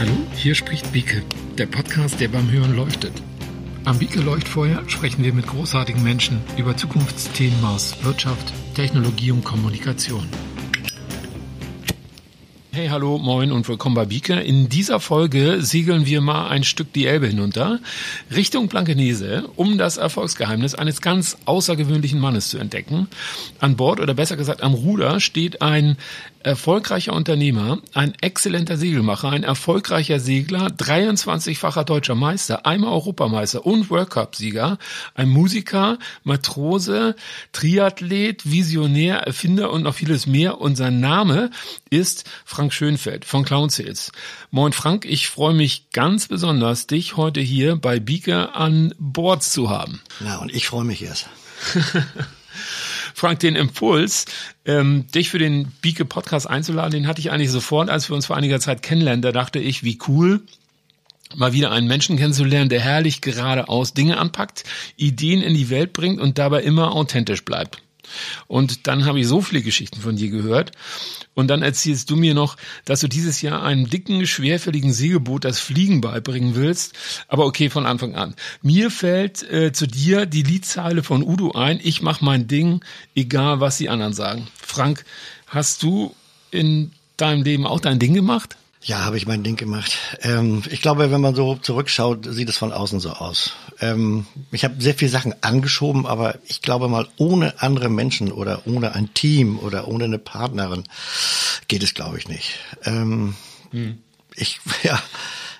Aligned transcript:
Hallo, 0.00 0.16
hier 0.34 0.54
spricht 0.54 0.90
Bieke, 0.94 1.22
der 1.58 1.66
Podcast, 1.66 2.20
der 2.20 2.28
beim 2.28 2.50
Hören 2.50 2.74
leuchtet. 2.74 3.12
Am 3.84 3.98
Bieke 3.98 4.22
Leuchtfeuer 4.22 4.82
sprechen 4.88 5.22
wir 5.22 5.34
mit 5.34 5.46
großartigen 5.46 6.02
Menschen 6.02 6.40
über 6.56 6.74
Zukunftsthemen 6.74 7.62
aus 7.62 8.02
Wirtschaft, 8.02 8.50
Technologie 8.74 9.30
und 9.30 9.44
Kommunikation. 9.44 10.26
Hey, 12.72 12.88
hallo, 12.88 13.18
moin 13.18 13.52
und 13.52 13.68
willkommen 13.68 13.94
bei 13.94 14.06
Bieke. 14.06 14.40
In 14.40 14.70
dieser 14.70 15.00
Folge 15.00 15.60
segeln 15.60 16.06
wir 16.06 16.22
mal 16.22 16.48
ein 16.48 16.64
Stück 16.64 16.94
die 16.94 17.04
Elbe 17.04 17.26
hinunter, 17.26 17.80
Richtung 18.34 18.68
Blankenese, 18.68 19.50
um 19.56 19.76
das 19.76 19.98
Erfolgsgeheimnis 19.98 20.76
eines 20.76 21.02
ganz 21.02 21.36
außergewöhnlichen 21.44 22.20
Mannes 22.20 22.48
zu 22.48 22.56
entdecken. 22.56 23.08
An 23.58 23.76
Bord 23.76 24.00
oder 24.00 24.14
besser 24.14 24.36
gesagt 24.36 24.62
am 24.62 24.72
Ruder 24.72 25.20
steht 25.20 25.60
ein 25.60 25.98
erfolgreicher 26.42 27.12
Unternehmer, 27.12 27.80
ein 27.94 28.14
exzellenter 28.20 28.76
Segelmacher, 28.76 29.30
ein 29.30 29.42
erfolgreicher 29.42 30.20
Segler, 30.20 30.68
23-facher 30.68 31.84
deutscher 31.84 32.14
Meister, 32.14 32.66
einmal 32.66 32.92
Europameister 32.92 33.66
und 33.66 33.90
World 33.90 34.10
Cup-Sieger, 34.10 34.78
ein 35.14 35.28
Musiker, 35.28 35.98
Matrose, 36.24 37.14
Triathlet, 37.52 38.50
Visionär, 38.50 39.18
Erfinder 39.18 39.70
und 39.70 39.82
noch 39.82 39.94
vieles 39.94 40.26
mehr. 40.26 40.60
Und 40.60 40.76
sein 40.76 41.00
Name 41.00 41.50
ist 41.90 42.24
Frank 42.44 42.72
Schönfeld 42.72 43.24
von 43.24 43.44
Clown 43.44 43.68
Sales. 43.68 44.12
Moin 44.50 44.72
Frank, 44.72 45.04
ich 45.04 45.28
freue 45.28 45.54
mich 45.54 45.90
ganz 45.92 46.28
besonders, 46.28 46.86
dich 46.86 47.16
heute 47.16 47.40
hier 47.40 47.76
bei 47.76 48.00
Bieke 48.00 48.54
an 48.54 48.94
Bord 48.98 49.42
zu 49.42 49.68
haben. 49.68 50.00
Na, 50.20 50.38
und 50.38 50.54
ich 50.54 50.66
freue 50.66 50.84
mich 50.84 51.02
erst. 51.02 51.28
Frank, 53.14 53.40
den 53.40 53.56
Impuls, 53.56 54.26
ähm, 54.64 55.06
dich 55.14 55.30
für 55.30 55.38
den 55.38 55.72
Bieke 55.82 56.04
Podcast 56.04 56.48
einzuladen, 56.48 56.92
den 56.92 57.06
hatte 57.06 57.20
ich 57.20 57.30
eigentlich 57.30 57.50
sofort, 57.50 57.90
als 57.90 58.08
wir 58.08 58.16
uns 58.16 58.26
vor 58.26 58.36
einiger 58.36 58.60
Zeit 58.60 58.82
kennenlernen. 58.82 59.22
Da 59.22 59.32
dachte 59.32 59.58
ich, 59.58 59.84
wie 59.84 59.98
cool, 60.08 60.42
mal 61.34 61.52
wieder 61.52 61.70
einen 61.70 61.86
Menschen 61.86 62.16
kennenzulernen, 62.16 62.68
der 62.68 62.80
herrlich 62.80 63.20
geradeaus 63.20 63.94
Dinge 63.94 64.18
anpackt, 64.18 64.64
Ideen 64.96 65.42
in 65.42 65.54
die 65.54 65.70
Welt 65.70 65.92
bringt 65.92 66.20
und 66.20 66.38
dabei 66.38 66.62
immer 66.62 66.92
authentisch 66.92 67.44
bleibt. 67.44 67.82
Und 68.46 68.86
dann 68.86 69.04
habe 69.04 69.20
ich 69.20 69.26
so 69.26 69.40
viele 69.40 69.62
Geschichten 69.62 70.00
von 70.00 70.16
dir 70.16 70.30
gehört. 70.30 70.72
Und 71.34 71.48
dann 71.48 71.62
erzählst 71.62 72.10
du 72.10 72.16
mir 72.16 72.34
noch, 72.34 72.56
dass 72.84 73.00
du 73.00 73.08
dieses 73.08 73.42
Jahr 73.42 73.62
einem 73.62 73.88
dicken, 73.88 74.26
schwerfälligen 74.26 74.92
Segelboot 74.92 75.44
das 75.44 75.60
Fliegen 75.60 76.00
beibringen 76.00 76.54
willst. 76.54 76.94
Aber 77.28 77.46
okay, 77.46 77.70
von 77.70 77.86
Anfang 77.86 78.14
an. 78.14 78.34
Mir 78.62 78.90
fällt 78.90 79.42
äh, 79.50 79.72
zu 79.72 79.86
dir 79.86 80.26
die 80.26 80.42
Liedzeile 80.42 81.02
von 81.02 81.22
Udo 81.22 81.52
ein. 81.52 81.80
Ich 81.82 82.02
mache 82.02 82.24
mein 82.24 82.48
Ding, 82.48 82.84
egal 83.14 83.60
was 83.60 83.78
die 83.78 83.88
anderen 83.88 84.12
sagen. 84.12 84.48
Frank, 84.60 85.04
hast 85.46 85.82
du 85.82 86.14
in 86.50 86.92
deinem 87.16 87.42
Leben 87.42 87.66
auch 87.66 87.80
dein 87.80 87.98
Ding 87.98 88.14
gemacht? 88.14 88.56
Ja, 88.82 89.04
habe 89.04 89.18
ich 89.18 89.26
mein 89.26 89.42
Ding 89.42 89.56
gemacht. 89.56 89.98
Ähm, 90.22 90.62
ich 90.70 90.80
glaube, 90.80 91.10
wenn 91.10 91.20
man 91.20 91.34
so 91.34 91.54
zurückschaut, 91.56 92.26
sieht 92.30 92.48
es 92.48 92.56
von 92.56 92.72
außen 92.72 92.98
so 92.98 93.10
aus. 93.10 93.52
Ähm, 93.80 94.26
ich 94.52 94.64
habe 94.64 94.80
sehr 94.80 94.94
viele 94.94 95.10
Sachen 95.10 95.34
angeschoben, 95.42 96.06
aber 96.06 96.38
ich 96.46 96.62
glaube 96.62 96.88
mal, 96.88 97.06
ohne 97.18 97.60
andere 97.60 97.90
Menschen 97.90 98.32
oder 98.32 98.66
ohne 98.66 98.94
ein 98.94 99.12
Team 99.12 99.58
oder 99.58 99.86
ohne 99.86 100.04
eine 100.04 100.18
Partnerin 100.18 100.84
geht 101.68 101.82
es, 101.82 101.92
glaube 101.92 102.16
ich, 102.16 102.28
nicht. 102.28 102.54
Ähm, 102.84 103.34
hm. 103.70 103.98
Ich, 104.34 104.60
ja, 104.82 104.98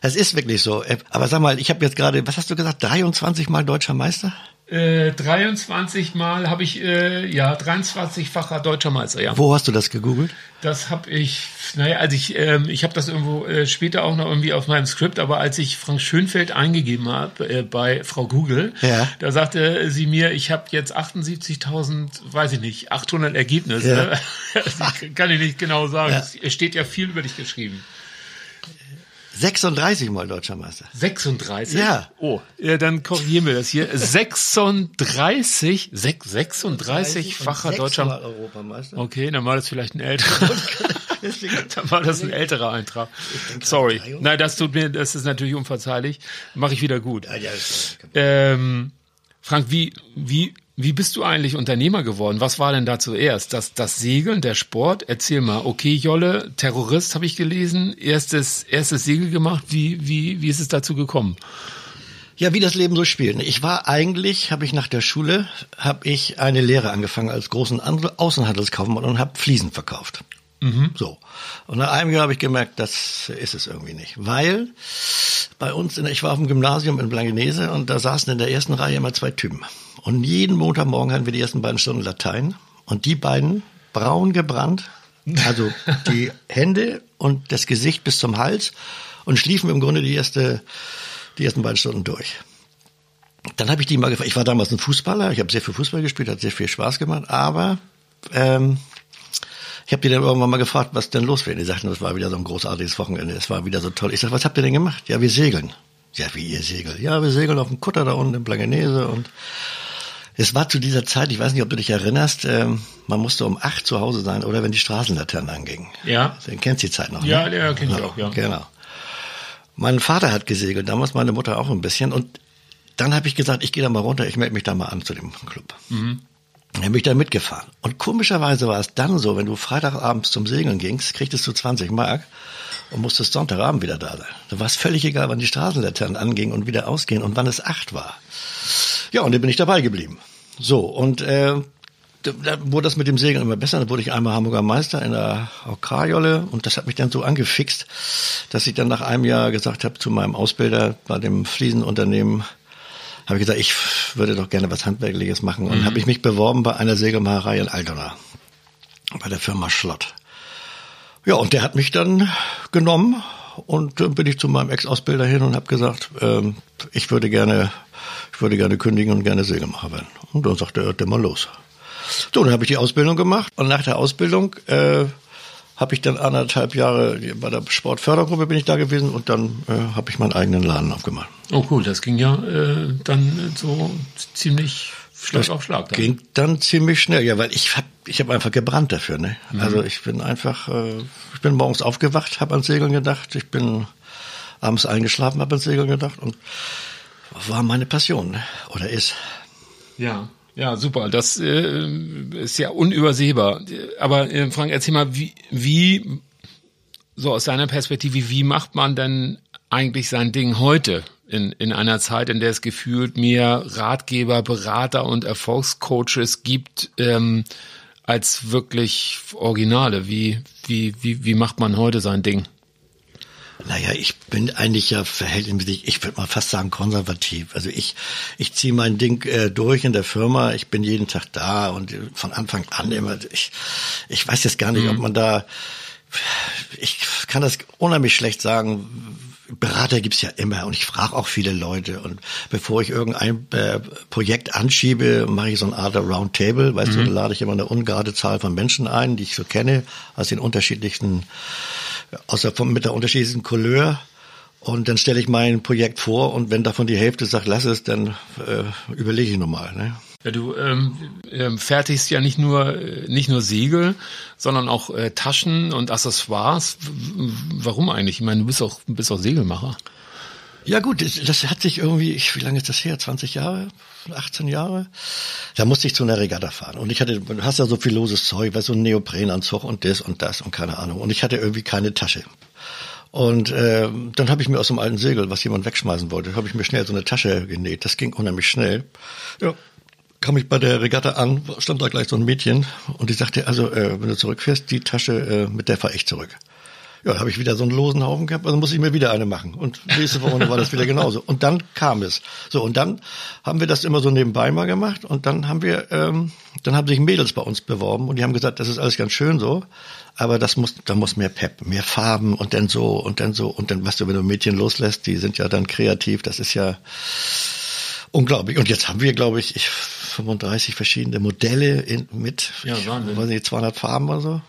es 0.01 0.17
ist 0.17 0.35
wirklich 0.35 0.63
so. 0.63 0.83
Äh, 0.83 0.97
aber 1.11 1.29
sag 1.29 1.41
mal, 1.41 1.59
ich 1.59 1.69
habe 1.69 1.85
jetzt 1.85 1.97
gerade, 1.97 2.27
was 2.27 2.39
hast 2.39 2.51
du 2.51 2.57
gesagt, 2.57 2.83
23 2.83 3.51
Mal 3.51 3.67
deutscher 3.67 3.93
Meister? 3.93 4.33
Äh, 4.71 5.11
23 5.11 6.15
Mal 6.15 6.49
habe 6.49 6.63
ich, 6.63 6.81
äh, 6.81 7.27
ja, 7.27 7.55
23-facher 7.55 8.61
deutscher 8.61 8.91
Meister, 8.93 9.21
ja. 9.21 9.37
Wo 9.37 9.53
hast 9.53 9.67
du 9.67 9.73
das 9.73 9.91
gegoogelt? 9.91 10.33
Das 10.61 10.91
habe 10.91 11.11
ich, 11.11 11.49
naja, 11.75 11.97
also 11.97 12.15
ich, 12.15 12.39
ähm, 12.39 12.69
ich 12.69 12.85
habe 12.85 12.95
das 12.95 13.09
irgendwo 13.09 13.47
äh, 13.47 13.67
später 13.67 14.05
auch 14.05 14.15
noch 14.15 14.27
irgendwie 14.27 14.53
auf 14.53 14.69
meinem 14.69 14.87
Skript, 14.87 15.19
aber 15.19 15.39
als 15.39 15.59
ich 15.59 15.77
Frank 15.77 16.01
Schönfeld 16.01 16.53
eingegeben 16.53 17.09
habe 17.09 17.49
äh, 17.49 17.63
bei 17.63 18.05
Frau 18.05 18.29
Google, 18.29 18.73
ja. 18.81 19.09
da 19.19 19.33
sagte 19.33 19.91
sie 19.91 20.07
mir, 20.07 20.31
ich 20.31 20.53
habe 20.53 20.67
jetzt 20.71 20.97
78.000, 20.97 22.21
weiß 22.31 22.53
ich 22.53 22.61
nicht, 22.61 22.93
800 22.93 23.35
Ergebnisse. 23.35 24.17
Ja. 24.55 24.63
kann 25.17 25.31
ich 25.33 25.41
nicht 25.41 25.59
genau 25.59 25.89
sagen. 25.89 26.13
Ja. 26.13 26.25
Es 26.43 26.53
steht 26.53 26.77
ja 26.77 26.85
viel 26.85 27.09
über 27.09 27.23
dich 27.23 27.37
geschrieben. 27.37 27.83
36 29.35 30.11
Mal 30.11 30.27
deutscher 30.27 30.57
Meister. 30.57 30.87
36? 30.95 31.79
Ja. 31.79 32.11
Oh, 32.19 32.41
ja, 32.59 32.77
dann 32.79 33.03
korrigieren 33.03 33.47
wir 33.47 33.55
das 33.55 33.69
hier. 33.69 33.87
36, 33.93 35.91
36-facher 35.95 37.77
deutscher 37.77 38.05
Mal 38.07 38.21
Europameister. 38.23 38.99
Okay, 38.99 39.31
dann 39.31 39.45
war 39.45 39.57
das 39.57 39.69
vielleicht 39.69 39.95
ein 39.95 40.01
älterer. 40.01 40.51
dann 41.75 41.91
war 41.91 42.03
das 42.03 42.23
ein 42.23 42.31
älterer 42.31 42.73
Eintrag. 42.73 43.09
Sorry. 43.63 44.01
Nein, 44.21 44.39
das 44.39 44.57
tut 44.57 44.75
mir, 44.75 44.89
das 44.91 45.15
ist 45.15 45.25
natürlich 45.25 45.55
unverzeihlich. 45.55 46.21
Mache 46.55 46.75
ich 46.75 46.83
wieder 46.83 47.01
gut. 47.01 47.27
Ähm, 48.15 48.93
Frank, 49.41 49.67
wie, 49.69 49.93
wie 50.15 50.55
wie 50.83 50.93
bist 50.93 51.17
du 51.17 51.25
eigentlich 51.25 51.57
Unternehmer 51.57 52.03
geworden? 52.03 52.41
Was 52.41 52.59
war 52.59 52.73
denn 52.73 52.87
da 52.87 52.99
zuerst? 52.99 53.53
Das, 53.53 53.75
das 53.75 53.97
Segeln, 53.97 54.41
der 54.41 54.55
Sport? 54.55 55.05
Erzähl 55.09 55.41
mal. 55.41 55.63
Okay, 55.65 55.95
Jolle, 55.95 56.53
Terrorist 56.57 57.15
habe 57.15 57.27
ich 57.27 57.37
gelesen, 57.37 57.95
erstes, 57.97 58.63
erstes 58.65 59.05
Segel 59.05 59.31
gemacht. 59.31 59.65
Wie, 59.69 60.07
wie, 60.07 60.43
wie 60.43 60.49
ist 60.49 60.61
es 60.61 60.69
dazu 60.69 60.95
gekommen? 60.95 61.37
Ja, 62.37 62.55
wie 62.55 62.61
das 62.61 62.75
Leben 62.75 62.97
so 62.97 63.05
spielt. 63.05 63.41
Ich 63.43 63.63
war 63.63 63.87
eigentlich, 63.87 64.51
habe 64.51 64.65
ich 64.65 64.73
nach 64.73 64.87
der 64.87 65.03
Schule, 65.03 65.47
habe 65.77 66.09
ich 66.09 66.41
eine 66.41 66.63
Lehre 66.63 66.91
angefangen 66.91 67.29
als 67.31 67.51
großen 67.51 67.81
Außenhandelskaufmann 67.81 69.05
und 69.05 69.19
habe 69.19 69.39
Fliesen 69.39 69.73
verkauft. 69.73 70.25
Mhm. 70.61 70.91
So. 70.95 71.19
Und 71.67 71.79
nach 71.79 71.91
einem 71.93 72.11
Jahr 72.11 72.23
habe 72.23 72.33
ich 72.33 72.39
gemerkt, 72.39 72.79
das 72.79 73.29
ist 73.29 73.55
es 73.55 73.67
irgendwie 73.67 73.95
nicht. 73.95 74.15
Weil 74.17 74.69
bei 75.59 75.73
uns, 75.73 75.99
in, 75.99 76.07
ich 76.07 76.23
war 76.23 76.33
auf 76.33 76.39
dem 76.39 76.49
Gymnasium 76.49 77.01
in 77.01 77.09
Blankenese 77.09 77.71
und 77.73 77.91
da 77.91 77.99
saßen 77.99 78.33
in 78.33 78.39
der 78.39 78.51
ersten 78.51 78.75
Reihe 78.75 78.97
immer 78.97 79.13
zwei 79.13 79.31
Typen. 79.31 79.63
Und 80.03 80.25
jeden 80.25 80.57
Montagmorgen 80.57 81.13
hatten 81.13 81.27
wir 81.27 81.33
die 81.33 81.41
ersten 81.41 81.63
beiden 81.63 81.79
Stunden 81.79 82.03
Latein. 82.03 82.55
Und 82.87 83.05
die 83.05 83.15
beiden, 83.15 83.63
braun 83.93 84.33
gebrannt, 84.33 84.91
also 85.47 85.71
die 86.09 86.31
Hände 86.49 87.03
und 87.19 87.53
das 87.53 87.67
Gesicht 87.67 88.05
bis 88.05 88.19
zum 88.19 88.39
Hals 88.39 88.73
und 89.25 89.39
schliefen 89.39 89.71
im 89.71 89.81
Grunde 89.81 90.03
die 90.03 90.15
erste, 90.15 90.63
die 91.39 91.45
ersten 91.45 91.63
beiden 91.63 91.77
Stunden 91.77 92.05
durch. 92.05 92.37
Dann 93.57 93.71
habe 93.71 93.83
ich 93.83 93.87
die 93.87 93.97
mal 93.97 94.11
gefragt. 94.11 94.29
Ich 94.29 94.37
war 94.37 94.45
damals 94.45 94.71
ein 94.71 94.79
Fußballer, 94.79 95.33
ich 95.33 95.41
habe 95.41 95.51
sehr 95.51 95.63
viel 95.63 95.75
Fußball 95.75 96.03
gespielt, 96.03 96.29
hat 96.29 96.41
sehr 96.41 96.53
viel 96.53 96.69
Spaß 96.69 96.99
gemacht, 96.99 97.31
aber 97.31 97.79
ähm, 98.33 98.79
ich 99.87 99.93
habe 99.93 100.03
die 100.03 100.09
dann 100.09 100.23
irgendwann 100.23 100.51
mal 100.51 100.59
gefragt, 100.59 100.91
was 100.93 101.11
denn 101.11 101.25
los 101.25 101.47
wäre. 101.47 101.57
Die 101.57 101.65
sagten, 101.65 101.89
das 101.89 102.01
war 102.01 102.15
wieder 102.15 102.31
so 102.31 102.37
ein 102.37 102.45
großartiges 102.45 102.99
Wochenende, 102.99 103.35
es 103.35 103.49
war 103.51 103.65
wieder 103.65 103.81
so 103.81 103.91
toll. 103.91 104.13
Ich 104.13 104.21
sag, 104.21 104.31
was 104.31 104.45
habt 104.45 104.59
ihr 104.59 104.63
denn 104.63 104.73
gemacht? 104.73 105.05
Ja, 105.09 105.21
wir 105.21 105.31
segeln. 105.31 105.73
Ja, 106.15 106.27
wie 106.35 106.49
ihr 106.49 106.63
segelt? 106.63 106.99
Ja, 106.99 107.23
wir 107.23 107.31
segeln 107.31 107.59
auf 107.59 107.69
dem 107.69 107.81
Kutter 107.81 108.05
da 108.05 108.13
unten 108.13 108.35
in 108.35 108.45
Blangenese 108.45 109.09
und 109.09 109.31
es 110.41 110.55
war 110.55 110.71
zu 110.71 110.79
dieser 110.79 111.05
Zeit, 111.05 111.31
ich 111.33 111.39
weiß 111.39 111.53
nicht, 111.53 111.63
ob 111.63 111.69
du 111.69 111.77
dich 111.77 111.91
erinnerst, 111.91 112.47
ähm, 112.47 112.81
man 113.07 113.21
musste 113.21 113.45
um 113.45 113.59
acht 113.61 113.87
zu 113.87 114.01
Hause 114.01 114.23
sein 114.23 114.43
oder 114.43 114.63
wenn 114.63 114.73
die 114.73 114.79
Straßenlaternen 114.79 115.51
angingen. 115.51 115.89
Ja. 116.05 116.39
Den 116.47 116.59
kennst 116.59 116.83
die 116.83 116.91
Zeit 116.91 117.13
noch. 117.13 117.23
Ja, 117.25 117.45
ne? 117.45 117.51
der 117.51 117.75
kennt 117.75 117.93
ich 117.93 118.01
auch, 118.01 118.17
ja. 118.17 118.31
Genau. 118.31 118.67
Mein 119.77 120.01
Vater 120.01 120.33
hat 120.33 120.47
gesegelt, 120.47 120.89
damals 120.89 121.13
meine 121.13 121.33
Mutter 121.33 121.59
auch 121.59 121.69
ein 121.69 121.83
bisschen 121.83 122.11
und 122.11 122.41
dann 122.97 123.15
habe 123.15 123.29
ich 123.29 123.35
gesagt, 123.35 123.63
ich 123.63 123.71
gehe 123.73 123.83
da 123.83 123.91
mal 123.91 124.01
runter, 124.01 124.27
ich 124.27 124.39
melde 124.39 124.55
mich 124.55 124.63
da 124.63 124.75
mal 124.75 124.87
an 124.87 125.03
zu 125.03 125.13
dem 125.13 125.31
Club. 125.45 125.75
Mhm. 125.91 126.23
Dann 126.73 126.83
bin 126.85 126.95
ich 126.95 127.03
da 127.03 127.13
mitgefahren. 127.13 127.69
Und 127.83 127.99
komischerweise 127.99 128.67
war 128.67 128.81
es 128.81 128.95
dann 128.95 129.19
so, 129.19 129.37
wenn 129.37 129.47
du 129.47 129.57
Freitagabends 129.57 130.31
zum 130.31 130.47
Segeln 130.47 130.79
gingst, 130.79 131.13
kriegtest 131.15 131.47
du 131.47 131.53
20 131.53 131.91
Mark 131.91 132.25
und 132.93 133.03
musstest 133.03 133.35
Sonntagabend 133.35 133.83
wieder 133.83 133.99
da 133.99 134.17
sein. 134.17 134.27
Da 134.49 134.59
war 134.59 134.67
es 134.67 134.77
völlig 134.77 135.05
egal, 135.05 135.29
wann 135.29 135.39
die 135.39 135.47
Straßenlaternen 135.47 136.17
angingen 136.17 136.55
und 136.55 136.67
wieder 136.67 136.89
ausgehen 136.89 137.23
und 137.23 137.37
wann 137.37 137.47
es 137.47 137.63
acht 137.63 137.93
war. 137.93 138.17
Ja, 139.13 139.23
und 139.23 139.33
dann 139.33 139.41
bin 139.41 139.51
ich 139.51 139.57
dabei 139.57 139.81
geblieben. 139.81 140.19
So, 140.61 140.81
und 140.81 141.23
äh, 141.23 141.55
da 142.23 142.33
wurde 142.61 142.85
das 142.85 142.97
mit 142.97 143.07
dem 143.07 143.17
Segeln 143.17 143.43
immer 143.43 143.57
besser. 143.57 143.79
Dann 143.79 143.89
wurde 143.89 144.03
ich 144.03 144.13
einmal 144.13 144.35
Hamburger 144.35 144.63
Meister 144.63 145.01
in 145.03 145.13
der 145.13 145.51
Aukarjolle 145.65 146.47
und 146.51 146.67
das 146.67 146.77
hat 146.77 146.87
mich 146.87 146.97
dann 146.97 147.11
so 147.11 147.23
angefixt, 147.23 147.87
dass 148.51 148.67
ich 148.67 148.75
dann 148.75 148.89
nach 148.89 149.01
einem 149.01 149.25
Jahr 149.25 149.51
gesagt 149.51 149.85
habe 149.85 149.99
zu 149.99 150.11
meinem 150.11 150.37
Ausbilder 150.37 150.97
bei 151.07 151.19
dem 151.19 151.47
Fliesenunternehmen, 151.47 152.45
habe 153.27 153.39
ich 153.39 153.47
gesagt, 153.47 153.59
ich 153.59 153.75
würde 154.17 154.35
doch 154.35 154.51
gerne 154.51 154.71
was 154.71 154.85
Handwerkliches 154.85 155.41
machen 155.41 155.67
und 155.67 155.81
mhm. 155.81 155.85
habe 155.87 155.99
ich 155.99 156.07
mich 156.07 156.21
beworben 156.21 156.63
bei 156.63 156.77
einer 156.77 156.97
Segelmacherei 156.97 157.59
in 157.59 157.69
Altona, 157.69 158.15
bei 159.19 159.29
der 159.29 159.39
Firma 159.39 159.71
Schlott. 159.71 160.15
Ja, 161.25 161.35
und 161.37 161.53
der 161.53 161.63
hat 161.63 161.75
mich 161.75 161.91
dann 161.91 162.31
genommen 162.73 163.23
und 163.67 164.01
dann 164.01 164.15
bin 164.15 164.27
ich 164.27 164.39
zu 164.39 164.49
meinem 164.49 164.71
Ex-Ausbilder 164.71 165.25
hin 165.25 165.43
und 165.43 165.55
habe 165.55 165.67
gesagt, 165.67 166.11
ähm, 166.21 166.57
ich 166.93 167.11
würde 167.11 167.31
gerne 167.31 167.71
ich 168.33 168.43
würde 168.43 168.57
gerne 168.57 168.79
kündigen 168.79 169.13
und 169.13 169.23
gerne 169.23 169.45
Segelmacher 169.45 169.93
werden. 169.93 170.07
Und 170.33 170.47
dann 170.47 170.57
sagte 170.57 170.83
er, 170.83 170.95
dann 170.95 171.11
mal 171.11 171.21
los. 171.21 171.49
So, 172.33 172.43
dann 172.43 172.53
habe 172.53 172.65
ich 172.65 172.69
die 172.69 172.77
Ausbildung 172.77 173.17
gemacht 173.17 173.53
und 173.57 173.69
nach 173.69 173.83
der 173.83 173.99
Ausbildung 173.99 174.57
äh, 174.67 175.05
habe 175.77 175.95
ich 175.95 176.01
dann 176.01 176.17
anderthalb 176.17 176.75
Jahre 176.75 177.19
bei 177.37 177.51
der 177.51 177.63
Sportfördergruppe 177.69 178.47
bin 178.47 178.59
ich 178.59 178.65
da 178.65 178.77
gewesen 178.77 179.11
und 179.11 179.29
dann 179.29 179.63
äh, 179.69 179.95
habe 179.95 180.11
ich 180.11 180.19
meinen 180.19 180.33
eigenen 180.33 180.63
Laden 180.63 180.93
aufgemacht. 180.93 181.29
Oh 181.53 181.65
cool, 181.71 181.83
das 181.83 182.03
ging 182.03 182.19
ja 182.19 182.35
äh, 182.35 182.95
dann 183.05 183.53
so 183.57 183.91
ziemlich 184.35 184.93
Schlag 185.21 185.43
das 185.43 185.51
auf 185.51 185.63
Schlag. 185.63 185.89
Dann. 185.89 185.97
Ging 185.97 186.21
dann 186.35 186.61
ziemlich 186.61 187.03
schnell, 187.03 187.23
ja, 187.23 187.37
weil 187.39 187.53
ich 187.53 187.77
habe 187.77 187.87
ich 188.07 188.21
hab 188.21 188.31
einfach 188.31 188.51
gebrannt 188.51 188.93
dafür. 188.93 189.19
Ne? 189.19 189.37
Mhm. 189.53 189.61
Also 189.61 189.83
ich 189.83 190.03
bin 190.03 190.21
einfach, 190.21 190.69
äh, 190.69 190.99
ich 191.35 191.41
bin 191.41 191.55
morgens 191.55 191.83
aufgewacht, 191.83 192.41
habe 192.41 192.55
an 192.55 192.63
Segeln 192.63 192.93
gedacht, 192.93 193.35
ich 193.35 193.49
bin 193.49 193.87
abends 194.61 194.87
eingeschlafen, 194.87 195.41
habe 195.41 195.57
an 195.57 195.61
Segeln 195.61 195.89
gedacht 195.89 196.19
und 196.19 196.37
war 197.49 197.63
meine 197.63 197.87
Passion 197.87 198.33
ne? 198.33 198.43
oder 198.71 198.89
ist. 198.89 199.15
Ja. 199.99 200.29
Ja, 200.57 200.77
super. 200.77 201.09
Das 201.09 201.39
äh, 201.39 201.89
ist 202.43 202.59
ja 202.59 202.71
unübersehbar. 202.71 203.63
Aber 203.99 204.31
äh, 204.31 204.51
Frank, 204.51 204.73
erzähl 204.73 204.93
mal, 204.93 205.15
wie, 205.15 205.33
wie, 205.51 206.21
so 207.17 207.33
aus 207.33 207.45
deiner 207.45 207.67
Perspektive, 207.67 208.29
wie 208.29 208.43
macht 208.43 208.75
man 208.75 208.97
denn 208.97 209.39
eigentlich 209.69 210.09
sein 210.09 210.33
Ding 210.33 210.59
heute? 210.59 211.05
In, 211.31 211.53
in 211.53 211.73
einer 211.73 212.01
Zeit, 212.01 212.29
in 212.29 212.41
der 212.41 212.51
es 212.51 212.61
gefühlt 212.61 213.17
mehr 213.17 213.63
Ratgeber, 213.65 214.43
Berater 214.43 215.07
und 215.07 215.25
Erfolgscoaches 215.25 216.43
gibt, 216.43 216.91
ähm, 216.99 217.45
als 218.03 218.51
wirklich 218.51 219.19
Originale. 219.35 220.09
Wie, 220.09 220.41
wie, 220.67 220.95
wie, 221.01 221.25
wie 221.25 221.35
macht 221.35 221.61
man 221.61 221.77
heute 221.77 222.01
sein 222.01 222.25
Ding? 222.25 222.49
Naja, 223.69 223.93
ich 223.93 224.17
bin 224.17 224.51
eigentlich 224.51 224.91
ja 224.91 225.05
verhältnismäßig, 225.05 225.87
ich 225.87 226.03
würde 226.03 226.21
mal 226.21 226.27
fast 226.27 226.51
sagen 226.51 226.71
konservativ. 226.71 227.55
Also 227.55 227.69
ich, 227.69 227.95
ich 228.39 228.53
ziehe 228.55 228.73
mein 228.73 228.99
Ding 228.99 229.25
äh, 229.27 229.51
durch 229.51 229.85
in 229.85 229.93
der 229.93 230.05
Firma. 230.05 230.55
Ich 230.55 230.69
bin 230.69 230.83
jeden 230.83 231.07
Tag 231.07 231.27
da 231.33 231.69
und 231.69 231.95
von 232.15 232.33
Anfang 232.33 232.65
an 232.71 232.91
immer. 232.91 233.19
Ich, 233.31 233.53
ich 234.09 234.27
weiß 234.27 234.45
jetzt 234.45 234.59
gar 234.59 234.73
nicht, 234.73 234.85
mhm. 234.85 234.91
ob 234.91 234.99
man 234.99 235.15
da. 235.15 235.47
Ich 236.81 236.99
kann 237.29 237.43
das 237.43 237.59
unheimlich 237.79 238.15
schlecht 238.15 238.43
sagen. 238.43 239.17
Berater 239.59 240.01
gibt's 240.01 240.23
ja 240.23 240.31
immer 240.31 240.67
und 240.67 240.75
ich 240.75 240.87
frage 240.87 241.17
auch 241.17 241.27
viele 241.27 241.53
Leute. 241.53 242.01
Und 242.01 242.21
bevor 242.51 242.83
ich 242.83 242.91
irgendein 242.91 243.47
äh, 243.53 243.81
Projekt 244.11 244.55
anschiebe, 244.55 245.27
mache 245.29 245.51
ich 245.51 245.59
so 245.59 245.67
eine 245.67 245.77
Art 245.77 245.97
Roundtable. 245.97 246.75
Weißt 246.75 246.93
mhm. 246.93 246.97
du, 246.97 247.05
da 247.07 247.11
lade 247.11 247.35
ich 247.35 247.43
immer 247.43 247.53
eine 247.53 247.67
ungerade 247.67 248.15
Zahl 248.15 248.39
von 248.39 248.55
Menschen 248.55 248.87
ein, 248.87 249.17
die 249.17 249.25
ich 249.25 249.35
so 249.35 249.45
kenne, 249.45 249.83
aus 250.17 250.29
den 250.29 250.39
unterschiedlichsten 250.39 251.25
außer 252.27 252.53
von, 252.53 252.73
mit 252.73 252.85
der 252.85 252.95
unterschiedlichen 252.95 253.43
Couleur. 253.43 254.01
Und 254.61 254.89
dann 254.89 254.99
stelle 254.99 255.19
ich 255.19 255.29
mein 255.29 255.63
Projekt 255.63 256.01
vor 256.01 256.35
und 256.35 256.51
wenn 256.51 256.63
davon 256.63 256.87
die 256.87 256.97
Hälfte 256.97 257.25
sagt, 257.25 257.47
lass 257.47 257.65
es, 257.65 257.83
dann 257.83 258.09
äh, 258.47 258.93
überlege 258.95 259.33
ich 259.33 259.39
nochmal. 259.39 259.73
Ne? 259.75 259.97
Ja, 260.23 260.31
du 260.31 260.55
ähm, 260.55 260.97
ähm, 261.31 261.59
fertigst 261.59 262.11
ja 262.11 262.21
nicht 262.21 262.39
nur 262.39 262.77
äh, 262.77 263.07
nicht 263.09 263.31
nur 263.31 263.41
Segel, 263.41 263.95
sondern 264.37 264.69
auch 264.69 264.91
äh, 264.91 265.11
Taschen 265.13 265.73
und 265.73 265.91
Accessoires. 265.91 266.77
Warum 267.55 267.89
eigentlich? 267.89 268.17
Ich 268.17 268.27
meine, 268.27 268.41
du 268.41 268.47
bist 268.47 268.61
auch 268.61 268.81
bist 268.87 269.11
auch 269.11 269.19
Segelmacher. 269.19 269.77
Ja 270.67 270.81
gut, 270.81 271.01
das, 271.01 271.47
hat 271.47 271.63
sich 271.63 271.79
irgendwie, 271.79 272.13
ich, 272.13 272.37
wie 272.37 272.41
lange 272.41 272.59
ist 272.59 272.69
das 272.69 272.85
her? 272.85 272.99
20 272.99 273.35
Jahre? 273.35 273.69
18 274.15 274.47
Jahre? 274.47 274.87
Da 275.57 275.65
musste 275.65 275.87
ich 275.87 275.95
zu 275.95 276.03
einer 276.03 276.19
Regatta 276.19 276.51
fahren. 276.51 276.79
Und 276.79 276.93
ich 276.93 277.01
hatte, 277.01 277.19
du 277.19 277.43
hast 277.43 277.59
ja 277.59 277.65
so 277.65 277.77
viel 277.77 277.95
loses 277.95 278.25
Zeug, 278.27 278.55
weißt 278.55 278.69
du, 278.69 278.75
so 278.75 278.79
ein 278.79 278.83
Neoprenanzug 278.83 279.65
und 279.65 279.87
das 279.87 280.03
und 280.03 280.21
das 280.21 280.43
und 280.43 280.51
keine 280.51 280.79
Ahnung. 280.79 281.01
Und 281.01 281.11
ich 281.11 281.23
hatte 281.23 281.37
irgendwie 281.37 281.63
keine 281.63 281.95
Tasche. 281.95 282.25
Und 283.11 283.51
äh, 283.51 283.89
dann 284.15 284.31
habe 284.31 284.43
ich 284.43 284.49
mir 284.49 284.61
aus 284.61 284.69
dem 284.69 284.79
alten 284.79 284.99
Segel, 284.99 285.31
was 285.31 285.43
jemand 285.43 285.65
wegschmeißen 285.65 286.11
wollte, 286.11 286.37
habe 286.37 286.47
ich 286.47 286.55
mir 286.55 286.63
schnell 286.63 286.87
so 286.87 286.93
eine 286.93 287.05
Tasche 287.05 287.47
genäht. 287.47 287.85
Das 287.85 287.97
ging 287.97 288.13
unheimlich 288.13 288.49
schnell. 288.49 288.85
Ja, 289.41 289.55
kam 290.21 290.37
ich 290.37 290.49
bei 290.49 290.59
der 290.59 290.81
Regatta 290.81 291.11
an, 291.11 291.43
stand 291.59 291.81
da 291.81 291.89
gleich 291.89 292.09
so 292.09 292.17
ein 292.17 292.25
Mädchen 292.25 292.67
und 292.99 293.11
die 293.11 293.15
sagte, 293.15 293.47
also 293.47 293.71
äh, 293.73 294.01
wenn 294.01 294.09
du 294.09 294.17
zurückfährst, 294.17 294.71
die 294.71 294.81
Tasche, 294.81 295.13
äh, 295.13 295.49
mit 295.49 295.69
der 295.69 295.77
fahr 295.77 295.95
ich 295.95 296.07
zurück. 296.07 296.37
Ja, 297.03 297.19
habe 297.19 297.31
ich 297.31 297.39
wieder 297.39 297.57
so 297.57 297.63
einen 297.63 297.73
losen 297.73 298.03
Haufen 298.03 298.27
gehabt, 298.27 298.45
also 298.45 298.59
muss 298.59 298.73
ich 298.73 298.79
mir 298.79 298.93
wieder 298.93 299.11
eine 299.11 299.25
machen. 299.25 299.55
Und 299.55 299.81
nächste 299.99 300.21
Woche 300.21 300.51
war 300.51 300.59
das 300.59 300.73
wieder 300.73 300.85
genauso. 300.85 301.23
Und 301.25 301.43
dann 301.43 301.63
kam 301.75 302.03
es. 302.03 302.21
So, 302.51 302.63
und 302.63 302.77
dann 302.77 303.01
haben 303.43 303.59
wir 303.59 303.67
das 303.67 303.85
immer 303.85 304.01
so 304.01 304.11
nebenbei 304.11 304.51
mal 304.51 304.67
gemacht. 304.67 305.07
Und 305.07 305.25
dann 305.25 305.49
haben 305.49 305.63
wir, 305.63 305.91
ähm, 305.93 306.33
dann 306.63 306.77
haben 306.77 306.87
sich 306.87 307.01
Mädels 307.01 307.33
bei 307.33 307.41
uns 307.41 307.63
beworben 307.63 308.09
und 308.11 308.17
die 308.17 308.23
haben 308.23 308.35
gesagt, 308.35 308.61
das 308.61 308.69
ist 308.69 308.79
alles 308.79 308.99
ganz 308.99 309.13
schön 309.13 309.39
so, 309.39 309.65
aber 310.15 310.39
das 310.39 310.59
muss, 310.59 310.75
da 310.85 310.95
muss 310.95 311.17
mehr 311.17 311.31
Pep, 311.31 311.65
mehr 311.65 311.83
Farben 311.83 312.35
und 312.35 312.53
dann 312.53 312.69
so 312.69 312.99
und 312.99 313.21
dann 313.21 313.33
so 313.33 313.49
und 313.49 313.71
dann, 313.71 313.87
weißt 313.87 314.01
du, 314.01 314.07
wenn 314.07 314.17
du 314.17 314.23
Mädchen 314.23 314.59
loslässt, 314.59 315.07
die 315.07 315.17
sind 315.17 315.39
ja 315.39 315.49
dann 315.49 315.67
kreativ, 315.67 316.21
das 316.21 316.39
ist 316.39 316.53
ja 316.53 316.77
unglaublich. 318.13 318.59
Und 318.59 318.69
jetzt 318.69 318.89
haben 318.89 319.01
wir, 319.01 319.13
glaube 319.13 319.41
ich, 319.41 319.69
35 319.69 320.75
verschiedene 320.75 321.21
Modelle 321.21 321.81
in, 321.81 322.09
mit, 322.13 322.53
ja, 322.65 322.75
Wahnsinn. 322.87 323.17
weiß 323.17 323.29
nicht, 323.29 323.47
200 323.47 323.77
Farben 323.77 324.09
oder 324.09 324.21
so. 324.21 324.43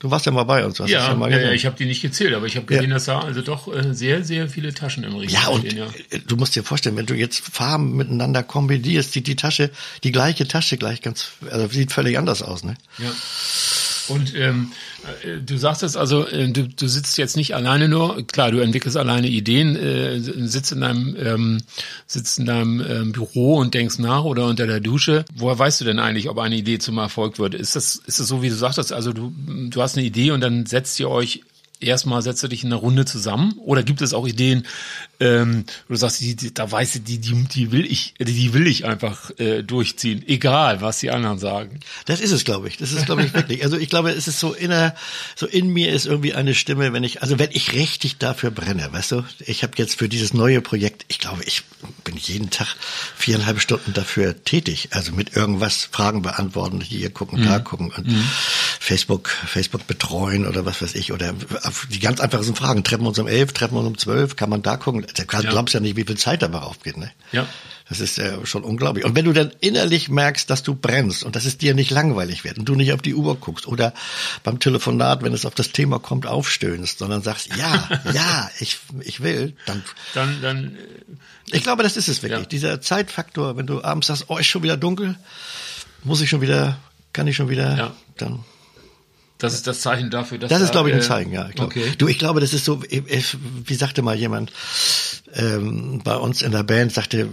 Du 0.00 0.10
warst 0.10 0.24
ja 0.24 0.32
mal 0.32 0.44
bei 0.44 0.64
uns. 0.64 0.78
ja, 0.78 0.86
ja, 0.86 1.14
mal 1.14 1.30
ja, 1.30 1.52
ich 1.52 1.66
habe 1.66 1.76
die 1.76 1.84
nicht 1.84 2.00
gezählt, 2.00 2.32
aber 2.32 2.46
ich 2.46 2.56
habe 2.56 2.64
gesehen, 2.64 2.88
ja. 2.88 2.94
dass 2.94 3.04
da 3.04 3.20
also 3.20 3.42
doch 3.42 3.68
äh, 3.68 3.92
sehr, 3.92 4.24
sehr 4.24 4.48
viele 4.48 4.72
Taschen 4.72 5.04
im 5.04 5.14
Regal 5.14 5.42
ja, 5.42 5.48
und 5.48 5.60
stehen. 5.60 5.76
Ja, 5.76 6.18
du 6.26 6.36
musst 6.36 6.56
dir 6.56 6.64
vorstellen, 6.64 6.96
wenn 6.96 7.04
du 7.04 7.12
jetzt 7.12 7.40
Farben 7.40 7.96
miteinander 7.96 8.42
kombinierst, 8.42 9.12
sieht 9.12 9.26
die 9.26 9.36
Tasche, 9.36 9.70
die 10.02 10.10
gleiche 10.10 10.48
Tasche 10.48 10.78
gleich 10.78 11.02
ganz, 11.02 11.32
also 11.50 11.68
sieht 11.68 11.92
völlig 11.92 12.16
anders 12.16 12.40
aus, 12.40 12.64
ne? 12.64 12.76
Ja. 12.96 13.12
Und 14.10 14.34
ähm, 14.36 14.72
äh, 15.24 15.38
du 15.38 15.56
sagst 15.56 15.82
es 15.82 15.96
also, 15.96 16.26
äh, 16.26 16.48
du, 16.48 16.68
du 16.68 16.88
sitzt 16.88 17.16
jetzt 17.18 17.36
nicht 17.36 17.54
alleine 17.54 17.88
nur, 17.88 18.26
klar, 18.26 18.50
du 18.50 18.58
entwickelst 18.58 18.96
alleine 18.96 19.28
Ideen, 19.28 19.76
äh, 19.76 20.20
sitzt 20.20 20.72
in 20.72 20.80
deinem, 20.80 21.16
ähm, 21.18 21.62
sitzt 22.06 22.38
in 22.38 22.46
deinem 22.46 22.80
ähm, 22.80 23.12
Büro 23.12 23.56
und 23.56 23.74
denkst 23.74 23.98
nach 23.98 24.24
oder 24.24 24.46
unter 24.46 24.66
der 24.66 24.80
Dusche. 24.80 25.24
Woher 25.34 25.58
weißt 25.58 25.80
du 25.80 25.84
denn 25.84 25.98
eigentlich, 25.98 26.28
ob 26.28 26.38
eine 26.38 26.56
Idee 26.56 26.78
zum 26.78 26.98
Erfolg 26.98 27.38
wird? 27.38 27.54
Ist 27.54 27.76
das, 27.76 27.96
ist 27.96 28.20
das 28.20 28.26
so, 28.26 28.42
wie 28.42 28.48
du 28.48 28.56
sagtest, 28.56 28.92
also 28.92 29.12
du, 29.12 29.32
du 29.46 29.82
hast 29.82 29.96
eine 29.96 30.06
Idee 30.06 30.32
und 30.32 30.40
dann 30.40 30.66
setzt 30.66 30.98
ihr 31.00 31.08
euch 31.08 31.42
erstmal 31.80 32.22
setzt 32.22 32.42
du 32.42 32.48
dich 32.48 32.62
in 32.64 32.72
einer 32.72 32.80
Runde 32.80 33.04
zusammen 33.04 33.54
oder 33.58 33.82
gibt 33.82 34.02
es 34.02 34.12
auch 34.12 34.26
Ideen, 34.26 34.66
ähm, 35.20 35.64
du 35.88 35.96
sagst, 35.96 36.20
die, 36.20 36.34
die, 36.34 36.52
da 36.54 36.70
weißt 36.70 36.96
du, 36.96 36.98
die, 37.00 37.18
die, 37.18 37.34
die 37.44 37.72
will 37.72 37.84
ich, 37.84 38.14
die, 38.18 38.24
die 38.24 38.54
will 38.54 38.66
ich 38.66 38.86
einfach 38.86 39.30
äh, 39.38 39.62
durchziehen, 39.62 40.24
egal 40.26 40.80
was 40.80 41.00
die 41.00 41.10
anderen 41.10 41.38
sagen. 41.38 41.80
Das 42.06 42.20
ist 42.20 42.32
es, 42.32 42.44
glaube 42.44 42.68
ich. 42.68 42.78
Das 42.78 42.92
ist, 42.92 43.06
glaube 43.06 43.24
ich, 43.24 43.34
wirklich. 43.34 43.62
Also 43.62 43.76
ich 43.76 43.90
glaube, 43.90 44.10
es 44.12 44.28
ist 44.28 44.40
so 44.40 44.52
inner, 44.52 44.94
so 45.36 45.46
in 45.46 45.68
mir 45.68 45.92
ist 45.92 46.06
irgendwie 46.06 46.34
eine 46.34 46.54
Stimme, 46.54 46.92
wenn 46.92 47.04
ich, 47.04 47.22
also 47.22 47.38
wenn 47.38 47.50
ich 47.52 47.72
richtig 47.74 48.18
dafür 48.18 48.50
brenne, 48.50 48.88
weißt 48.90 49.12
du, 49.12 49.24
ich 49.40 49.62
habe 49.62 49.72
jetzt 49.76 49.98
für 49.98 50.08
dieses 50.08 50.32
neue 50.32 50.60
Projekt, 50.60 51.04
ich 51.08 51.18
glaube, 51.18 51.44
ich 51.44 51.64
bin 52.04 52.16
jeden 52.16 52.50
Tag 52.50 52.68
viereinhalb 53.16 53.60
Stunden 53.60 53.92
dafür 53.92 54.42
tätig, 54.44 54.88
also 54.92 55.12
mit 55.12 55.36
irgendwas 55.36 55.88
Fragen 55.90 56.22
beantworten, 56.22 56.80
hier 56.80 57.10
gucken, 57.10 57.40
mhm. 57.40 57.44
da 57.44 57.58
gucken 57.58 57.90
und 57.90 58.06
mhm. 58.06 58.24
Facebook, 58.78 59.28
Facebook 59.28 59.86
betreuen 59.86 60.46
oder 60.46 60.64
was 60.64 60.80
weiß 60.80 60.94
ich 60.94 61.12
oder 61.12 61.34
die 61.90 62.00
ganz 62.00 62.20
einfachen 62.20 62.54
Fragen. 62.54 62.84
Treffen 62.84 63.04
wir 63.04 63.08
uns 63.08 63.18
um 63.18 63.28
elf, 63.28 63.52
treffen 63.52 63.74
wir 63.74 63.80
uns 63.80 63.88
um 63.88 63.98
zwölf, 63.98 64.36
kann 64.36 64.50
man 64.50 64.62
da 64.62 64.76
gucken? 64.76 65.06
Du 65.14 65.24
glaubst 65.24 65.74
ja 65.74 65.80
nicht, 65.80 65.96
wie 65.96 66.04
viel 66.04 66.16
Zeit 66.16 66.42
dabei 66.42 66.60
aufgeht, 66.60 66.96
ne? 66.96 67.10
Ja. 67.32 67.46
Das 67.90 67.98
ist 67.98 68.18
äh, 68.18 68.46
schon 68.46 68.62
unglaublich. 68.62 69.04
Und 69.04 69.16
wenn 69.16 69.24
du 69.24 69.32
dann 69.32 69.50
innerlich 69.60 70.08
merkst, 70.08 70.48
dass 70.48 70.62
du 70.62 70.76
brennst 70.76 71.24
und 71.24 71.34
dass 71.34 71.44
es 71.44 71.58
dir 71.58 71.74
nicht 71.74 71.90
langweilig 71.90 72.44
wird 72.44 72.56
und 72.56 72.68
du 72.68 72.76
nicht 72.76 72.92
auf 72.92 73.02
die 73.02 73.16
Uhr 73.16 73.34
guckst 73.34 73.66
oder 73.66 73.92
beim 74.44 74.60
Telefonat, 74.60 75.24
wenn 75.24 75.34
es 75.34 75.44
auf 75.44 75.56
das 75.56 75.72
Thema 75.72 75.98
kommt, 75.98 76.24
aufstöhnst, 76.24 77.00
sondern 77.00 77.22
sagst, 77.22 77.48
ja, 77.56 77.88
ja, 78.14 78.48
ich, 78.60 78.78
ich 79.00 79.22
will, 79.22 79.54
dann, 79.66 79.82
dann, 80.14 80.40
dann, 80.40 80.76
äh, 80.76 81.56
ich 81.56 81.64
glaube, 81.64 81.82
das 81.82 81.96
ist 81.96 82.06
es 82.06 82.22
wirklich. 82.22 82.42
Ja. 82.42 82.46
Dieser 82.46 82.80
Zeitfaktor, 82.80 83.56
wenn 83.56 83.66
du 83.66 83.82
abends 83.82 84.06
sagst, 84.06 84.26
oh, 84.28 84.38
ist 84.38 84.46
schon 84.46 84.62
wieder 84.62 84.76
dunkel, 84.76 85.16
muss 86.04 86.20
ich 86.20 86.30
schon 86.30 86.40
wieder, 86.40 86.78
kann 87.12 87.26
ich 87.26 87.34
schon 87.34 87.48
wieder, 87.48 87.76
ja. 87.76 87.94
dann 88.16 88.44
das 89.42 89.54
ist 89.54 89.66
das 89.66 89.80
Zeichen 89.80 90.10
dafür, 90.10 90.38
dass. 90.38 90.50
Das 90.50 90.62
ist, 90.62 90.72
glaube 90.72 90.90
ich, 90.90 90.94
ein 90.94 91.00
äh, 91.00 91.04
Zeichen, 91.04 91.32
ja. 91.32 91.48
Ich 91.48 91.54
glaub. 91.54 91.68
Okay. 91.68 91.92
Du, 91.98 92.08
ich 92.08 92.18
glaube, 92.18 92.40
das 92.40 92.52
ist 92.52 92.64
so, 92.64 92.82
wie 92.82 93.74
sagte 93.74 94.02
mal 94.02 94.16
jemand 94.16 94.52
ähm, 95.34 96.00
bei 96.04 96.16
uns 96.16 96.42
in 96.42 96.52
der 96.52 96.62
Band, 96.62 96.92
sagte, 96.92 97.28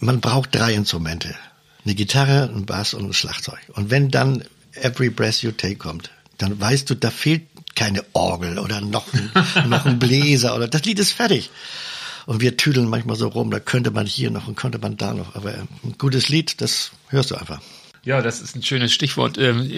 man 0.00 0.20
braucht 0.20 0.54
drei 0.54 0.74
Instrumente. 0.74 1.34
Eine 1.84 1.94
Gitarre, 1.94 2.50
ein 2.54 2.66
Bass 2.66 2.94
und 2.94 3.06
ein 3.06 3.12
Schlagzeug. 3.12 3.58
Und 3.74 3.90
wenn 3.90 4.10
dann 4.10 4.44
Every 4.74 5.10
Breath 5.10 5.42
You 5.42 5.52
Take 5.52 5.76
kommt, 5.76 6.10
dann 6.38 6.60
weißt 6.60 6.88
du, 6.90 6.94
da 6.94 7.10
fehlt 7.10 7.42
keine 7.74 8.04
Orgel 8.12 8.58
oder 8.58 8.80
noch 8.80 9.06
ein, 9.12 9.30
noch 9.68 9.86
ein 9.86 9.98
Bläser 9.98 10.54
oder 10.54 10.68
das 10.68 10.84
Lied 10.84 10.98
ist 10.98 11.12
fertig. 11.12 11.50
Und 12.26 12.40
wir 12.40 12.56
tüdeln 12.56 12.88
manchmal 12.88 13.16
so 13.16 13.28
rum, 13.28 13.50
da 13.50 13.58
könnte 13.58 13.90
man 13.90 14.06
hier 14.06 14.30
noch 14.30 14.46
und 14.46 14.54
könnte 14.54 14.78
man 14.78 14.96
da 14.96 15.12
noch. 15.12 15.34
Aber 15.34 15.50
ein 15.50 15.94
gutes 15.98 16.28
Lied, 16.28 16.60
das 16.60 16.92
hörst 17.08 17.30
du 17.30 17.34
einfach. 17.34 17.60
Ja, 18.04 18.20
das 18.20 18.40
ist 18.40 18.56
ein 18.56 18.64
schönes 18.64 18.92
Stichwort, 18.92 19.38
ähm, 19.38 19.70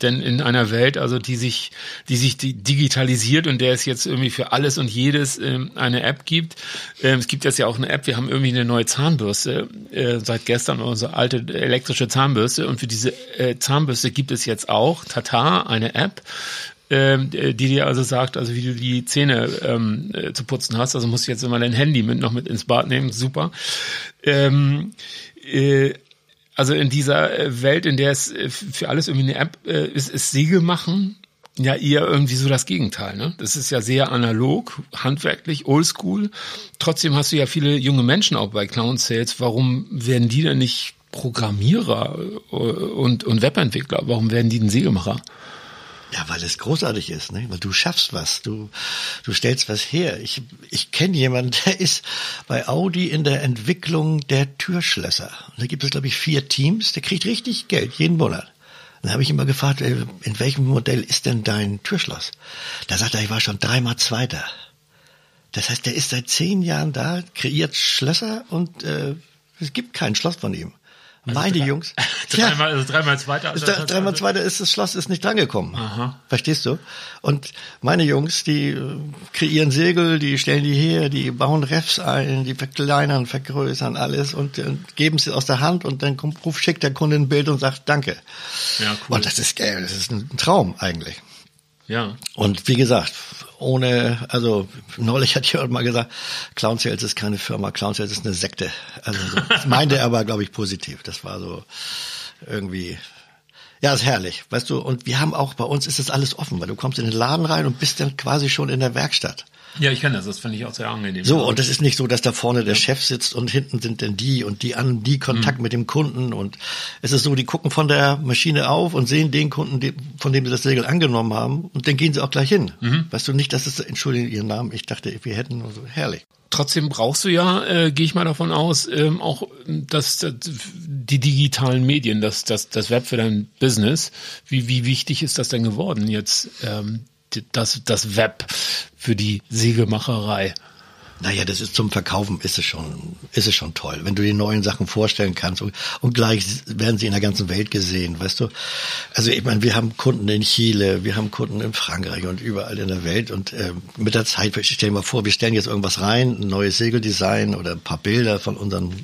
denn 0.00 0.22
in 0.22 0.40
einer 0.40 0.70
Welt, 0.70 0.96
also 0.96 1.18
die 1.18 1.36
sich, 1.36 1.70
die 2.08 2.16
sich 2.16 2.38
digitalisiert 2.38 3.46
und 3.46 3.60
der 3.60 3.74
es 3.74 3.84
jetzt 3.84 4.06
irgendwie 4.06 4.30
für 4.30 4.52
alles 4.52 4.78
und 4.78 4.88
jedes 4.88 5.38
ähm, 5.38 5.72
eine 5.74 6.02
App 6.02 6.24
gibt. 6.24 6.56
Ähm, 7.02 7.18
es 7.18 7.26
gibt 7.26 7.44
jetzt 7.44 7.58
ja 7.58 7.66
auch 7.66 7.76
eine 7.76 7.90
App. 7.90 8.06
Wir 8.06 8.16
haben 8.16 8.30
irgendwie 8.30 8.48
eine 8.48 8.64
neue 8.64 8.86
Zahnbürste 8.86 9.68
äh, 9.90 10.18
seit 10.18 10.46
gestern 10.46 10.80
unsere 10.80 11.12
alte 11.12 11.44
elektrische 11.46 12.08
Zahnbürste 12.08 12.66
und 12.66 12.80
für 12.80 12.86
diese 12.86 13.12
äh, 13.38 13.58
Zahnbürste 13.58 14.12
gibt 14.12 14.30
es 14.30 14.46
jetzt 14.46 14.70
auch 14.70 15.04
Tata 15.04 15.64
eine 15.64 15.94
App, 15.94 16.22
ähm, 16.88 17.28
die 17.28 17.52
dir 17.52 17.86
also 17.86 18.02
sagt, 18.02 18.38
also 18.38 18.54
wie 18.54 18.62
du 18.62 18.74
die 18.74 19.04
Zähne 19.04 19.44
ähm, 19.62 20.10
äh, 20.14 20.32
zu 20.32 20.44
putzen 20.44 20.78
hast. 20.78 20.94
Also 20.94 21.06
musst 21.06 21.26
du 21.26 21.32
jetzt 21.32 21.44
immer 21.44 21.58
dein 21.58 21.74
Handy 21.74 22.02
mit 22.02 22.18
noch 22.18 22.32
mit 22.32 22.48
ins 22.48 22.64
Bad 22.64 22.88
nehmen. 22.88 23.12
Super. 23.12 23.50
Ähm, 24.22 24.92
äh, 25.44 25.92
also 26.58 26.74
in 26.74 26.90
dieser 26.90 27.38
äh, 27.38 27.62
Welt, 27.62 27.86
in 27.86 27.96
der 27.96 28.10
es 28.10 28.32
äh, 28.32 28.50
für 28.50 28.88
alles 28.88 29.06
irgendwie 29.06 29.30
eine 29.30 29.38
App 29.38 29.58
äh, 29.64 29.86
ist, 29.86 30.10
ist 30.10 30.32
Siegel 30.32 30.60
machen 30.60 31.16
ja 31.56 31.74
eher 31.74 32.02
irgendwie 32.02 32.34
so 32.34 32.48
das 32.48 32.66
Gegenteil. 32.66 33.16
Ne? 33.16 33.34
Das 33.38 33.56
ist 33.56 33.70
ja 33.70 33.80
sehr 33.80 34.10
analog, 34.12 34.80
handwerklich, 34.94 35.66
oldschool. 35.66 36.30
Trotzdem 36.78 37.14
hast 37.14 37.32
du 37.32 37.36
ja 37.36 37.46
viele 37.46 37.76
junge 37.76 38.02
Menschen 38.02 38.36
auch 38.36 38.50
bei 38.50 38.66
Clown 38.66 38.96
Sales. 38.96 39.40
Warum 39.40 39.86
werden 39.90 40.28
die 40.28 40.42
denn 40.42 40.58
nicht 40.58 40.94
Programmierer 41.10 42.18
und, 42.50 43.24
und 43.24 43.42
Webentwickler? 43.42 44.02
Warum 44.06 44.30
werden 44.30 44.50
die 44.50 44.60
denn 44.60 44.68
Segelmacher? 44.68 45.20
Ja, 46.12 46.24
weil 46.28 46.42
es 46.42 46.56
großartig 46.56 47.10
ist, 47.10 47.32
ne? 47.32 47.46
weil 47.48 47.58
du 47.58 47.72
schaffst 47.72 48.14
was, 48.14 48.40
du, 48.40 48.70
du 49.24 49.32
stellst 49.34 49.68
was 49.68 49.82
her. 49.82 50.18
Ich, 50.20 50.40
ich 50.70 50.90
kenne 50.90 51.16
jemanden, 51.16 51.50
der 51.66 51.80
ist 51.80 52.02
bei 52.46 52.66
Audi 52.66 53.08
in 53.08 53.24
der 53.24 53.42
Entwicklung 53.42 54.20
der 54.22 54.56
Türschlösser. 54.56 55.30
Und 55.48 55.60
da 55.62 55.66
gibt 55.66 55.84
es, 55.84 55.90
glaube 55.90 56.06
ich, 56.06 56.16
vier 56.16 56.48
Teams, 56.48 56.92
der 56.92 57.02
kriegt 57.02 57.26
richtig 57.26 57.68
Geld, 57.68 57.94
jeden 57.94 58.16
Monat. 58.16 58.50
Dann 59.02 59.12
habe 59.12 59.22
ich 59.22 59.30
immer 59.30 59.44
gefragt, 59.44 59.80
äh, 59.80 60.06
in 60.22 60.40
welchem 60.40 60.66
Modell 60.66 61.02
ist 61.02 61.26
denn 61.26 61.44
dein 61.44 61.82
Türschloss? 61.82 62.32
Da 62.86 62.96
sagt 62.96 63.14
er, 63.14 63.22
ich 63.22 63.30
war 63.30 63.40
schon 63.40 63.58
dreimal 63.58 63.96
Zweiter. 63.96 64.44
Das 65.52 65.70
heißt, 65.70 65.86
der 65.86 65.94
ist 65.94 66.10
seit 66.10 66.28
zehn 66.28 66.62
Jahren 66.62 66.92
da, 66.92 67.22
kreiert 67.34 67.76
Schlösser 67.76 68.44
und 68.50 68.82
äh, 68.82 69.14
es 69.60 69.72
gibt 69.72 69.94
kein 69.94 70.14
Schloss 70.14 70.36
von 70.36 70.54
ihm. 70.54 70.72
Also 71.28 71.40
Meine 71.40 71.58
drei, 71.58 71.66
Jungs. 71.66 71.94
Dreimal, 72.30 72.72
also 72.72 72.90
dreimal 72.90 73.18
zweiter. 73.18 73.50
Also 73.50 73.66
dreimal 73.66 74.08
also 74.08 74.12
zweiter 74.12 74.42
ist 74.42 74.60
das 74.60 74.70
Schloss 74.70 74.94
ist 74.94 75.08
nicht 75.08 75.24
drangekommen. 75.24 75.74
Aha. 75.74 76.20
Verstehst 76.28 76.66
du? 76.66 76.78
Und 77.20 77.52
meine 77.80 78.02
Jungs, 78.02 78.44
die 78.44 78.70
äh, 78.70 78.98
kreieren 79.32 79.70
Segel, 79.70 80.18
die 80.18 80.38
stellen 80.38 80.62
die 80.62 80.74
her, 80.74 81.08
die 81.08 81.30
bauen 81.30 81.64
Refs 81.64 81.98
ein, 81.98 82.44
die 82.44 82.54
verkleinern, 82.54 83.26
vergrößern 83.26 83.96
alles 83.96 84.34
und, 84.34 84.58
und 84.58 84.80
äh, 84.90 84.92
geben 84.96 85.18
sie 85.18 85.32
aus 85.32 85.46
der 85.46 85.60
Hand 85.60 85.84
und 85.84 86.02
dann 86.02 86.16
kommt, 86.16 86.38
schickt 86.56 86.82
der 86.82 86.92
Kunde 86.92 87.16
ein 87.16 87.28
Bild 87.28 87.48
und 87.48 87.58
sagt 87.58 87.88
Danke. 87.88 88.16
Ja, 88.78 88.96
cool. 89.08 89.16
Und 89.16 89.26
das 89.26 89.38
ist 89.38 89.56
geil, 89.56 89.82
das 89.82 89.92
ist 89.92 90.10
ein 90.10 90.28
Traum 90.36 90.74
eigentlich. 90.78 91.22
Ja. 91.88 92.16
Und 92.34 92.68
wie 92.68 92.74
gesagt, 92.74 93.14
ohne, 93.58 94.18
also 94.28 94.68
neulich 94.98 95.34
hat 95.36 95.50
jemand 95.50 95.72
mal 95.72 95.82
gesagt, 95.82 96.12
Clown 96.54 96.78
Sales 96.78 97.02
ist 97.02 97.16
keine 97.16 97.38
Firma, 97.38 97.70
Clown 97.70 97.94
Sales 97.94 98.12
ist 98.12 98.24
eine 98.24 98.34
Sekte. 98.34 98.70
Also 99.02 99.18
so, 99.26 99.40
das 99.48 99.66
meinte 99.66 99.96
er 99.96 100.04
aber, 100.04 100.24
glaube 100.24 100.42
ich, 100.42 100.52
positiv. 100.52 101.02
Das 101.02 101.24
war 101.24 101.40
so 101.40 101.64
irgendwie, 102.46 102.98
ja, 103.80 103.94
ist 103.94 104.04
herrlich, 104.04 104.44
weißt 104.50 104.68
du. 104.68 104.78
Und 104.78 105.06
wir 105.06 105.18
haben 105.18 105.34
auch, 105.34 105.54
bei 105.54 105.64
uns 105.64 105.86
ist 105.86 105.98
das 105.98 106.10
alles 106.10 106.38
offen, 106.38 106.60
weil 106.60 106.68
du 106.68 106.76
kommst 106.76 106.98
in 106.98 107.06
den 107.06 107.14
Laden 107.14 107.46
rein 107.46 107.64
und 107.64 107.78
bist 107.78 108.00
dann 108.00 108.16
quasi 108.16 108.50
schon 108.50 108.68
in 108.68 108.80
der 108.80 108.94
Werkstatt. 108.94 109.46
Ja, 109.78 109.92
ich 109.92 110.00
kenne 110.00 110.16
das, 110.16 110.24
das 110.24 110.38
finde 110.38 110.56
ich 110.56 110.64
auch 110.64 110.74
sehr 110.74 110.88
angenehm. 110.88 111.24
So, 111.24 111.46
und 111.46 111.58
das 111.58 111.68
ist 111.68 111.82
nicht 111.82 111.96
so, 111.96 112.06
dass 112.06 112.22
da 112.22 112.32
vorne 112.32 112.64
der. 112.64 112.78
Chef 112.78 113.02
sitzt 113.04 113.34
und 113.34 113.50
hinten 113.50 113.80
sind 113.80 114.00
denn 114.00 114.16
die 114.16 114.44
und 114.44 114.62
die 114.62 114.74
an, 114.74 115.02
die 115.02 115.18
Kontakt 115.18 115.58
mhm. 115.58 115.62
mit 115.62 115.72
dem 115.72 115.86
Kunden 115.86 116.32
und 116.32 116.56
es 117.02 117.12
ist 117.12 117.24
so, 117.24 117.34
die 117.34 117.44
gucken 117.44 117.70
von 117.70 117.88
der 117.88 118.16
Maschine 118.16 118.70
auf 118.70 118.94
und 118.94 119.06
sehen 119.06 119.30
den 119.30 119.50
Kunden, 119.50 119.94
von 120.18 120.32
dem 120.32 120.44
sie 120.44 120.50
das 120.50 120.62
Segel 120.62 120.86
angenommen 120.86 121.34
haben 121.34 121.64
und 121.74 121.86
dann 121.86 121.96
gehen 121.96 122.14
sie 122.14 122.22
auch 122.22 122.30
gleich 122.30 122.48
hin. 122.48 122.72
Mhm. 122.80 123.06
Weißt 123.10 123.28
du 123.28 123.32
nicht, 123.32 123.52
dass 123.52 123.66
es, 123.66 123.80
entschuldigen 123.80 124.28
Ihren 124.28 124.46
Namen, 124.46 124.72
ich 124.72 124.86
dachte, 124.86 125.14
wir 125.22 125.34
hätten, 125.34 125.62
also 125.62 125.82
herrlich. 125.86 126.26
Trotzdem 126.50 126.88
brauchst 126.88 127.24
du 127.24 127.28
ja, 127.28 127.64
äh, 127.66 127.92
gehe 127.92 128.06
ich 128.06 128.14
mal 128.14 128.24
davon 128.24 128.52
aus, 128.52 128.88
ähm, 128.90 129.20
auch 129.20 129.42
dass, 129.66 130.16
dass 130.16 130.34
die 130.40 131.20
digitalen 131.20 131.84
Medien, 131.84 132.22
das, 132.22 132.44
das, 132.44 132.70
das 132.70 132.88
Web 132.88 133.06
für 133.06 133.18
dein 133.18 133.48
Business. 133.60 134.12
Wie, 134.46 134.66
wie 134.66 134.86
wichtig 134.86 135.22
ist 135.22 135.38
das 135.38 135.48
denn 135.48 135.62
geworden 135.62 136.08
jetzt? 136.08 136.48
Ähm, 136.62 137.04
das, 137.52 137.82
das 137.84 138.16
Web 138.16 138.44
für 138.96 139.16
die 139.16 139.42
Siegelmacherei? 139.48 140.54
Naja, 141.20 141.44
das 141.44 141.60
ist 141.60 141.74
zum 141.74 141.90
Verkaufen 141.90 142.38
ist 142.42 142.58
es 142.58 142.64
schon, 142.64 143.16
ist 143.32 143.48
es 143.48 143.54
schon 143.54 143.74
toll, 143.74 144.00
wenn 144.04 144.14
du 144.14 144.22
die 144.22 144.32
neuen 144.32 144.62
Sachen 144.62 144.86
vorstellen 144.86 145.34
kannst 145.34 145.62
und, 145.62 145.74
und 146.00 146.14
gleich 146.14 146.44
werden 146.66 146.96
sie 146.96 147.06
in 147.06 147.12
der 147.12 147.20
ganzen 147.20 147.48
Welt 147.48 147.72
gesehen, 147.72 148.20
weißt 148.20 148.38
du? 148.38 148.48
Also 149.14 149.30
ich 149.32 149.42
meine, 149.42 149.62
wir 149.62 149.74
haben 149.74 149.96
Kunden 149.96 150.28
in 150.28 150.42
Chile, 150.42 151.02
wir 151.02 151.16
haben 151.16 151.32
Kunden 151.32 151.60
in 151.60 151.72
Frankreich 151.72 152.24
und 152.24 152.40
überall 152.40 152.78
in 152.78 152.86
der 152.86 153.02
Welt 153.02 153.32
und 153.32 153.52
äh, 153.52 153.72
mit 153.96 154.14
der 154.14 154.26
Zeit, 154.26 154.56
stell 154.60 154.90
dir 154.90 154.94
mal 154.94 155.02
vor, 155.02 155.24
wir 155.24 155.32
stellen 155.32 155.54
jetzt 155.54 155.66
irgendwas 155.66 156.00
rein, 156.00 156.40
ein 156.40 156.46
neues 156.46 156.78
Segeldesign 156.78 157.56
oder 157.56 157.72
ein 157.72 157.80
paar 157.80 157.98
Bilder 157.98 158.38
von 158.38 158.56
unseren 158.56 158.94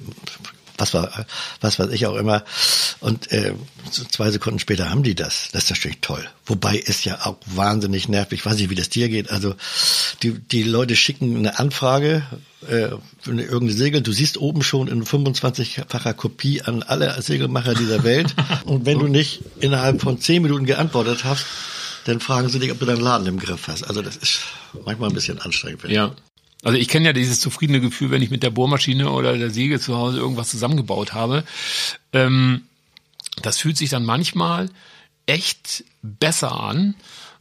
was 0.79 0.95
war, 0.95 1.27
was 1.61 1.79
weiß 1.79 1.91
ich 1.91 2.07
auch 2.07 2.17
immer. 2.17 2.45
Und 3.01 3.31
äh, 3.33 3.55
zwei 3.91 4.31
Sekunden 4.31 4.59
später 4.59 4.91
haben 4.91 5.03
die 5.03 5.15
das. 5.15 5.49
Das 5.53 5.65
ist 5.65 5.71
natürlich 5.71 5.99
toll. 6.01 6.25
Wobei 6.47 6.83
es 6.85 7.05
ja 7.05 7.25
auch 7.25 7.37
wahnsinnig 7.47 8.09
nervig, 8.09 8.41
ich 8.41 8.47
weiß 8.47 8.57
nicht, 8.57 8.71
wie 8.71 8.75
das 8.75 8.89
dir 8.89 9.09
geht. 9.09 9.31
Also 9.31 9.55
die, 10.23 10.33
die 10.33 10.63
Leute 10.63 10.97
schicken 10.97 11.37
eine 11.37 11.59
Anfrage 11.59 12.25
äh, 12.63 12.89
für 13.21 13.31
eine, 13.31 13.43
irgendeine 13.43 13.73
Segel. 13.73 14.01
Du 14.01 14.13
siehst 14.13 14.39
oben 14.39 14.63
schon 14.63 14.89
in 14.89 15.05
25-facher 15.05 16.15
Kopie 16.15 16.63
an 16.63 16.83
alle 16.83 17.21
Segelmacher 17.23 17.75
dieser 17.75 18.05
Welt. 18.05 18.35
Und 18.65 18.87
wenn 18.87 18.99
du 18.99 19.07
nicht 19.07 19.43
innerhalb 19.61 20.01
von 20.01 20.21
zehn 20.21 20.43
Minuten 20.43 20.67
geantwortet 20.67 21.25
hast, 21.25 21.47
dann 22.05 22.21
fragen 22.21 22.49
sie 22.49 22.59
dich, 22.59 22.71
ob 22.71 22.79
du 22.79 22.87
deinen 22.87 23.01
Laden 23.01 23.27
im 23.27 23.39
Griff 23.39 23.69
hast. 23.69 23.85
Also 23.85 24.03
das 24.03 24.17
ist 24.17 24.41
manchmal 24.85 25.11
ein 25.11 25.15
bisschen 25.15 25.41
anstrengend. 25.41 25.85
Ja, 25.85 26.15
also 26.65 26.79
ich 26.79 26.89
kenne 26.89 27.07
ja 27.07 27.13
dieses 27.13 27.41
zufriedene 27.41 27.81
Gefühl, 27.81 28.11
wenn 28.11 28.23
ich 28.23 28.31
mit 28.31 28.43
der 28.43 28.51
Bohrmaschine 28.51 29.11
oder 29.11 29.37
der 29.37 29.51
Säge 29.51 29.79
zu 29.79 29.97
Hause 29.97 30.19
irgendwas 30.19 30.49
zusammengebaut 30.49 31.13
habe. 31.13 31.45
Ähm, 32.13 32.63
das 33.43 33.59
fühlt 33.59 33.77
sich 33.77 33.91
dann 33.91 34.05
manchmal 34.05 34.71
echt 35.27 35.85
besser 36.03 36.59
an, 36.59 36.95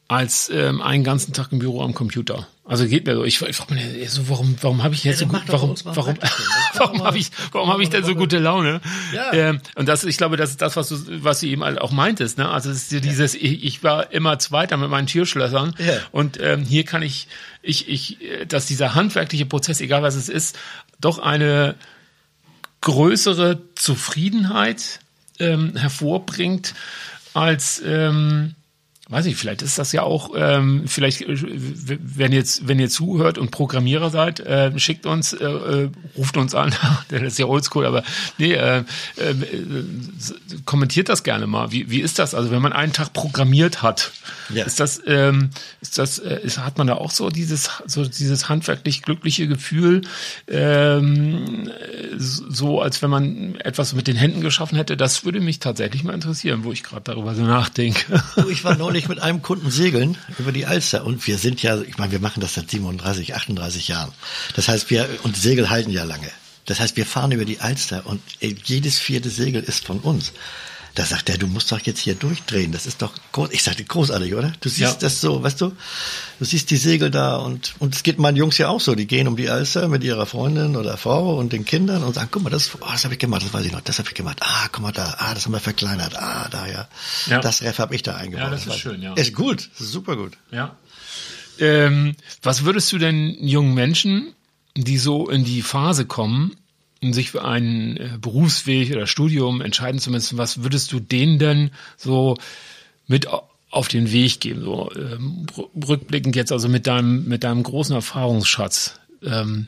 als 0.07 0.49
ähm, 0.49 0.81
einen 0.81 1.03
ganzen 1.03 1.33
Tag 1.33 1.51
im 1.51 1.59
Büro 1.59 1.81
am 1.81 1.93
Computer. 1.93 2.47
Also 2.65 2.87
geht 2.87 3.05
mir 3.05 3.15
so. 3.15 3.25
Ich, 3.25 3.41
ich 3.41 3.55
frage 3.57 3.73
mich 3.73 4.09
so, 4.09 4.29
warum, 4.29 4.55
warum 4.61 4.83
habe 4.83 4.93
ich 4.95 5.03
jetzt 5.03 5.19
ja, 5.19 5.27
so 5.27 5.33
gut, 5.33 5.43
warum, 5.47 5.75
warum, 5.83 6.15
warum 6.75 7.03
habe 7.03 7.17
ich, 7.17 7.29
warum 7.51 7.69
habe 7.69 7.83
ich 7.83 7.89
denn 7.89 8.05
so 8.05 8.15
gute 8.15 8.39
Laune? 8.39 8.79
Ja. 9.13 9.33
Ähm, 9.33 9.59
und 9.75 9.89
das, 9.89 10.05
ich 10.05 10.17
glaube, 10.17 10.37
das 10.37 10.51
ist 10.51 10.61
das, 10.61 10.77
was 10.77 10.87
du, 10.87 11.23
was 11.23 11.41
du 11.41 11.47
eben 11.47 11.61
auch 11.61 11.91
meintest. 11.91 12.37
Ne? 12.37 12.47
Also 12.47 12.69
es 12.69 12.91
ist 12.91 13.03
dieses, 13.03 13.35
ich, 13.35 13.65
ich 13.65 13.83
war 13.83 14.13
immer 14.13 14.39
Zweiter 14.39 14.77
mit 14.77 14.89
meinen 14.89 15.07
Türschlössern 15.07 15.75
ja. 15.77 15.93
und 16.11 16.39
ähm, 16.39 16.63
hier 16.63 16.85
kann 16.85 17.01
ich, 17.01 17.27
ich, 17.61 17.89
ich, 17.89 18.17
dass 18.47 18.65
dieser 18.65 18.95
handwerkliche 18.95 19.45
Prozess, 19.45 19.81
egal 19.81 20.01
was 20.01 20.15
es 20.15 20.29
ist, 20.29 20.57
doch 21.01 21.19
eine 21.19 21.75
größere 22.79 23.61
Zufriedenheit 23.75 24.99
ähm, 25.39 25.75
hervorbringt 25.75 26.75
als 27.33 27.81
ähm, 27.85 28.55
weiß 29.13 29.27
ich, 29.27 29.35
vielleicht 29.35 29.61
ist 29.61 29.77
das 29.77 29.91
ja 29.91 30.01
auch, 30.01 30.31
ähm, 30.35 30.83
vielleicht, 30.87 31.21
äh, 31.21 31.97
wenn 32.01 32.31
jetzt, 32.31 32.67
wenn 32.67 32.79
ihr 32.79 32.89
zuhört 32.89 33.37
und 33.37 33.51
Programmierer 33.51 34.09
seid, 34.09 34.39
äh, 34.39 34.77
schickt 34.79 35.05
uns, 35.05 35.33
äh, 35.33 35.45
äh, 35.45 35.89
ruft 36.17 36.35
uns 36.35 36.55
an, 36.55 36.73
das 37.09 37.21
ist 37.21 37.39
ja 37.39 37.45
oldschool, 37.45 37.85
aber 37.85 38.03
nee, 38.37 38.53
äh, 38.53 38.79
äh, 38.79 38.83
kommentiert 40.65 41.09
das 41.09 41.23
gerne 41.23 41.45
mal. 41.45 41.71
Wie, 41.71 41.89
wie 41.89 42.01
ist 42.01 42.17
das? 42.17 42.33
Also 42.33 42.49
wenn 42.51 42.61
man 42.61 42.73
einen 42.73 42.91
Tag 42.91 43.13
programmiert 43.13 43.83
hat, 43.83 44.11
ja. 44.53 44.65
ist 44.65 44.79
das, 44.79 45.01
ähm, 45.05 45.51
ist 45.81 45.97
das, 45.97 46.17
äh, 46.19 46.39
ist, 46.41 46.57
hat 46.57 46.77
man 46.79 46.87
da 46.87 46.95
auch 46.95 47.11
so 47.11 47.29
dieses, 47.29 47.69
so 47.85 48.05
dieses 48.05 48.49
handwerklich 48.49 49.03
glückliche 49.03 49.47
Gefühl, 49.47 50.01
ähm, 50.47 51.69
so 52.17 52.81
als 52.81 53.01
wenn 53.01 53.09
man 53.09 53.55
etwas 53.55 53.93
mit 53.93 54.07
den 54.07 54.15
Händen 54.15 54.41
geschaffen 54.41 54.75
hätte? 54.75 54.97
Das 54.97 55.23
würde 55.23 55.39
mich 55.39 55.59
tatsächlich 55.59 56.03
mal 56.03 56.13
interessieren, 56.13 56.63
wo 56.63 56.71
ich 56.71 56.81
gerade 56.81 57.03
darüber 57.03 57.35
so 57.35 57.43
nachdenke. 57.43 58.23
Ich 58.49 58.63
war 58.63 58.75
neulich 58.75 59.02
mit 59.07 59.19
einem 59.19 59.41
Kunden 59.41 59.71
segeln 59.71 60.17
über 60.39 60.51
die 60.51 60.65
Alster 60.65 61.05
und 61.05 61.25
wir 61.27 61.37
sind 61.37 61.61
ja, 61.61 61.81
ich 61.81 61.97
meine, 61.97 62.11
wir 62.11 62.19
machen 62.19 62.41
das 62.41 62.53
seit 62.55 62.69
37, 62.69 63.35
38 63.35 63.87
Jahren. 63.87 64.11
Das 64.55 64.67
heißt, 64.67 64.89
wir, 64.89 65.07
und 65.23 65.37
Segel 65.37 65.69
halten 65.69 65.91
ja 65.91 66.03
lange. 66.03 66.29
Das 66.65 66.79
heißt, 66.79 66.95
wir 66.95 67.05
fahren 67.05 67.31
über 67.31 67.45
die 67.45 67.59
Alster 67.59 68.05
und 68.05 68.21
jedes 68.39 68.99
vierte 68.99 69.29
Segel 69.29 69.61
ist 69.61 69.85
von 69.85 69.99
uns. 69.99 70.31
Da 70.95 71.05
sagt 71.05 71.29
er, 71.29 71.39
du 71.39 71.47
musst 71.47 71.71
doch 71.71 71.79
jetzt 71.79 71.99
hier 71.99 72.13
durchdrehen. 72.13 72.71
Das 72.71 72.85
ist 72.85 73.01
doch 73.01 73.13
groß. 73.31 73.49
Ich 73.51 73.63
sagte, 73.63 73.83
großartig, 73.83 74.35
oder? 74.35 74.53
Du 74.61 74.69
siehst 74.69 74.79
ja. 74.81 74.99
das 74.99 75.21
so, 75.21 75.41
weißt 75.41 75.59
du? 75.61 75.71
Du 76.37 76.45
siehst 76.45 76.69
die 76.69 76.77
Segel 76.77 77.09
da 77.09 77.37
und, 77.37 77.73
und 77.79 77.95
es 77.95 78.03
geht 78.03 78.19
meinen 78.19 78.35
Jungs 78.37 78.59
ja 78.59 78.69
auch 78.69 78.79
so. 78.79 78.93
Die 78.93 79.07
gehen 79.07 79.27
um 79.27 79.35
die 79.35 79.49
Alster 79.49 79.87
mit 79.87 80.03
ihrer 80.03 80.27
Freundin 80.27 80.75
oder 80.75 80.95
Frau 80.97 81.39
und 81.39 81.51
den 81.51 81.65
Kindern 81.65 82.03
und 82.03 82.13
sagen, 82.13 82.29
guck 82.31 82.43
mal, 82.43 82.51
das, 82.51 82.75
oh, 82.75 82.85
das 82.91 83.05
habe 83.05 83.15
ich 83.15 83.19
gemacht, 83.19 83.43
das 83.43 83.53
weiß 83.53 83.65
ich 83.65 83.71
noch, 83.71 83.81
das 83.81 83.97
habe 83.97 84.09
ich 84.09 84.15
gemacht. 84.15 84.37
Ah, 84.41 84.67
guck 84.71 84.83
mal 84.83 84.91
da, 84.91 85.15
ah, 85.17 85.33
das 85.33 85.45
haben 85.45 85.53
wir 85.53 85.59
verkleinert. 85.59 86.15
Ah, 86.15 86.47
da 86.51 86.67
ja. 86.67 86.87
ja. 87.25 87.39
Das 87.39 87.63
Ref 87.63 87.79
habe 87.79 87.95
ich 87.95 88.03
da 88.03 88.15
eingebaut. 88.15 88.45
Ja, 88.45 88.49
das, 88.51 88.65
das 88.65 88.75
ist 88.75 88.81
schön, 88.81 89.01
ja. 89.01 89.13
Ist 89.13 89.33
gut, 89.33 89.71
das 89.73 89.81
ist 89.81 89.91
super 89.91 90.15
gut. 90.15 90.33
Ja. 90.51 90.75
Ähm, 91.57 92.15
was 92.43 92.65
würdest 92.65 92.91
du 92.91 92.99
denn 92.99 93.35
jungen 93.39 93.73
Menschen, 93.73 94.33
die 94.75 94.99
so 94.99 95.27
in 95.29 95.43
die 95.43 95.63
Phase 95.63 96.05
kommen, 96.05 96.55
sich 97.11 97.31
für 97.31 97.43
einen 97.43 97.97
äh, 97.97 98.09
Berufsweg 98.21 98.91
oder 98.91 99.07
Studium 99.07 99.59
entscheiden 99.59 99.99
zu 99.99 100.11
müssen, 100.11 100.37
was 100.37 100.63
würdest 100.63 100.91
du 100.93 100.99
denen 100.99 101.39
denn 101.39 101.71
so 101.97 102.37
mit 103.07 103.27
auf 103.71 103.87
den 103.87 104.11
Weg 104.11 104.39
geben? 104.39 104.61
So 104.61 104.91
ähm, 104.95 105.47
rückblickend 105.87 106.35
jetzt 106.35 106.51
also 106.51 106.69
mit 106.69 106.87
deinem 106.87 107.27
mit 107.27 107.43
deinem 107.43 107.63
großen 107.63 107.95
Erfahrungsschatz. 107.95 108.99
Ähm, 109.23 109.67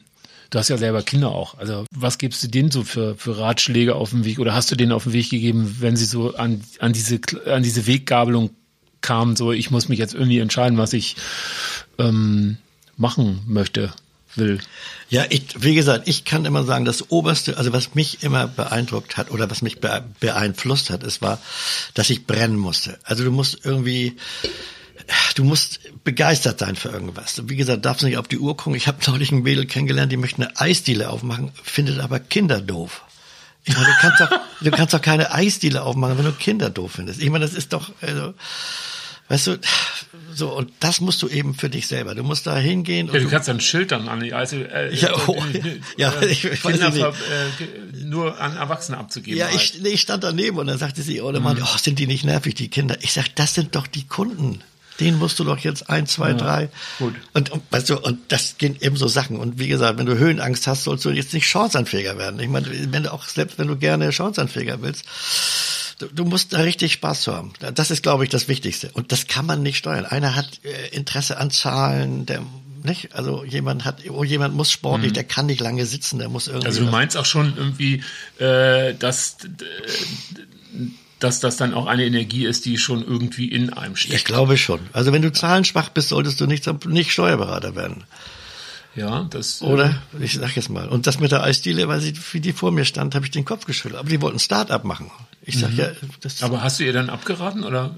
du 0.51 0.60
hast 0.60 0.70
ja 0.70 0.77
selber 0.77 1.01
Kinder 1.01 1.30
auch. 1.30 1.58
Also 1.58 1.86
was 1.92 2.18
gibst 2.18 2.44
du 2.44 2.48
denen 2.48 2.72
so 2.72 2.84
für 2.84 3.15
für 3.15 3.38
Ratschläge 3.38 3.96
auf 3.96 4.12
dem 4.12 4.24
Weg 4.24 4.39
oder 4.39 4.54
hast 4.54 4.72
du 4.72 4.75
denen 4.75 4.92
auf 4.92 5.04
den 5.04 5.13
Weg 5.13 5.30
gegeben, 5.30 5.77
wenn 5.80 5.98
sie 5.98 6.06
so 6.06 6.36
an 6.36 6.62
an 6.80 6.94
diese 6.94 7.20
an 7.48 7.63
diese 7.63 7.88
Weggabelung 7.88 8.51
kamen? 9.01 9.36
So 9.36 9.51
ich 9.51 9.72
muss 9.72 9.89
mich 9.89 10.00
jetzt 10.00 10.13
irgendwie 10.13 10.39
entscheiden, 10.39 10.77
was 10.77 10.94
ich 10.94 11.15
ähm, 11.98 12.58
machen 12.98 13.42
möchte 13.48 13.92
will. 14.36 14.60
Ja, 15.10 15.26
ich, 15.30 15.62
wie 15.62 15.76
gesagt, 15.76 16.08
ich 16.08 16.26
kann 16.26 16.46
immer 16.46 16.64
sagen, 16.64 16.84
das 16.84 17.12
Oberste, 17.12 17.58
also 17.58 17.72
was 17.74 17.94
mich 17.94 18.24
immer 18.24 18.48
beeindruckt 18.48 19.18
hat 19.18 19.30
oder 19.30 19.50
was 19.52 19.62
mich 19.62 19.80
beeinflusst 19.80 20.90
hat, 20.90 21.04
es 21.04 21.22
war, 21.22 21.40
dass 21.94 22.10
ich 22.10 22.26
brennen 22.26 22.58
musste. 22.58 22.98
Also 23.04 23.24
du 23.24 23.32
musst 23.32 23.60
irgendwie, 23.64 24.18
du 25.36 25.44
musst 25.44 25.80
begeistert 26.04 26.60
sein 26.60 26.76
für 26.76 26.90
irgendwas. 26.90 27.44
Wie 27.46 27.56
gesagt, 27.56 27.86
darfst 27.86 28.04
nicht 28.04 28.18
auf 28.18 28.28
die 28.28 28.40
Uhr 28.40 28.58
gucken. 28.58 28.76
Ich 28.76 28.88
habe 28.88 28.98
neulich 29.08 29.32
ein 29.32 29.44
Mädel 29.44 29.68
kennengelernt, 29.68 30.12
die 30.12 30.18
möchte 30.18 30.42
eine 30.42 30.60
Eisdiele 30.60 31.10
aufmachen, 31.10 31.52
findet 31.64 32.00
aber 32.00 32.20
Kinder 32.20 32.60
doof. 32.60 33.04
Ich 33.64 33.76
meine, 33.76 33.88
du 33.88 33.94
kannst 34.00 34.22
doch, 34.22 34.30
du 34.62 34.72
kannst 34.72 34.94
doch 34.94 35.02
keine 35.02 35.32
Eisdiele 35.32 35.82
aufmachen, 35.82 36.18
wenn 36.18 36.26
du 36.26 36.32
Kinder 36.32 36.70
doof 36.70 36.94
findest. 36.94 37.20
Ich 37.20 37.30
meine, 37.30 37.46
das 37.46 37.56
ist 37.56 37.74
doch, 37.74 37.92
also, 38.02 38.34
Weißt 39.27 39.48
du, 39.48 39.60
so, 40.36 40.50
und 40.50 40.72
das 40.82 41.01
musst 41.01 41.22
du 41.22 41.29
eben 41.29 41.55
für 41.55 41.70
dich 41.70 41.88
selber. 41.88 42.13
Du 42.13 42.24
musst 42.24 42.46
da 42.46 42.58
hingehen. 42.58 43.10
Ja, 43.12 43.20
du 43.20 43.29
kannst 43.29 43.48
dann 43.48 44.08
an 44.10 44.20
die, 44.20 44.34
also, 44.34 44.58
äh, 44.63 44.94
ja, 44.94 45.12
oh, 45.27 45.41
äh, 45.53 45.79
ja, 45.98 46.12
äh, 46.12 46.27
ich, 46.27 46.44
ich 46.44 46.63
weiß 46.63 46.79
nicht. 46.79 46.98
äh, 46.98 47.13
nur 48.03 48.39
an 48.39 48.55
Erwachsene 48.55 48.98
abzugeben. 48.98 49.39
Ja, 49.39 49.48
halt. 49.48 49.55
ich, 49.55 49.82
nee, 49.82 49.89
ich 49.89 50.01
stand 50.01 50.24
daneben 50.24 50.58
und 50.58 50.67
dann 50.67 50.77
sagte 50.77 51.01
sie, 51.01 51.22
oh, 51.22 51.32
Mann, 51.32 51.58
oh, 51.62 51.77
sind 51.77 52.00
die 52.00 52.08
nicht 52.08 52.25
nervig, 52.25 52.53
die 52.55 52.67
Kinder? 52.67 52.98
Ich 53.01 53.13
sag, 53.13 53.34
das 53.36 53.55
sind 53.55 53.75
doch 53.75 53.88
die 53.88 54.05
Kunden. 54.05 54.62
Den 55.00 55.17
musst 55.17 55.39
du 55.39 55.44
doch 55.44 55.58
jetzt 55.58 55.89
ein, 55.89 56.08
zwei, 56.08 56.34
drei. 56.34 56.70
gut. 57.00 57.15
Und, 57.34 57.51
und, 57.51 57.63
weißt 57.70 57.89
du, 57.89 58.00
und 58.00 58.20
das 58.29 58.58
gehen 58.58 58.77
eben 58.79 58.96
so 58.96 59.08
Sachen. 59.08 59.38
Und 59.38 59.60
wie 59.60 59.67
gesagt, 59.67 60.00
wenn 60.00 60.05
du 60.05 60.17
Höhenangst 60.17 60.67
hast, 60.67 60.84
sollst 60.84 61.03
du 61.03 61.10
jetzt 61.10 61.34
nicht 61.34 61.48
Chanceanfähiger 61.48 62.17
werden. 62.17 62.39
Ich 62.39 62.48
meine, 62.48 62.67
wenn 62.91 63.03
du 63.03 63.12
auch, 63.12 63.25
selbst 63.25 63.58
wenn 63.58 63.67
du 63.67 63.75
gerne 63.75 64.12
Chanceanfähiger 64.12 64.82
willst, 64.82 65.03
du, 66.00 66.08
du 66.08 66.25
musst 66.25 66.54
da 66.54 66.60
richtig 66.60 66.94
Spaß 66.94 67.22
zu 67.22 67.34
haben. 67.36 67.54
Das 67.74 67.92
ist, 67.92 68.04
glaube 68.04 68.24
ich, 68.24 68.30
das 68.30 68.48
Wichtigste. 68.48 68.90
Und 68.94 69.12
das 69.12 69.28
kann 69.28 69.46
man 69.46 69.64
nicht 69.64 69.78
steuern. 69.78 70.06
Einer 70.06 70.36
hat 70.36 70.60
äh, 70.64 70.96
Interesse 70.96 71.38
an 71.38 71.52
Zahlen, 71.52 72.25
der, 72.25 72.42
nicht? 72.84 73.14
Also 73.16 73.44
jemand 73.44 73.86
hat, 73.86 74.04
oh, 74.10 74.24
jemand 74.24 74.56
muss 74.56 74.72
sportlich, 74.72 75.14
der 75.14 75.24
kann 75.24 75.48
nicht 75.48 75.62
lange 75.62 75.86
sitzen, 75.86 76.20
der 76.20 76.30
muss 76.30 76.48
irgendwie. 76.48 76.68
Also 76.68 76.86
du 76.86 76.92
meinst 76.92 77.18
auch 77.18 77.25
schon 77.25 77.56
irgendwie, 77.58 78.04
äh, 78.40 78.94
dass, 78.96 79.38
dass 81.20 81.40
das 81.40 81.58
dann 81.58 81.74
auch 81.74 81.88
eine 81.88 82.06
Energie 82.06 82.46
ist, 82.46 82.66
die 82.66 82.78
schon 82.78 83.04
irgendwie 83.04 83.48
in 83.48 83.72
einem 83.74 83.96
steckt. 83.96 84.14
Ich 84.14 84.25
glaube 84.25 84.58
schon. 84.58 84.80
Also 84.94 85.12
wenn 85.12 85.22
du 85.22 85.32
zahlenschwach 85.32 85.90
bist, 85.90 86.10
solltest 86.10 86.40
du 86.40 86.46
nicht, 86.46 86.66
nicht 86.86 87.12
Steuerberater 87.12 87.75
werden. 87.75 88.04
Ja, 88.96 89.28
das. 89.30 89.62
äh, 89.62 89.66
Oder? 89.66 90.02
Ich 90.20 90.34
sag 90.34 90.56
jetzt 90.56 90.70
mal. 90.70 90.88
Und 90.88 91.06
das 91.08 91.20
mit 91.20 91.32
der 91.32 91.44
Eisdiele, 91.44 91.88
weil 91.88 92.00
sie, 92.00 92.14
wie 92.32 92.40
die 92.40 92.54
vor 92.54 92.72
mir 92.72 92.86
stand, 92.86 93.14
habe 93.14 93.25
ich 93.25 93.32
den 93.32 93.46
Kopf 93.46 93.66
geschüttelt. 93.66 94.00
Aber 94.00 94.10
die 94.10 94.22
wollten 94.22 94.40
Start-up 94.40 94.86
machen. 94.86 95.12
Ich 95.46 95.60
sag 95.60 95.72
ja, 95.74 95.92
das. 96.22 96.42
Aber 96.44 96.64
hast 96.64 96.80
du 96.80 96.84
ihr 96.84 96.94
dann 96.94 97.10
abgeraten 97.10 97.64
oder? 97.64 97.96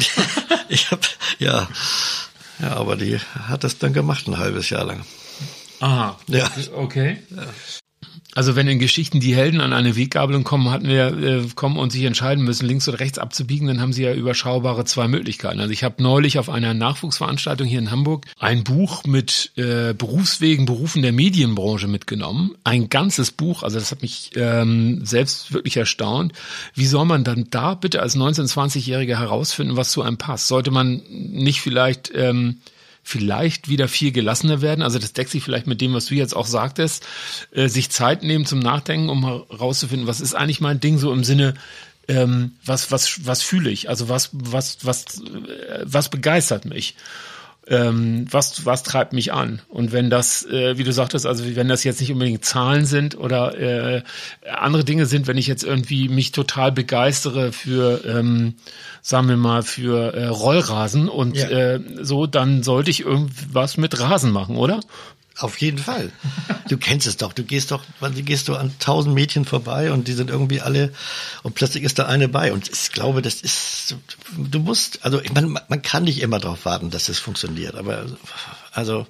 ich 0.68 0.90
hab, 0.90 1.00
ja. 1.38 1.68
Ja, 2.60 2.76
aber 2.76 2.96
die 2.96 3.18
hat 3.18 3.62
das 3.62 3.78
dann 3.78 3.92
gemacht 3.92 4.26
ein 4.26 4.38
halbes 4.38 4.70
Jahr 4.70 4.84
lang. 4.84 5.04
Aha. 5.80 6.18
Ja. 6.26 6.50
Okay. 6.74 7.22
Also 8.34 8.54
wenn 8.54 8.68
in 8.68 8.78
Geschichten 8.78 9.18
die 9.18 9.34
Helden 9.34 9.60
an 9.60 9.72
eine 9.72 9.96
Weggabelung 9.96 10.44
kommen, 10.44 10.70
hatten 10.70 10.86
wir 10.86 11.06
äh, 11.18 11.42
kommen 11.56 11.76
und 11.76 11.90
sich 11.90 12.04
entscheiden 12.04 12.44
müssen, 12.44 12.66
links 12.66 12.88
oder 12.88 13.00
rechts 13.00 13.18
abzubiegen, 13.18 13.66
dann 13.66 13.80
haben 13.80 13.92
sie 13.92 14.04
ja 14.04 14.14
überschaubare 14.14 14.84
zwei 14.84 15.08
Möglichkeiten. 15.08 15.58
Also 15.58 15.72
ich 15.72 15.82
habe 15.82 16.00
neulich 16.02 16.38
auf 16.38 16.48
einer 16.48 16.72
Nachwuchsveranstaltung 16.72 17.66
hier 17.66 17.80
in 17.80 17.90
Hamburg 17.90 18.26
ein 18.38 18.62
Buch 18.62 19.02
mit 19.04 19.50
äh, 19.56 19.92
Berufswegen, 19.92 20.66
Berufen 20.66 21.02
der 21.02 21.12
Medienbranche 21.12 21.88
mitgenommen. 21.88 22.54
Ein 22.62 22.88
ganzes 22.90 23.32
Buch, 23.32 23.64
also 23.64 23.78
das 23.78 23.90
hat 23.90 24.02
mich 24.02 24.30
ähm, 24.36 25.04
selbst 25.04 25.52
wirklich 25.52 25.76
erstaunt. 25.76 26.32
Wie 26.74 26.86
soll 26.86 27.06
man 27.06 27.24
dann 27.24 27.46
da 27.50 27.74
bitte 27.74 28.02
als 28.02 28.16
19-, 28.16 28.52
20-Jähriger 28.52 29.18
herausfinden, 29.18 29.76
was 29.76 29.90
zu 29.90 30.02
einem 30.02 30.18
passt? 30.18 30.46
Sollte 30.46 30.70
man 30.70 31.02
nicht 31.08 31.60
vielleicht 31.60 32.12
ähm, 32.14 32.58
vielleicht 33.08 33.68
wieder 33.68 33.88
viel 33.88 34.12
gelassener 34.12 34.60
werden. 34.60 34.82
Also 34.82 34.98
das 34.98 35.14
deckt 35.14 35.30
sich 35.30 35.42
vielleicht 35.42 35.66
mit 35.66 35.80
dem, 35.80 35.94
was 35.94 36.06
du 36.06 36.14
jetzt 36.14 36.36
auch 36.36 36.46
sagtest, 36.46 37.06
äh, 37.52 37.68
sich 37.68 37.90
Zeit 37.90 38.22
nehmen 38.22 38.44
zum 38.44 38.58
Nachdenken, 38.58 39.08
um 39.08 39.24
herauszufinden, 39.24 40.06
was 40.06 40.20
ist 40.20 40.34
eigentlich 40.34 40.60
mein 40.60 40.80
Ding 40.80 40.98
so 40.98 41.12
im 41.12 41.24
Sinne, 41.24 41.54
ähm, 42.06 42.52
was 42.64 42.92
was 42.92 43.26
was 43.26 43.42
fühle 43.42 43.70
ich? 43.70 43.88
Also 43.88 44.08
was 44.08 44.30
was 44.32 44.78
was 44.82 45.20
äh, 45.20 45.84
was 45.84 46.10
begeistert 46.10 46.64
mich? 46.66 46.96
Ähm, 47.70 48.26
was 48.30 48.64
was 48.64 48.82
treibt 48.82 49.12
mich 49.12 49.32
an? 49.32 49.60
Und 49.68 49.92
wenn 49.92 50.08
das, 50.10 50.44
äh, 50.46 50.78
wie 50.78 50.84
du 50.84 50.92
sagtest, 50.92 51.26
also 51.26 51.44
wenn 51.54 51.68
das 51.68 51.84
jetzt 51.84 52.00
nicht 52.00 52.10
unbedingt 52.12 52.44
Zahlen 52.44 52.86
sind 52.86 53.18
oder 53.18 53.58
äh, 53.58 54.02
andere 54.50 54.84
Dinge 54.84 55.06
sind, 55.06 55.26
wenn 55.26 55.36
ich 55.36 55.46
jetzt 55.46 55.64
irgendwie 55.64 56.08
mich 56.08 56.32
total 56.32 56.72
begeistere 56.72 57.52
für 57.52 58.04
ähm, 58.06 58.54
sagen 59.02 59.28
wir 59.28 59.36
mal, 59.36 59.62
für 59.62 60.14
äh, 60.14 60.26
Rollrasen 60.26 61.08
und 61.08 61.36
Ja. 61.36 61.48
äh, 61.48 61.80
so, 62.02 62.26
dann 62.26 62.62
sollte 62.62 62.90
ich 62.90 63.00
irgendwas 63.00 63.76
mit 63.76 63.98
Rasen 64.00 64.32
machen, 64.32 64.56
oder? 64.56 64.80
Auf 65.38 65.60
jeden 65.60 65.78
Fall. 65.78 66.10
Du 66.68 66.76
kennst 66.76 67.06
es 67.06 67.16
doch. 67.16 67.32
Du 67.32 67.44
gehst 67.44 67.70
doch, 67.70 67.84
wann 68.00 68.14
gehst 68.24 68.48
du 68.48 68.56
an 68.56 68.72
tausend 68.80 69.14
Mädchen 69.14 69.44
vorbei 69.44 69.92
und 69.92 70.08
die 70.08 70.12
sind 70.12 70.30
irgendwie 70.30 70.60
alle 70.60 70.92
und 71.44 71.54
plötzlich 71.54 71.84
ist 71.84 71.98
da 71.98 72.06
eine 72.06 72.28
bei. 72.28 72.52
Und 72.52 72.68
ich 72.68 72.90
glaube, 72.90 73.22
das 73.22 73.40
ist, 73.40 73.94
du 74.36 74.58
musst, 74.58 75.04
also 75.04 75.20
ich 75.22 75.32
meine, 75.32 75.46
man 75.46 75.82
kann 75.82 76.04
nicht 76.04 76.20
immer 76.22 76.40
darauf 76.40 76.64
warten, 76.64 76.90
dass 76.90 77.08
es 77.08 77.20
funktioniert. 77.20 77.76
Aber 77.76 78.06
also 78.72 79.06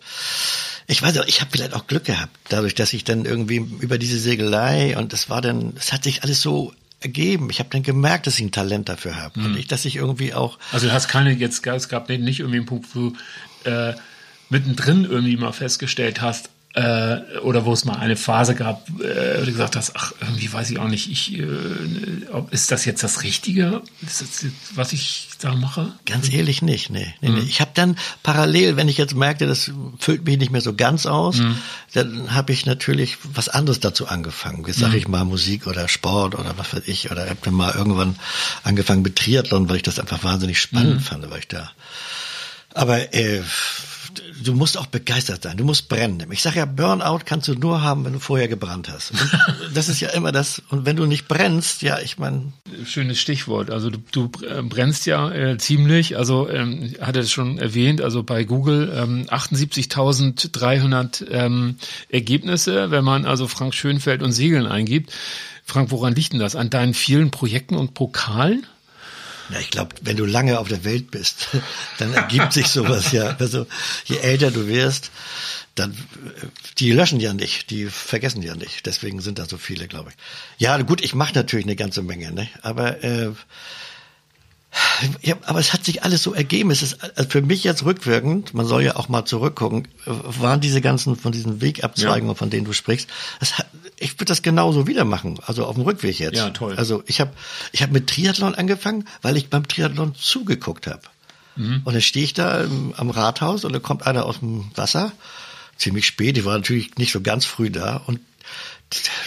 ich 0.87 1.01
weiß 1.01 1.19
auch, 1.19 1.27
ich 1.27 1.41
habe 1.41 1.51
vielleicht 1.51 1.73
auch 1.73 1.87
Glück 1.87 2.05
gehabt, 2.05 2.37
dadurch, 2.51 2.75
dass 2.75 2.93
ich 2.93 3.05
dann 3.05 3.25
irgendwie 3.25 3.57
über 3.57 3.97
diese 3.97 4.19
Segelei 4.19 4.97
und 4.99 5.15
es 5.15 5.31
war 5.31 5.41
dann, 5.41 5.73
es 5.77 5.93
hat 5.93 6.05
sich 6.05 6.23
alles 6.23 6.43
so 6.43 6.75
ergeben. 7.01 7.49
Ich 7.51 7.59
habe 7.59 7.71
dann 7.71 7.83
gemerkt, 7.83 8.27
dass 8.27 8.39
ich 8.39 8.45
ein 8.45 8.53
Talent 8.53 8.89
dafür 8.91 9.17
habe 9.17 9.41
und 9.41 9.57
ich, 9.57 9.67
dass 9.67 9.85
ich 9.85 9.97
irgendwie 9.97 10.35
auch 10.35 10.59
Also 10.73 10.89
du 10.89 10.93
hast 10.93 11.09
keine, 11.09 11.33
jetzt 11.33 11.67
es 11.67 11.89
gab 11.89 12.09
nicht 12.09 12.41
irgendwie 12.41 12.59
einen 12.59 12.67
Punkt, 12.67 12.95
wo 12.95 13.11
du 13.65 13.71
äh, 13.71 13.95
mittendrin 14.49 15.05
irgendwie 15.05 15.37
mal 15.37 15.53
festgestellt 15.53 16.21
hast, 16.21 16.51
äh, 16.75 17.39
oder 17.43 17.65
wo 17.65 17.73
es 17.73 17.85
mal 17.85 17.97
eine 17.97 18.15
Phase 18.15 18.55
gab, 18.55 18.89
äh, 19.01 19.41
wo 19.41 19.45
du 19.47 19.53
gesagt 19.53 19.75
hast, 19.75 19.97
ach, 19.97 20.13
irgendwie 20.21 20.53
weiß 20.53 20.71
ich 20.71 20.79
auch 20.79 20.87
nicht, 20.87 21.11
ich, 21.11 21.39
äh, 21.39 21.47
ob, 22.31 22.53
ist 22.53 22.71
das 22.71 22.85
jetzt 22.85 23.03
das 23.03 23.23
Richtige, 23.23 23.83
das 24.03 24.21
jetzt, 24.21 24.47
was 24.75 24.93
ich 24.93 25.31
da 25.41 25.55
mache? 25.55 25.93
Ganz 26.05 26.31
ehrlich 26.31 26.61
nicht, 26.63 26.91
nee. 26.91 27.13
nee, 27.21 27.31
nee. 27.31 27.41
Ich 27.41 27.61
habe 27.61 27.71
dann 27.75 27.97
parallel, 28.23 28.77
wenn 28.77 28.89
ich 28.89 28.99
jetzt 28.99 29.15
merkte, 29.15 29.47
das 29.47 29.73
füllt 29.99 30.25
mich 30.27 30.39
nicht 30.39 30.53
mehr 30.53 30.61
so 30.61 30.75
ganz 30.75 31.07
aus, 31.07 31.41
dann 31.95 32.35
habe 32.35 32.53
ich 32.53 32.67
natürlich 32.67 33.17
was 33.33 33.49
anderes 33.49 33.81
dazu 33.81 34.07
angefangen. 34.07 34.65
Jetzt 34.67 34.79
sage 34.79 34.99
ich 34.99 35.09
mal 35.09 35.25
Musik 35.25 35.67
oder 35.67 35.89
Sport 35.89 36.35
oder 36.35 36.59
was 36.59 36.75
weiß 36.75 36.83
ich. 36.87 37.11
Oder 37.11 37.29
habe 37.29 37.39
dann 37.43 37.55
mal 37.55 37.75
irgendwann 37.75 38.17
angefangen 38.63 39.03
mit 39.03 39.17
Triathlon, 39.17 39.69
weil 39.69 39.77
ich 39.77 39.83
das 39.83 39.99
einfach 39.99 40.23
wahnsinnig 40.23 40.61
spannend 40.61 41.03
fand, 41.03 41.29
weil 41.31 41.41
ich 41.41 41.49
da. 41.49 41.71
Aber 42.75 43.15
äh, 43.15 43.43
du 44.43 44.55
musst 44.55 44.79
auch 44.79 44.87
begeistert 44.87 45.43
sein, 45.43 45.57
du 45.57 45.65
musst 45.65 45.89
brennen. 45.89 46.25
Ich 46.31 46.43
sage 46.43 46.59
ja, 46.59 46.65
Burnout 46.65 47.21
kannst 47.25 47.49
du 47.49 47.55
nur 47.55 47.83
haben, 47.83 48.05
wenn 48.05 48.13
du 48.13 48.19
vorher 48.19 48.49
gebrannt 48.49 48.89
hast. 48.89 49.13
Und 49.13 49.21
das 49.75 49.89
ist 49.89 50.01
ja 50.01 50.11
immer 50.11 50.33
das. 50.33 50.63
Und 50.71 50.87
wenn 50.87 50.97
du 50.97 51.07
nicht 51.07 51.29
brennst, 51.29 51.83
ja, 51.83 51.99
ich 51.99 52.19
meine, 52.19 52.53
Schönes 52.85 53.21
Stichwort. 53.21 53.71
Also 53.71 53.91
du, 53.91 53.99
du 54.13 54.31
äh, 54.47 54.63
brennst 54.63 55.07
ja 55.07 55.31
äh, 55.31 55.59
ziemlich. 55.59 56.17
Also 56.17 56.49
ähm, 56.49 56.93
ich 56.93 57.01
hatte 57.01 57.21
es 57.21 57.31
schon 57.31 57.59
erwähnt. 57.59 58.01
Also 58.01 58.23
bei 58.23 58.45
Google 58.45 58.93
ähm, 58.95 59.27
78.300 59.29 61.31
ähm, 61.31 61.77
Ergebnisse, 62.09 62.91
wenn 62.91 63.05
man 63.05 63.27
also 63.27 63.49
Frank 63.49 63.75
Schönfeld 63.75 64.23
und 64.23 64.33
Segeln 64.33 64.67
eingibt. 64.67 65.13
Frank, 65.65 65.91
woran 65.91 66.15
liegt 66.15 66.33
denn 66.33 66.41
das? 66.41 66.57
An 66.57 66.71
deinen 66.71 66.95
vielen 66.95 67.31
Projekten 67.31 67.77
und 67.77 67.95
Pokalen? 67.95 68.67
Ja, 69.51 69.61
ich 69.61 69.71
glaube, 69.71 69.97
wenn 70.03 70.17
du 70.17 70.25
lange 70.25 70.59
auf 70.59 70.69
der 70.69 70.85
Welt 70.85 71.11
bist, 71.11 71.49
dann 71.99 72.13
ergibt 72.13 72.53
sich 72.53 72.69
sowas 72.69 73.13
ja. 73.13 73.37
Also 73.39 73.67
je 74.05 74.19
älter 74.19 74.51
du 74.51 74.67
wirst, 74.67 75.11
dann 75.75 75.97
die 76.79 76.93
löschen 76.93 77.21
ja 77.21 77.33
nicht, 77.33 77.71
die 77.71 77.87
vergessen 77.87 78.43
ja 78.43 78.55
nicht. 78.55 78.87
Deswegen 78.87 79.21
sind 79.21 79.39
da 79.39 79.47
so 79.47 79.59
viele, 79.59 79.89
glaube 79.89 80.11
ich. 80.11 80.17
Ja, 80.59 80.77
gut, 80.83 81.01
ich 81.01 81.15
mache 81.15 81.35
natürlich 81.35 81.67
eine 81.67 81.77
ganze 81.77 82.03
Menge, 82.03 82.33
ne? 82.33 82.49
Aber 82.63 83.03
äh, 83.03 83.31
ja, 85.23 85.37
aber 85.47 85.61
es 85.61 85.73
hat 85.73 85.85
sich 85.85 86.03
alles 86.03 86.23
so 86.23 86.35
ergeben. 86.35 86.71
Es 86.71 86.83
ist 86.83 87.03
also 87.17 87.29
für 87.29 87.43
mich 87.43 87.65
jetzt 87.65 87.85
rückwirkend, 87.85 88.55
man 88.55 88.67
soll 88.67 88.83
ja 88.83 88.97
auch 88.97 89.09
mal 89.09 89.25
zurückgucken, 89.25 89.89
waren 90.05 90.61
diese 90.61 90.81
ganzen 90.81 91.17
von 91.17 91.33
diesen 91.33 91.61
Wegabzweigungen, 91.61 92.37
von 92.37 92.51
denen 92.51 92.67
du 92.67 92.73
sprichst, 92.73 93.09
es 93.41 93.59
hat, 93.59 93.67
ich 94.01 94.15
würde 94.15 94.27
das 94.27 94.43
genauso 94.43 94.87
wieder 94.87 95.05
machen, 95.05 95.39
also 95.47 95.65
auf 95.67 95.75
dem 95.75 95.85
Rückweg 95.85 96.19
jetzt. 96.19 96.37
Ja, 96.37 96.51
toll. 96.51 96.75
Also 96.77 97.03
ich 97.07 97.21
habe 97.21 97.33
ich 97.73 97.83
hab 97.83 97.91
mit 97.91 98.09
Triathlon 98.09 98.55
angefangen, 98.55 99.07
weil 99.23 99.37
ich 99.37 99.51
beim 99.51 99.67
Triathlon 99.67 100.15
zugeguckt 100.15 100.87
habe. 100.87 101.03
Und 101.57 101.87
dann 101.93 102.01
stehe 102.01 102.25
ich 102.25 102.35
da 102.35 102.63
ähm, 102.63 102.95
am 102.97 103.11
Rathaus 103.11 103.65
und 103.65 103.73
da 103.73 103.81
kommt 103.81 104.07
einer 104.07 104.27
aus 104.27 104.39
dem 104.39 104.71
Wasser, 104.77 105.11
ziemlich 105.77 106.07
spät, 106.07 106.39
ich 106.39 106.45
war 106.45 106.57
natürlich 106.57 106.95
nicht 106.99 107.11
so 107.11 107.21
ganz 107.21 107.47
früh 107.47 107.69
da 107.69 107.97
und 108.07 108.21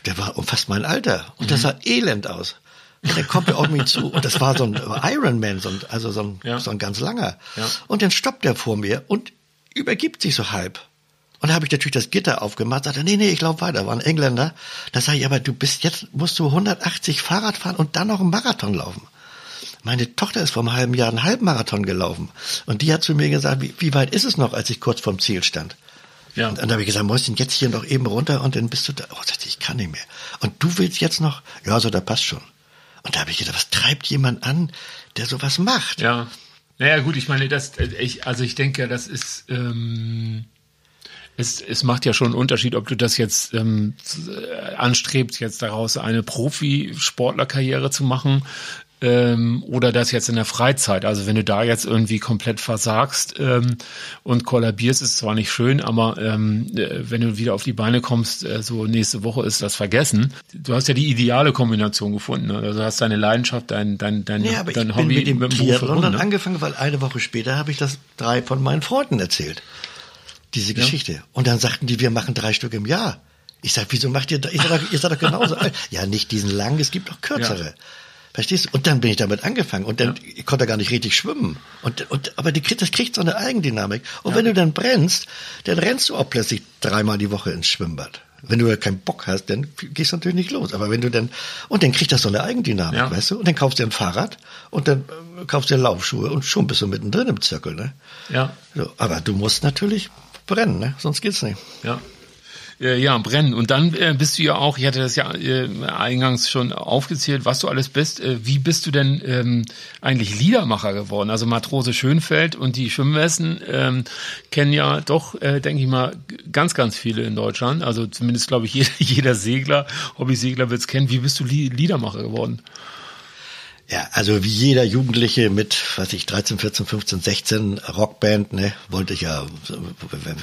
der 0.05 0.17
war 0.17 0.37
um 0.37 0.45
fast 0.45 0.69
mein 0.69 0.85
Alter 0.85 1.33
und 1.37 1.51
das 1.51 1.63
sah 1.63 1.75
elend 1.83 2.27
aus. 2.27 2.55
Und 3.03 3.17
dann 3.17 3.27
kommt 3.27 3.51
auf 3.51 3.67
mich 3.67 3.85
zu 3.87 4.07
und 4.13 4.23
das 4.23 4.39
war 4.39 4.57
so 4.57 4.63
ein 4.63 4.75
Ironman, 5.03 5.59
so 5.59 5.67
ein, 5.69 5.81
also 5.89 6.09
so 6.11 6.21
ein, 6.23 6.39
Ja. 6.45 6.57
so 6.59 6.71
ein 6.71 6.77
ganz 6.77 7.01
langer. 7.01 7.37
Ja. 7.57 7.67
Und 7.87 8.01
dann 8.01 8.11
stoppt 8.11 8.45
er 8.45 8.55
vor 8.55 8.77
mir 8.77 9.03
und 9.07 9.33
übergibt 9.73 10.21
sich 10.21 10.33
so 10.33 10.51
halb. 10.51 10.79
Und 11.41 11.49
da 11.49 11.55
habe 11.55 11.65
ich 11.65 11.71
natürlich 11.71 11.93
das 11.93 12.11
Gitter 12.11 12.43
aufgemacht, 12.43 12.83
sagte, 12.83 13.03
nee, 13.03 13.17
nee, 13.17 13.29
ich 13.29 13.41
laufe 13.41 13.61
weiter, 13.61 13.87
war 13.87 13.93
ein 13.93 14.01
Engländer. 14.01 14.53
Da 14.91 15.01
sage 15.01 15.17
ich, 15.17 15.25
aber 15.25 15.39
du 15.39 15.53
bist 15.53 15.83
jetzt, 15.83 16.13
musst 16.13 16.37
du 16.37 16.45
180 16.45 17.21
Fahrrad 17.21 17.57
fahren 17.57 17.75
und 17.75 17.95
dann 17.95 18.07
noch 18.07 18.19
einen 18.19 18.29
Marathon 18.29 18.75
laufen. 18.75 19.07
Meine 19.83 20.15
Tochter 20.15 20.43
ist 20.43 20.51
vor 20.51 20.61
einem 20.61 20.73
halben 20.73 20.93
Jahr 20.93 21.09
einen 21.09 21.23
Halbmarathon 21.23 21.83
gelaufen. 21.83 22.29
Und 22.67 22.83
die 22.83 22.93
hat 22.93 23.03
zu 23.03 23.15
mir 23.15 23.29
gesagt, 23.29 23.61
wie, 23.61 23.73
wie 23.79 23.93
weit 23.95 24.13
ist 24.13 24.25
es 24.25 24.37
noch, 24.37 24.53
als 24.53 24.69
ich 24.69 24.79
kurz 24.79 25.01
vorm 25.01 25.17
Ziel 25.17 25.41
stand? 25.43 25.75
Ja. 26.35 26.49
Und 26.49 26.59
dann 26.59 26.71
habe 26.71 26.81
ich 26.81 26.85
gesagt, 26.85 27.05
Mäuschen, 27.05 27.35
jetzt 27.35 27.53
hier 27.53 27.69
noch 27.69 27.83
eben 27.83 28.05
runter 28.05 28.43
und 28.43 28.55
dann 28.55 28.69
bist 28.69 28.87
du 28.87 28.93
da. 28.93 29.05
Oh, 29.09 29.15
sagte 29.15 29.45
ich, 29.45 29.53
ich 29.53 29.59
kann 29.59 29.77
nicht 29.77 29.91
mehr. 29.91 30.01
Und 30.39 30.53
du 30.59 30.77
willst 30.77 31.01
jetzt 31.01 31.19
noch? 31.19 31.41
Ja, 31.65 31.79
so, 31.79 31.89
da 31.89 31.99
passt 31.99 32.23
schon. 32.23 32.41
Und 33.03 33.15
da 33.15 33.21
habe 33.21 33.31
ich 33.31 33.37
gedacht, 33.37 33.55
was 33.55 33.71
treibt 33.71 34.05
jemand 34.07 34.43
an, 34.43 34.71
der 35.17 35.25
sowas 35.25 35.57
macht? 35.57 36.01
Ja. 36.01 36.27
Naja, 36.77 36.99
gut, 36.99 37.17
ich 37.17 37.27
meine, 37.27 37.47
das, 37.47 37.77
äh, 37.77 37.85
ich, 37.99 38.27
also 38.27 38.43
ich 38.43 38.55
denke, 38.55 38.87
das 38.87 39.07
ist, 39.07 39.45
ähm, 39.49 40.45
es, 41.41 41.59
es 41.61 41.83
macht 41.83 42.05
ja 42.05 42.13
schon 42.13 42.27
einen 42.27 42.35
Unterschied, 42.35 42.75
ob 42.75 42.87
du 42.87 42.95
das 42.95 43.17
jetzt 43.17 43.53
ähm, 43.53 43.95
äh, 44.29 44.75
anstrebst, 44.75 45.39
jetzt 45.39 45.61
daraus 45.61 45.97
eine 45.97 46.23
Profisportlerkarriere 46.23 47.91
zu 47.91 48.03
machen 48.03 48.43
ähm, 49.01 49.63
oder 49.63 49.91
das 49.91 50.11
jetzt 50.11 50.29
in 50.29 50.35
der 50.35 50.45
Freizeit. 50.45 51.05
Also 51.05 51.25
wenn 51.25 51.35
du 51.35 51.43
da 51.43 51.63
jetzt 51.63 51.85
irgendwie 51.85 52.19
komplett 52.19 52.59
versagst 52.59 53.35
ähm, 53.39 53.77
und 54.23 54.45
kollabierst, 54.45 55.01
ist 55.01 55.17
zwar 55.17 55.33
nicht 55.33 55.51
schön, 55.51 55.81
aber 55.81 56.17
ähm, 56.19 56.71
äh, 56.75 57.09
wenn 57.09 57.21
du 57.21 57.37
wieder 57.37 57.53
auf 57.53 57.63
die 57.63 57.73
Beine 57.73 58.01
kommst, 58.01 58.45
äh, 58.45 58.61
so 58.61 58.85
nächste 58.85 59.23
Woche 59.23 59.43
ist 59.45 59.61
das 59.61 59.75
vergessen. 59.75 60.33
Du 60.53 60.75
hast 60.75 60.87
ja 60.87 60.93
die 60.93 61.09
ideale 61.09 61.51
Kombination 61.51 62.13
gefunden. 62.13 62.47
Ne? 62.47 62.57
Also 62.59 62.79
du 62.79 62.85
hast 62.85 63.01
deine 63.01 63.15
Leidenschaft, 63.15 63.71
dein, 63.71 63.97
dein, 63.97 64.23
dein, 64.23 64.43
ja, 64.43 64.59
aber 64.59 64.71
dein 64.71 64.89
ich 64.89 64.95
Hobby 64.95 65.07
bin 65.07 65.17
mit 65.17 65.27
dem 65.27 65.39
mit 65.39 65.57
Triathlon 65.57 66.01
dann 66.01 66.13
ne? 66.13 66.19
angefangen, 66.19 66.61
weil 66.61 66.75
eine 66.75 67.01
Woche 67.01 67.19
später 67.19 67.57
habe 67.57 67.71
ich 67.71 67.77
das 67.77 67.97
drei 68.17 68.43
von 68.43 68.61
meinen 68.61 68.83
Freunden 68.83 69.19
erzählt. 69.19 69.63
Diese 70.53 70.73
Geschichte. 70.73 71.23
Und 71.33 71.47
dann 71.47 71.59
sagten 71.59 71.87
die, 71.87 71.99
wir 71.99 72.09
machen 72.11 72.33
drei 72.33 72.53
Stück 72.53 72.73
im 72.73 72.85
Jahr. 72.85 73.21
Ich 73.61 73.73
sag, 73.73 73.87
wieso 73.89 74.09
macht 74.09 74.31
ihr 74.31 74.39
da? 74.39 74.49
Ihr 74.49 74.61
seid 74.61 74.71
doch, 74.71 74.91
ihr 74.91 74.99
seid 74.99 75.11
doch 75.11 75.19
genauso 75.19 75.55
alt. 75.55 75.73
Ja, 75.91 76.05
nicht 76.05 76.31
diesen 76.31 76.49
langen, 76.49 76.79
es 76.79 76.91
gibt 76.91 77.11
auch 77.11 77.21
kürzere. 77.21 77.65
Ja. 77.65 77.73
Verstehst 78.33 78.65
du? 78.65 78.69
Und 78.71 78.87
dann 78.87 79.01
bin 79.01 79.11
ich 79.11 79.17
damit 79.17 79.43
angefangen 79.43 79.83
und 79.85 79.99
dann 79.99 80.15
ich 80.35 80.45
konnte 80.45 80.65
gar 80.65 80.77
nicht 80.77 80.89
richtig 80.91 81.15
schwimmen. 81.15 81.57
Und, 81.83 82.09
und 82.09 82.37
aber 82.37 82.51
die, 82.51 82.61
das 82.61 82.91
kriegt 82.91 83.15
so 83.15 83.21
eine 83.21 83.35
Eigendynamik. 83.35 84.03
Und 84.23 84.35
wenn 84.35 84.45
du 84.45 84.53
dann 84.53 84.71
brennst, 84.73 85.27
dann 85.65 85.77
rennst 85.79 86.09
du 86.09 86.15
auch 86.15 86.29
plötzlich 86.29 86.61
dreimal 86.79 87.17
die 87.17 87.29
Woche 87.29 87.51
ins 87.51 87.67
Schwimmbad. 87.67 88.21
Wenn 88.41 88.57
du 88.57 88.67
ja 88.67 88.75
keinen 88.77 88.99
Bock 88.99 89.27
hast, 89.27 89.45
dann 89.51 89.67
gehst 89.93 90.11
du 90.13 90.15
natürlich 90.15 90.35
nicht 90.35 90.49
los. 90.51 90.73
Aber 90.73 90.89
wenn 90.89 91.01
du 91.01 91.11
dann 91.11 91.29
und 91.67 91.83
dann 91.83 91.91
kriegt 91.91 92.11
das 92.11 92.23
so 92.23 92.29
eine 92.29 92.41
Eigendynamik, 92.43 92.99
Ja. 92.99 93.11
weißt 93.11 93.31
du? 93.31 93.37
Und 93.39 93.47
dann 93.47 93.53
kaufst 93.55 93.77
du 93.77 93.83
dir 93.83 93.89
ein 93.89 93.91
Fahrrad 93.91 94.37
und 94.71 94.87
dann 94.87 95.03
äh, 95.39 95.45
kaufst 95.45 95.69
du 95.69 95.75
dir 95.75 95.81
Laufschuhe 95.81 96.31
und 96.31 96.43
schon 96.43 96.65
bist 96.67 96.81
du 96.81 96.87
mittendrin 96.87 97.27
im 97.27 97.41
Zirkel, 97.41 97.75
ne? 97.75 97.93
Ja. 98.29 98.55
So, 98.73 98.91
aber 98.97 99.21
du 99.21 99.33
musst 99.33 99.61
natürlich 99.63 100.09
brennen, 100.51 100.79
ne? 100.79 100.93
Sonst 100.97 101.21
geht's 101.21 101.41
nicht. 101.41 101.57
Ja. 101.83 101.99
Äh, 102.79 102.99
Ja, 102.99 103.17
brennen. 103.19 103.53
Und 103.53 103.71
dann 103.71 103.93
äh, 103.93 104.15
bist 104.17 104.37
du 104.37 104.43
ja 104.43 104.55
auch, 104.55 104.77
ich 104.77 104.85
hatte 104.85 104.99
das 104.99 105.15
ja 105.15 105.33
äh, 105.33 105.69
eingangs 105.87 106.49
schon 106.49 106.73
aufgezählt, 106.73 107.45
was 107.45 107.59
du 107.59 107.67
alles 107.67 107.89
bist. 107.89 108.21
Wie 108.23 108.59
bist 108.59 108.85
du 108.85 108.91
denn 108.91 109.21
ähm, 109.25 109.65
eigentlich 110.01 110.39
Liedermacher 110.39 110.93
geworden? 110.93 111.29
Also 111.29 111.45
Matrose 111.45 111.93
Schönfeld 111.93 112.55
und 112.55 112.75
die 112.75 112.89
Schwimmwesten 112.89 113.61
ähm, 113.67 114.03
kennen 114.51 114.73
ja 114.73 114.99
doch, 115.01 115.39
äh, 115.41 115.59
denke 115.61 115.81
ich 115.83 115.87
mal, 115.87 116.15
ganz, 116.51 116.73
ganz 116.73 116.97
viele 116.97 117.21
in 117.23 117.35
Deutschland. 117.35 117.83
Also 117.83 118.07
zumindest, 118.07 118.47
glaube 118.47 118.65
ich, 118.65 118.73
jeder, 118.73 118.89
jeder 118.97 119.35
Segler, 119.35 119.85
Hobbysegler 120.17 120.69
wird's 120.69 120.87
kennen. 120.87 121.09
Wie 121.09 121.19
bist 121.19 121.39
du 121.39 121.45
Li 121.45 121.69
Liedermacher 121.69 122.23
geworden? 122.23 122.59
Ja, 123.91 124.07
also 124.13 124.41
wie 124.43 124.47
jeder 124.47 124.83
Jugendliche 124.85 125.49
mit, 125.49 125.77
weiß 125.97 126.13
ich, 126.13 126.25
13, 126.25 126.57
14, 126.57 126.85
15, 126.85 127.19
16 127.21 127.77
Rockband, 127.79 128.53
ne, 128.53 128.71
wollte 128.87 129.13
ich 129.13 129.21
ja 129.21 129.45
so- 129.65 129.77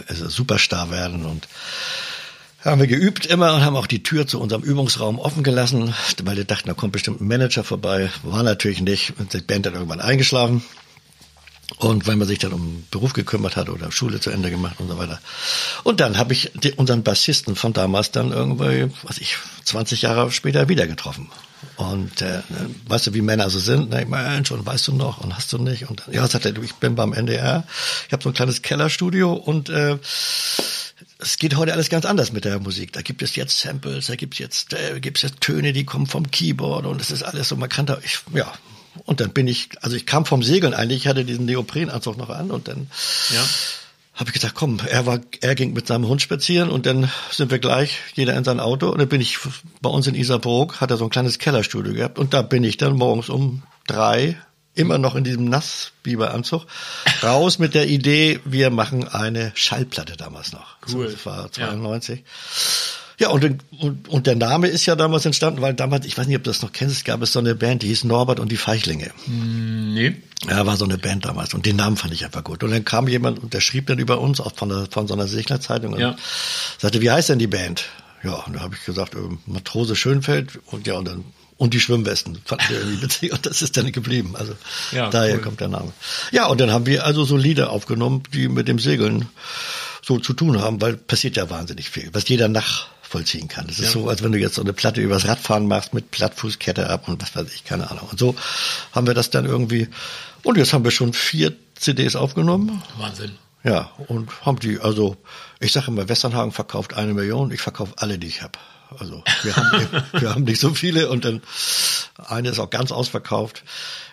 also 0.07 0.29
Superstar 0.29 0.91
werden 0.91 1.25
und 1.25 1.49
haben 2.63 2.81
wir 2.81 2.89
geübt 2.89 3.25
immer 3.25 3.55
und 3.55 3.65
haben 3.65 3.77
auch 3.77 3.87
die 3.87 4.03
Tür 4.03 4.27
zu 4.27 4.39
unserem 4.39 4.63
Übungsraum 4.63 5.19
offen 5.19 5.43
gelassen, 5.45 5.95
weil 6.25 6.37
wir 6.37 6.45
dachten, 6.45 6.69
da 6.69 6.75
kommt 6.75 6.93
bestimmt 6.93 7.23
ein 7.23 7.27
Manager 7.29 7.65
vorbei. 7.65 8.11
War 8.23 8.43
natürlich 8.43 8.81
nicht. 8.83 9.15
Und 9.19 9.33
die 9.33 9.41
Band 9.41 9.67
hat 9.67 9.75
irgendwann 9.75 10.01
eingeschlafen. 10.01 10.63
Und 11.77 12.07
weil 12.07 12.17
man 12.17 12.27
sich 12.27 12.41
dann 12.41 12.53
um 12.53 12.85
Beruf 12.91 13.13
gekümmert 13.13 13.57
hat 13.57 13.69
oder 13.69 13.93
Schule 13.93 14.21
zu 14.21 14.31
Ende 14.31 14.51
gemacht 14.51 14.77
und 14.81 14.89
so 14.89 14.99
weiter. 14.99 15.21
Und 15.85 16.01
dann 16.01 16.19
habe 16.19 16.33
ich 16.33 16.51
unseren 16.79 17.03
Bassisten 17.05 17.55
von 17.57 17.73
damals 17.73 18.11
dann 18.11 18.33
irgendwie, 18.33 18.93
was 19.05 19.19
ich, 19.19 19.37
20 19.65 20.03
Jahre 20.03 20.33
später 20.33 20.69
wieder 20.69 20.87
getroffen. 20.87 21.31
Und 21.79 22.23
äh, 22.23 22.43
weißt 22.89 23.07
du, 23.07 23.15
wie 23.15 23.23
Männer 23.23 23.49
so 23.51 23.61
sind? 23.61 23.91
Ne? 23.91 24.03
Ich 24.03 24.09
meine, 24.09 24.45
schon 24.45 24.67
weißt 24.67 24.89
du 24.89 24.95
noch 24.95 25.19
und 25.19 25.37
hast 25.37 25.53
du 25.53 25.59
nicht? 25.59 25.89
Und 25.89 26.03
ja, 26.11 26.27
sagt 26.27 26.45
er, 26.45 26.51
du, 26.51 26.63
ich 26.63 26.75
bin 26.75 26.97
beim 26.97 27.13
NDR. 27.13 27.65
Ich 28.09 28.13
habe 28.13 28.21
so 28.21 28.31
ein 28.31 28.35
kleines 28.35 28.63
Kellerstudio 28.63 29.33
und 29.33 29.69
äh, 29.69 29.97
es 31.21 31.39
geht 31.39 31.57
heute 31.57 31.73
alles 31.73 31.89
ganz 31.89 32.05
anders 32.05 32.33
mit 32.33 32.45
der 32.45 32.59
Musik. 32.59 32.93
Da 32.93 33.03
gibt 33.03 33.23
es 33.23 33.37
jetzt 33.37 33.61
Samples, 33.61 34.09
da 34.09 34.17
gibt 34.17 34.35
es 34.35 34.41
jetzt, 34.41 34.75
äh, 34.75 34.99
gibt's 34.99 35.23
jetzt 35.23 35.41
Töne, 35.41 35.73
die 35.73 35.85
kommen 35.85 36.09
vom 36.09 36.29
Keyboard 36.29 36.85
und 36.85 37.01
es 37.01 37.13
ist 37.13 37.23
alles 37.23 37.49
so 37.49 37.55
markanter. 37.55 38.01
Ich, 38.03 38.19
ja, 38.35 38.53
und 39.05 39.21
dann 39.21 39.31
bin 39.31 39.47
ich, 39.47 39.69
also 39.81 39.95
ich 39.95 40.05
kam 40.05 40.27
vom 40.27 40.43
Segeln 40.43 40.75
eigentlich, 40.75 41.03
ich 41.03 41.07
hatte 41.07 41.25
diesen 41.25 41.45
Neoprenanzug 41.45 42.19
noch 42.19 42.31
an 42.31 42.51
und 42.51 42.67
dann 42.67 42.91
Ja. 43.33 43.45
Habe 44.19 44.31
ich 44.31 44.35
gesagt, 44.35 44.57
komm, 44.57 44.79
er 44.85 45.07
war, 45.07 45.21
er 45.41 45.55
ging 45.55 45.73
mit 45.73 45.87
seinem 45.87 46.09
Hund 46.09 46.21
spazieren 46.21 46.71
und 46.71 46.87
dann 46.87 47.11
sind 47.31 47.53
wir 47.53 47.61
gleich, 47.61 47.99
jeder 48.15 48.37
in 48.37 48.43
sein 48.43 48.59
Auto 48.59 48.89
und 48.91 48.99
dann 48.99 49.09
bin 49.09 49.21
ich 49.21 49.39
bei 49.81 49.89
uns 49.89 50.09
in 50.09 50.17
Isarburg, 50.17 50.81
hat 50.81 50.91
er 50.91 50.97
so 50.97 51.05
ein 51.05 51.11
kleines 51.11 51.39
Kellerstudio 51.39 51.95
gehabt 51.95 52.19
und 52.19 52.35
da 52.35 52.43
bin 52.43 52.65
ich 52.65 52.77
dann 52.77 52.97
morgens 52.97 53.29
um 53.29 53.63
drei 53.87 54.37
immer 54.75 54.99
noch 54.99 55.15
in 55.15 55.23
diesem 55.23 55.45
Nassbiberanzug 55.45 56.67
raus 57.23 57.61
mit 57.61 57.75
der 57.75 57.87
Idee, 57.87 58.41
wir 58.45 58.71
machen 58.71 59.07
eine 59.07 59.53
Schallplatte 59.55 60.17
damals 60.17 60.53
noch. 60.53 60.77
Cool. 60.93 61.13
Das 61.13 61.25
war 61.25 61.53
92. 61.53 62.19
Ja, 62.19 62.25
und, 63.27 63.45
und, 63.81 64.09
und 64.09 64.27
der 64.29 64.37
Name 64.37 64.69
ist 64.69 64.87
ja 64.87 64.95
damals 64.95 65.25
entstanden, 65.27 65.61
weil 65.61 65.75
damals, 65.75 66.07
ich 66.07 66.17
weiß 66.17 66.29
nicht, 66.29 66.37
ob 66.37 66.45
du 66.45 66.51
das 66.51 66.63
noch 66.63 66.71
kennst, 66.73 67.05
gab 67.05 67.21
es 67.21 67.33
so 67.33 67.41
eine 67.41 67.57
Band, 67.57 67.83
die 67.83 67.89
hieß 67.89 68.05
Norbert 68.05 68.39
und 68.39 68.53
die 68.53 68.57
Feichlinge. 68.57 69.11
Nee. 69.27 70.15
Ja, 70.49 70.65
war 70.67 70.77
so 70.77 70.85
eine 70.85 70.99
Band 70.99 71.25
damals 71.25 71.53
und 71.53 71.67
den 71.67 71.75
Namen 71.75 71.97
fand 71.97 72.15
ich 72.15 72.25
einfach 72.25 72.45
gut. 72.45 72.63
Und 72.63 72.71
dann 72.71 72.85
kam 72.85 73.09
jemand 73.09 73.41
und 73.43 73.55
der 73.55 73.61
schrieb 73.61 73.89
dann 73.89 73.99
über 73.99 74.21
uns, 74.21 74.41
auch 74.41 74.55
von, 74.55 74.69
der, 74.69 74.87
von 74.89 75.09
so 75.09 75.15
einer 75.15 75.27
Seglerzeitung 75.27 75.95
und 75.95 76.01
Ja. 76.01 76.15
sagte, 76.79 77.01
wie 77.01 77.11
heißt 77.11 77.29
denn 77.31 77.41
die 77.41 77.49
Band? 77.49 77.87
Ja, 78.23 78.35
und 78.35 78.55
da 78.55 78.61
habe 78.61 78.77
ich 78.77 78.85
gesagt, 78.85 79.15
äh, 79.15 79.19
Matrose 79.47 79.97
Schönfeld 79.97 80.59
und 80.67 80.87
ja, 80.87 80.95
und 80.95 81.07
dann 81.09 81.25
und 81.57 81.75
die 81.75 81.81
Schwimmwesten 81.81 82.39
fanden 82.45 82.65
wir 82.69 82.79
irgendwie 82.79 83.03
witzig 83.03 83.33
und 83.33 83.45
das 83.47 83.63
ist 83.63 83.77
dann 83.77 83.91
geblieben. 83.91 84.37
Also 84.37 84.53
Ja, 84.93 85.11
daher 85.11 85.37
cool. 85.37 85.43
kommt 85.43 85.59
der 85.61 85.67
Name. 85.69 85.93
Ja, 86.31 86.47
und 86.47 86.61
dann 86.61 86.71
haben 86.71 86.87
wir 86.87 87.05
also 87.05 87.25
so 87.25 87.37
Lieder 87.37 87.71
aufgenommen, 87.71 88.23
die 88.33 88.47
mit 88.49 88.69
dem 88.69 88.79
Segeln 88.79 89.27
so 90.03 90.21
zu 90.21 90.35
tun 90.35 90.61
haben, 90.63 90.81
weil 90.81 90.97
passiert 90.97 91.37
ja 91.37 91.51
wahnsinnig 91.51 91.91
viel, 91.91 92.11
was 92.13 92.29
jeder 92.29 92.49
nachvollziehen 93.09 93.49
kann. 93.49 93.67
Das 93.67 93.79
ist 93.79 93.87
Ja. 93.87 93.91
so, 93.93 94.09
als 94.09 94.23
wenn 94.23 94.33
du 94.33 94.39
jetzt 94.39 94.55
so 94.55 94.63
eine 94.63 94.73
Platte 94.73 95.01
übers 95.01 95.27
Radfahren 95.27 95.67
machst 95.67 95.95
mit 95.95 96.11
Plattfußkette 96.11 96.89
ab 96.89 97.09
und 97.09 97.23
was 97.23 97.35
weiß 97.35 97.53
ich, 97.55 97.65
keine 97.65 97.91
Ahnung. 97.91 98.09
Und 98.11 98.19
so 98.19 98.35
haben 98.93 99.07
wir 99.07 99.15
das 99.15 99.31
dann 99.31 99.45
irgendwie, 99.47 99.89
und 100.43 100.57
jetzt 100.59 100.73
haben 100.73 100.85
wir 100.85 100.91
schon 100.91 101.13
vier 101.13 101.53
CDs 101.75 102.17
aufgenommen. 102.17 102.83
Wahnsinn. 102.99 103.33
Ja, 103.65 103.91
und 104.07 104.31
haben 104.47 104.59
die, 104.61 104.79
also 104.81 105.17
ich 105.61 105.73
sage 105.73 105.89
immer, 105.89 106.09
Westernhagen 106.09 106.53
verkauft 106.53 106.95
eine 106.95 107.13
Million, 107.15 107.51
ich 107.51 107.61
verkaufe 107.61 107.95
alle, 107.97 108.19
die 108.19 108.29
ich 108.29 108.43
habe. 108.43 108.59
Also 108.99 109.23
wir 109.43 109.57
haben, 109.57 109.87
wir 110.13 110.31
haben 110.35 110.45
nicht 110.45 110.61
so 110.61 110.73
viele 110.75 111.11
und 111.11 111.25
dann 111.25 111.43
eine 112.17 112.51
ist 112.51 112.59
auch 112.59 112.71
ganz 112.71 112.93
ausverkauft. 112.93 113.63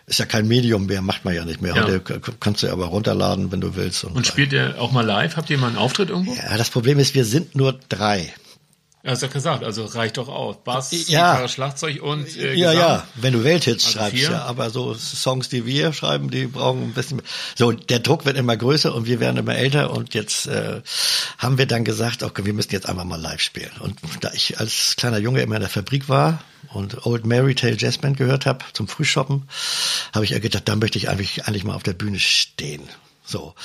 Ist 0.07 0.19
ja 0.19 0.25
kein 0.25 0.47
Medium 0.47 0.85
mehr, 0.85 1.01
macht 1.01 1.25
man 1.25 1.33
ja 1.33 1.45
nicht 1.45 1.61
mehr. 1.63 1.75
Ja. 1.75 1.83
Heute 1.83 1.99
kannst 2.39 2.61
du 2.61 2.71
aber 2.71 2.85
runterladen, 2.85 3.51
wenn 3.51 3.59
du 3.61 3.75
willst. 3.75 4.03
Und 4.03 4.27
spielt 4.27 4.53
ihr 4.53 4.75
auch 4.79 4.91
mal 4.91 5.03
live? 5.03 5.35
Habt 5.35 5.49
ihr 5.49 5.57
mal 5.57 5.67
einen 5.67 5.77
Auftritt 5.77 6.09
irgendwo? 6.11 6.35
ja, 6.35 6.57
das 6.57 6.69
Problem 6.69 6.99
ist, 6.99 7.15
wir 7.15 7.25
sind 7.25 7.55
nur 7.55 7.73
drei. 7.89 8.31
Ja, 9.05 9.11
hast 9.11 9.21
du 9.21 9.27
ja 9.27 9.31
gesagt, 9.33 9.63
also 9.63 9.85
reicht 9.85 10.17
doch 10.17 10.27
aus. 10.29 10.55
Bass, 10.63 10.89
Ja. 11.07 11.33
Gitarre, 11.33 11.47
Schlagzeug 11.49 12.01
und 12.01 12.25
äh, 12.37 12.55
Ja, 12.55 12.71
Gesang. 12.71 12.87
ja, 12.89 13.07
wenn 13.15 13.33
du 13.33 13.43
Welthits 13.43 13.85
Also 13.85 13.99
schreibst, 13.99 14.17
vier? 14.17 14.31
ja, 14.31 14.41
aber 14.45 14.71
so 14.71 14.95
Songs, 14.95 15.47
die 15.47 15.67
wir 15.67 15.93
schreiben, 15.93 16.31
die 16.31 16.47
brauchen 16.47 16.81
ein 16.81 16.93
bisschen 16.93 17.17
mehr. 17.17 17.25
So, 17.55 17.71
der 17.71 17.99
Druck 17.99 18.25
wird 18.25 18.35
immer 18.35 18.57
größer 18.57 18.95
und 18.95 19.05
wir 19.05 19.19
werden 19.19 19.37
immer 19.37 19.55
älter 19.55 19.91
und 19.91 20.15
jetzt 20.15 20.47
äh, 20.47 20.81
haben 21.37 21.59
wir 21.59 21.67
dann 21.67 21.85
gesagt, 21.85 22.23
okay, 22.23 22.45
wir 22.45 22.53
müssen 22.53 22.71
jetzt 22.71 22.89
einfach 22.89 23.03
mal 23.03 23.21
live 23.21 23.41
spielen. 23.41 23.71
Und 23.79 23.99
da 24.21 24.31
ich 24.33 24.59
als 24.59 24.95
kleiner 24.97 25.19
Junge 25.19 25.41
immer 25.41 25.55
in 25.55 25.61
der 25.61 25.69
Fabrik 25.69 26.09
war 26.09 26.39
und 26.73 27.05
Old 27.05 27.27
Mary 27.27 27.53
Tale 27.53 27.75
Jazz 27.77 27.99
Band 27.99 28.17
gehört 28.17 28.47
habe 28.47 28.65
zum 28.73 28.87
Frühshoppen, 28.87 29.47
habe 30.15 30.25
ich 30.25 30.31
ja 30.31 30.39
gedacht, 30.39 30.63
da 30.67 30.75
möchte 30.75 30.97
ich 30.97 31.09
eigentlich, 31.09 31.45
eigentlich 31.45 31.63
mal 31.63 31.75
auf 31.75 31.83
der 31.83 31.93
Bühne 31.93 32.17
stehen. 32.19 32.81
So, 33.25 33.55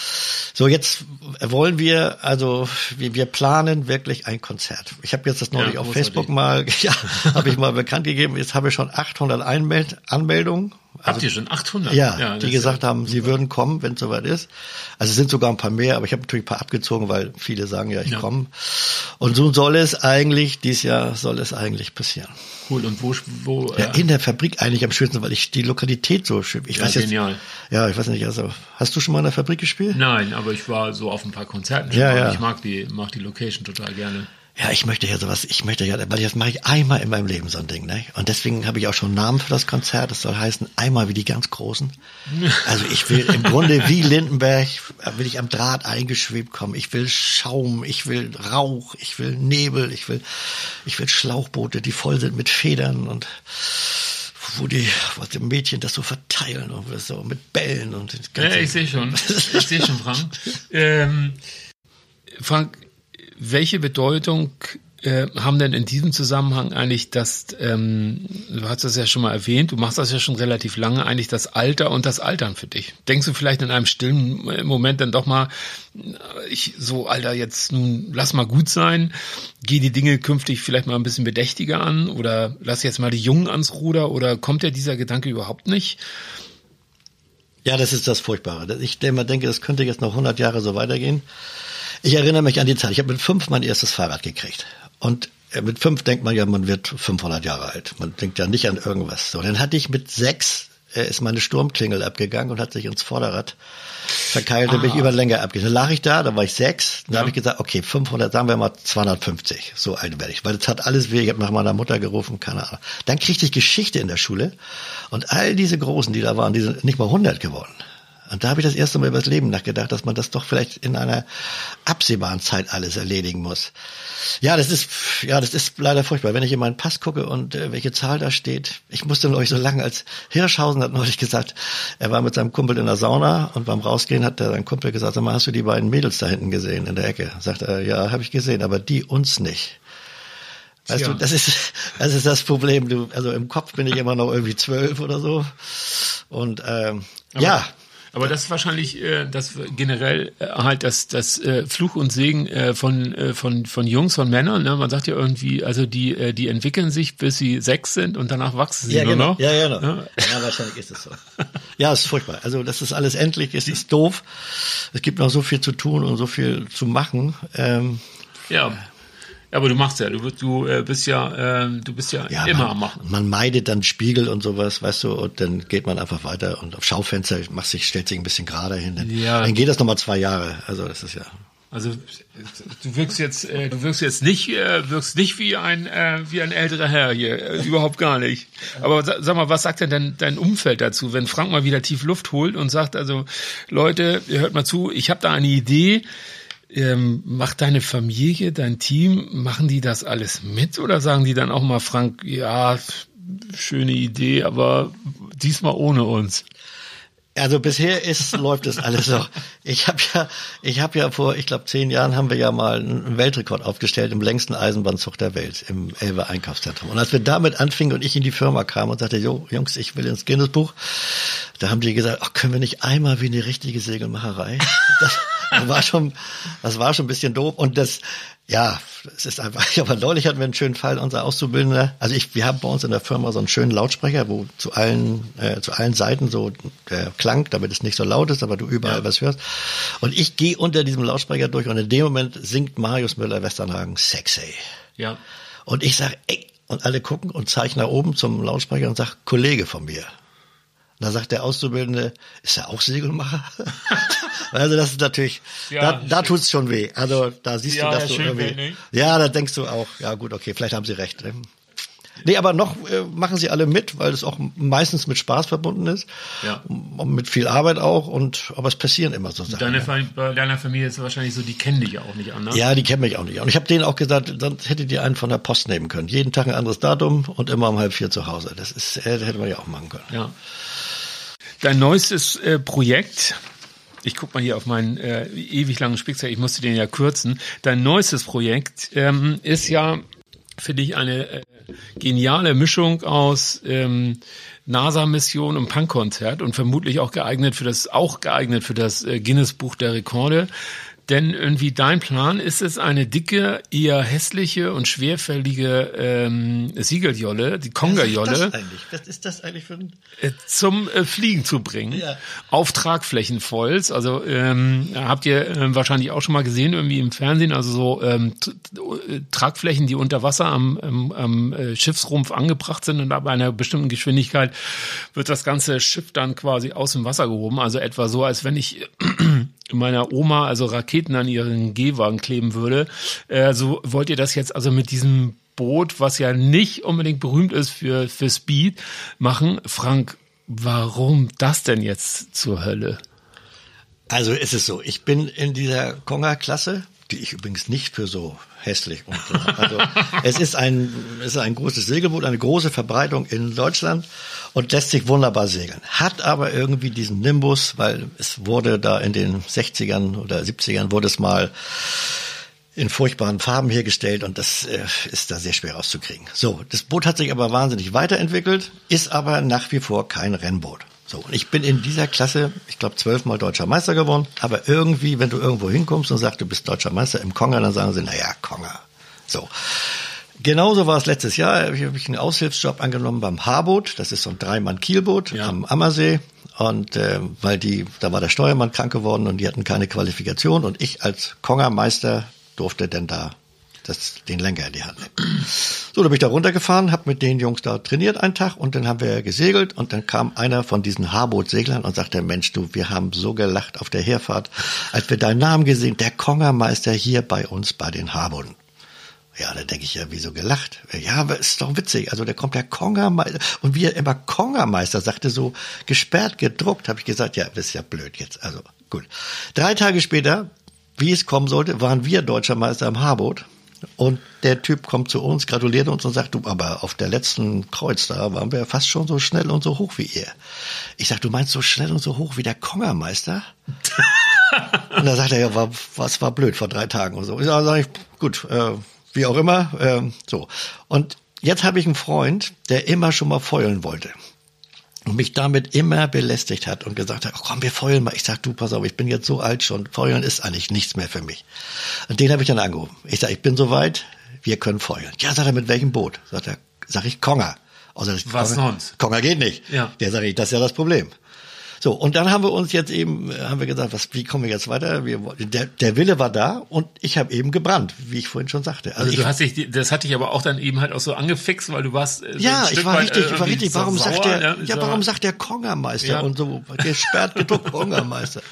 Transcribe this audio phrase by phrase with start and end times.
[0.54, 1.04] so jetzt
[1.40, 4.94] wollen wir, also wir, wir planen wirklich ein Konzert.
[5.02, 5.92] Ich habe jetzt das neulich Ja, auf.
[5.92, 6.94] Facebook mal, ja,
[7.34, 8.36] habe ich mal bekannt gegeben.
[8.36, 10.74] Jetzt habe ich schon 800 Einmeld Anmeldungen.
[11.02, 11.94] Habt ihr schon 800?
[11.94, 14.48] Ja, das die gesagt ja haben, sie würden kommen, wenn es soweit ist.
[14.98, 17.32] Also es sind sogar ein paar mehr, aber ich habe natürlich ein paar abgezogen, weil
[17.38, 18.18] viele sagen ja, ich Ja.
[18.18, 18.46] komme.
[19.18, 22.28] Und so soll es eigentlich, dieses Jahr soll es eigentlich passieren.
[22.68, 22.84] Cool.
[22.84, 26.26] Und wo, wo Ja, äh, in der Fabrik eigentlich am schönsten, weil ich die Lokalität
[26.26, 26.62] so schön.
[26.66, 27.36] Ich Ja, weiß jetzt, genial.
[27.70, 29.96] Ja, ich weiß nicht, also hast du schon mal in der Fabrik gespielt?
[29.96, 32.32] Nein, aber ich war so auf ein paar Konzerten schon Ja, ja.
[32.32, 34.26] Ich mag die, mag die Location total gerne.
[34.56, 37.26] Ja, ich möchte ja sowas, ich möchte ja, weil das mache ich einmal in meinem
[37.26, 38.04] Leben so ein Ding, ne?
[38.14, 40.10] Und deswegen habe ich auch schon einen Namen für das Konzert.
[40.10, 41.92] Das soll heißen, einmal wie die ganz Großen.
[42.66, 44.68] Also ich will im Grunde wie Lindenberg,
[45.16, 46.74] will ich am Draht eingeschwebt kommen.
[46.74, 50.20] Ich will Schaum, ich will Rauch, ich will Nebel, ich will,
[50.84, 53.26] ich will Schlauchboote, die voll sind mit Federn und
[54.56, 58.70] wo die, wo die Mädchen das so verteilen und so mit Bällen und Ja, ich
[58.70, 59.14] sehe schon.
[59.54, 60.32] Ich sehe schon, Frank.
[60.70, 61.34] Ähm,
[62.40, 62.76] Frank,
[63.40, 64.52] welche Bedeutung
[65.02, 69.32] äh, haben denn in diesem Zusammenhang eigentlich das, ähm, du hast das ja schon mal
[69.32, 72.66] erwähnt, du machst das ja schon relativ lange, eigentlich das Alter und das Altern für
[72.66, 72.92] dich?
[73.08, 75.48] Denkst du vielleicht in einem stillen Moment dann doch mal,
[76.50, 79.14] ich so, Alter, jetzt nun lass mal gut sein,
[79.64, 83.18] geh die Dinge künftig vielleicht mal ein bisschen bedächtiger an oder lass jetzt mal die
[83.18, 85.98] Jungen ans Ruder oder kommt ja dieser Gedanke überhaupt nicht?
[87.64, 88.78] Ja, das ist das Furchtbare.
[88.82, 91.22] Ich denke, das könnte jetzt noch 100 Jahre so weitergehen.
[92.02, 92.92] Ich erinnere mich an die Zeit.
[92.92, 94.66] Ich habe mit fünf mein erstes Fahrrad gekriegt.
[94.98, 97.94] Und äh, mit fünf denkt man ja, man wird 500 Jahre alt.
[97.98, 99.30] Man denkt ja nicht an irgendwas.
[99.30, 103.02] So, dann hatte ich mit sechs äh, ist meine Sturmklingel abgegangen und hat sich ins
[103.02, 103.56] Vorderrad
[104.06, 105.72] verkeilt und bin ich über länger abgegangen.
[105.72, 107.20] Dann lag ich da, da war ich sechs, dann ja.
[107.20, 110.66] habe ich gesagt, okay, 500, sagen wir mal 250, so alt werde ich, weil das
[110.68, 112.80] hat alles weh, ich habe nach meiner Mutter gerufen, keine Ahnung.
[113.06, 114.52] Dann kriegte ich Geschichte in der Schule
[115.10, 117.72] und all diese Großen, die da waren, die sind nicht mal 100 geworden.
[118.30, 120.44] Und da habe ich das erste Mal über das Leben nachgedacht, dass man das doch
[120.44, 121.26] vielleicht in einer
[121.84, 123.72] absehbaren Zeit alles erledigen muss.
[124.40, 124.88] Ja, das ist,
[125.22, 126.32] ja, das ist leider furchtbar.
[126.32, 129.48] Wenn ich in meinen Pass gucke und äh, welche Zahl da steht, ich musste neulich
[129.48, 131.56] so lange als Hirschhausen hat neulich gesagt,
[131.98, 134.92] er war mit seinem Kumpel in der Sauna und beim Rausgehen hat der sein Kumpel
[134.92, 137.32] gesagt, sag mal, hast du die beiden Mädels da hinten gesehen in der Ecke?
[137.40, 139.80] Sagt er, ja, habe ich gesehen, aber die uns nicht.
[140.86, 141.08] Weißt ja.
[141.08, 142.88] du, das ist, das ist das Problem.
[142.88, 145.44] Du, also im Kopf bin ich immer noch irgendwie zwölf oder so.
[146.28, 147.04] Und ähm,
[147.38, 147.64] ja,
[148.12, 152.46] aber das ist wahrscheinlich äh, das generell äh, halt das das äh, Fluch und Segen
[152.46, 154.62] äh, von äh, von von Jungs von Männern.
[154.62, 154.76] Ne?
[154.76, 158.30] Man sagt ja irgendwie, also die äh, die entwickeln sich, bis sie sechs sind und
[158.30, 159.30] danach wachsen sie ja, nur genau.
[159.30, 159.38] noch.
[159.38, 159.80] Ja, genau.
[159.80, 159.96] Ja.
[159.96, 161.10] ja, wahrscheinlich ist es so.
[161.78, 162.40] Ja, es ist furchtbar.
[162.42, 163.54] Also das ist alles endlich.
[163.54, 164.22] Es ist doof.
[164.92, 167.34] Es gibt noch so viel zu tun und so viel zu machen.
[167.54, 168.00] Ähm,
[168.50, 168.72] ja.
[169.52, 172.46] Ja, aber du machst ja, du, du äh, bist ja, äh, du bist ja, ja
[172.46, 173.00] immer man, am machen.
[173.08, 176.76] Man meidet dann Spiegel und sowas, weißt du, und dann geht man einfach weiter und
[176.76, 178.94] auf Schaufenster macht sich, stellt sich ein bisschen gerade hin.
[178.96, 179.40] Dann, ja.
[179.40, 180.62] dann geht das nochmal zwei Jahre.
[180.66, 181.26] Also das ist ja.
[181.72, 181.90] Also
[182.82, 186.42] du wirkst jetzt, äh, du wirkst jetzt nicht, äh, wirkst nicht wie ein äh, wie
[186.42, 188.48] ein älterer Herr hier, äh, überhaupt gar nicht.
[188.82, 191.80] Aber sag, sag mal, was sagt denn dein, dein Umfeld dazu, wenn Frank mal wieder
[191.80, 193.24] tief Luft holt und sagt, also
[193.68, 196.02] Leute, ihr hört mal zu, ich habe da eine Idee
[196.72, 201.50] ähm, macht deine Familie, dein Team, machen die das alles mit oder sagen die dann
[201.50, 202.78] auch mal, Frank, ja,
[203.54, 204.92] schöne Idee, aber
[205.34, 206.44] diesmal ohne uns?
[207.36, 209.24] Also bisher ist läuft es alles so.
[209.62, 210.28] Ich habe ja,
[210.62, 214.12] ich habe ja vor, ich glaube zehn Jahren haben wir ja mal einen Weltrekord aufgestellt
[214.12, 216.90] im längsten Eisenbahnzug der Welt im Elbe Einkaufszentrum.
[216.90, 219.76] Und als wir damit anfingen und ich in die Firma kam und sagte, jo Jungs,
[219.76, 220.74] ich will ins Guinness-Buch,
[221.60, 224.58] da haben die gesagt, ach, können wir nicht einmal wie eine richtige Segelmacherei?
[225.00, 225.18] Das,
[225.50, 226.12] das war schon,
[226.62, 227.54] das war schon ein bisschen doof.
[227.56, 228.00] Und das,
[228.50, 228.80] ja,
[229.16, 232.44] es ist einfach, aber neulich hatten wir einen schönen Fall, unser Auszubildender, also ich, wir
[232.44, 235.72] haben bei uns in der Firma so einen schönen Lautsprecher, wo zu allen, äh, zu
[235.72, 236.50] allen Seiten so
[236.90, 239.04] der Klang, damit es nicht so laut ist, aber du überall ja.
[239.04, 239.38] was hörst.
[240.00, 244.54] Und ich gehe unter diesem Lautsprecher durch und in dem Moment singt Marius Müller-Westernhagen sexy.
[244.96, 245.16] Ja.
[245.64, 249.24] Und ich sage, ey, und alle gucken und zeichnen nach oben zum Lautsprecher und sag,
[249.24, 250.04] Kollege von mir.
[250.98, 253.44] Da sagt der Auszubildende, ist er auch Segelmacher?
[254.52, 256.90] also das ist natürlich, ja, da, da tut's schon weh.
[256.94, 260.14] Also da siehst ja, du, dass du irgendwie, weh, ja, da denkst du auch, ja
[260.14, 261.24] gut, okay, vielleicht haben sie recht.
[261.24, 261.34] Ne?
[262.24, 265.86] Nee, aber noch äh, machen sie alle mit, weil es auch meistens mit Spaß verbunden
[265.86, 266.06] ist.
[266.42, 266.62] Ja.
[266.68, 269.58] Mit viel Arbeit auch und aber es passieren immer so Sachen.
[269.58, 270.04] Deine, ja.
[270.14, 272.56] Bei deiner Familie ist wahrscheinlich so, die kennen dich ja auch nicht anders.
[272.56, 273.40] Ja, die kennen mich auch nicht.
[273.40, 276.08] Und ich habe denen auch gesagt, sonst hättet ihr einen von der Post nehmen können.
[276.08, 278.54] Jeden Tag ein anderes Datum und immer um halb vier zu Hause.
[278.56, 280.04] Das ist, äh, hätte man ja auch machen können.
[280.12, 280.30] Ja.
[281.60, 283.34] Dein neuestes äh, Projekt,
[284.02, 287.40] ich guck mal hier auf meinen äh, ewig langen Spickzettel, ich musste den ja kürzen.
[287.62, 289.98] Dein neuestes Projekt ähm, ist ja,
[290.58, 291.42] finde ich, eine äh,
[291.98, 294.20] geniale Mischung aus ähm,
[294.66, 299.52] NASA-Mission und Punkkonzert und vermutlich auch geeignet für das, auch geeignet für das äh, Guinness
[299.52, 300.48] Buch der Rekorde.
[301.10, 307.70] Denn irgendwie dein Plan ist es, eine dicke, eher hässliche und schwerfällige ähm, Siegeljolle, die
[307.70, 308.30] Konga-Jolle.
[308.30, 308.80] Was ist das eigentlich?
[308.92, 309.92] Was ist das eigentlich für ein...
[310.20, 311.98] Äh, zum äh, Fliegen zu bringen.
[311.98, 312.16] Ja.
[312.50, 313.90] Auf Tragflächenvolls.
[313.90, 318.02] Also ähm, habt ihr äh, wahrscheinlich auch schon mal gesehen, irgendwie im Fernsehen, also so
[318.04, 318.34] ähm,
[319.32, 323.88] Tragflächen, die unter Wasser am, am, am äh, Schiffsrumpf angebracht sind und ab einer bestimmten
[323.88, 324.54] Geschwindigkeit
[325.14, 327.58] wird das ganze Schiff dann quasi aus dem Wasser gehoben.
[327.58, 328.88] Also etwa so, als wenn ich
[329.72, 332.86] meiner Oma also Raketen an ihren Gehwagen kleben würde.
[333.28, 337.52] Äh, so wollt ihr das jetzt also mit diesem Boot, was ja nicht unbedingt berühmt
[337.52, 338.80] ist für, für Speed,
[339.18, 339.60] machen.
[339.66, 342.98] Frank, warum das denn jetzt zur Hölle?
[344.08, 348.38] Also ist es so, ich bin in dieser Konga-Klasse, die ich übrigens nicht für so
[348.62, 349.04] hässlich.
[349.56, 349.78] Also
[350.22, 354.06] es ist ein, es ist ein großes Segelboot, eine große Verbreitung in Deutschland
[354.52, 355.80] und lässt sich wunderbar segeln.
[355.88, 361.06] Hat aber irgendwie diesen Nimbus, weil es wurde da in den 60ern oder 70ern wurde
[361.06, 361.50] es mal
[362.76, 366.26] in furchtbaren Farben hergestellt und das äh, ist da sehr schwer rauszukriegen.
[366.32, 370.80] So, das Boot hat sich aber wahnsinnig weiterentwickelt, ist aber nach wie vor kein Rennboot.
[371.10, 374.28] So, und ich bin in dieser Klasse, ich glaube, zwölfmal deutscher Meister geworden.
[374.38, 377.72] Aber irgendwie, wenn du irgendwo hinkommst und sagst, du bist deutscher Meister im Konga, dann
[377.72, 378.78] sagen sie, naja, Konga.
[379.26, 379.48] So.
[380.40, 381.72] Genauso war es letztes Jahr.
[381.72, 383.98] Ich habe einen Aushilfsjob angenommen beim Haarboot.
[383.98, 385.48] Das ist so ein Dreimann-Kielboot ja.
[385.48, 386.20] am Ammersee.
[386.58, 390.64] Und äh, weil die, da war der Steuermann krank geworden und die hatten keine Qualifikation
[390.64, 393.32] und ich als Konga-Meister durfte denn da
[393.84, 395.44] das, den Lenker in die Hand nehmen.
[395.94, 398.74] So, da bin ich da runtergefahren, habe mit den Jungs da trainiert einen Tag und
[398.74, 402.68] dann haben wir gesegelt und dann kam einer von diesen Haarbootseglern und sagte, Mensch, du,
[402.72, 404.50] wir haben so gelacht auf der Herfahrt,
[404.92, 408.54] als wir deinen Namen gesehen, der Kongermeister hier bei uns bei den Haarbooten.
[409.38, 410.80] Ja, da denke ich ja, wieso gelacht?
[410.92, 412.12] Ja, aber ist doch witzig.
[412.12, 415.54] Also da kommt der Kongermeister und wie er immer Kongermeister sagte, so
[415.86, 418.42] gesperrt gedruckt, habe ich gesagt, ja, das ist ja blöd jetzt.
[418.44, 419.08] Also gut.
[419.54, 420.50] Drei Tage später,
[420.98, 423.46] wie es kommen sollte, waren wir deutscher Meister im Haarboot
[423.96, 427.70] und der Typ kommt zu uns, gratuliert uns und sagt, du, aber auf der letzten
[427.70, 430.26] Kreuz da waren wir fast schon so schnell und so hoch wie ihr.
[430.96, 433.42] Ich sag, du meinst so schnell und so hoch wie der Kongermeister?
[434.96, 437.38] und da sagt er, ja, war, was war blöd vor drei Tagen und so.
[437.40, 437.86] Ich sag, sag ich,
[438.18, 438.72] gut, äh,
[439.12, 440.48] wie auch immer, äh, so.
[440.88, 444.10] Und jetzt habe ich einen Freund, der immer schon mal feulen wollte
[445.06, 448.14] und mich damit immer belästigt hat und gesagt hat, oh, komm, wir feuern mal.
[448.14, 450.96] Ich sag, du, pass auf, ich bin jetzt so alt schon, feuern ist eigentlich nichts
[450.96, 451.44] mehr für mich.
[452.08, 452.94] Und den habe ich dann angerufen.
[453.04, 454.04] Ich sag, ich bin soweit,
[454.42, 455.12] wir können feuern.
[455.18, 456.20] Ja, sagt er, mit welchem Boot?
[456.30, 457.56] Sagt er, sag ich, Konger.
[457.94, 458.98] Also, Was Konger, sonst?
[458.98, 459.68] Konger geht nicht.
[459.70, 459.92] Ja.
[460.00, 461.08] Der sage ich, das ist ja das Problem.
[461.82, 464.50] So, und dann haben wir uns jetzt eben, haben wir gesagt, was, wie kommen wir
[464.50, 465.06] jetzt weiter?
[465.06, 468.62] Wir, der, der Wille war da und ich habe eben gebrannt, wie ich vorhin schon
[468.62, 468.96] sagte.
[468.96, 471.14] Also, also du hast dich, das hat dich aber auch dann eben halt auch so
[471.14, 472.22] angefixt, weil du warst.
[472.22, 473.74] Äh, so ja, ich war richtig, ich war richtig.
[473.74, 476.20] Warum sauer, sagt der, ja, ja warum sagt der Kongermeister ja.
[476.20, 478.42] und so, gesperrt gedruckt Kongermeister.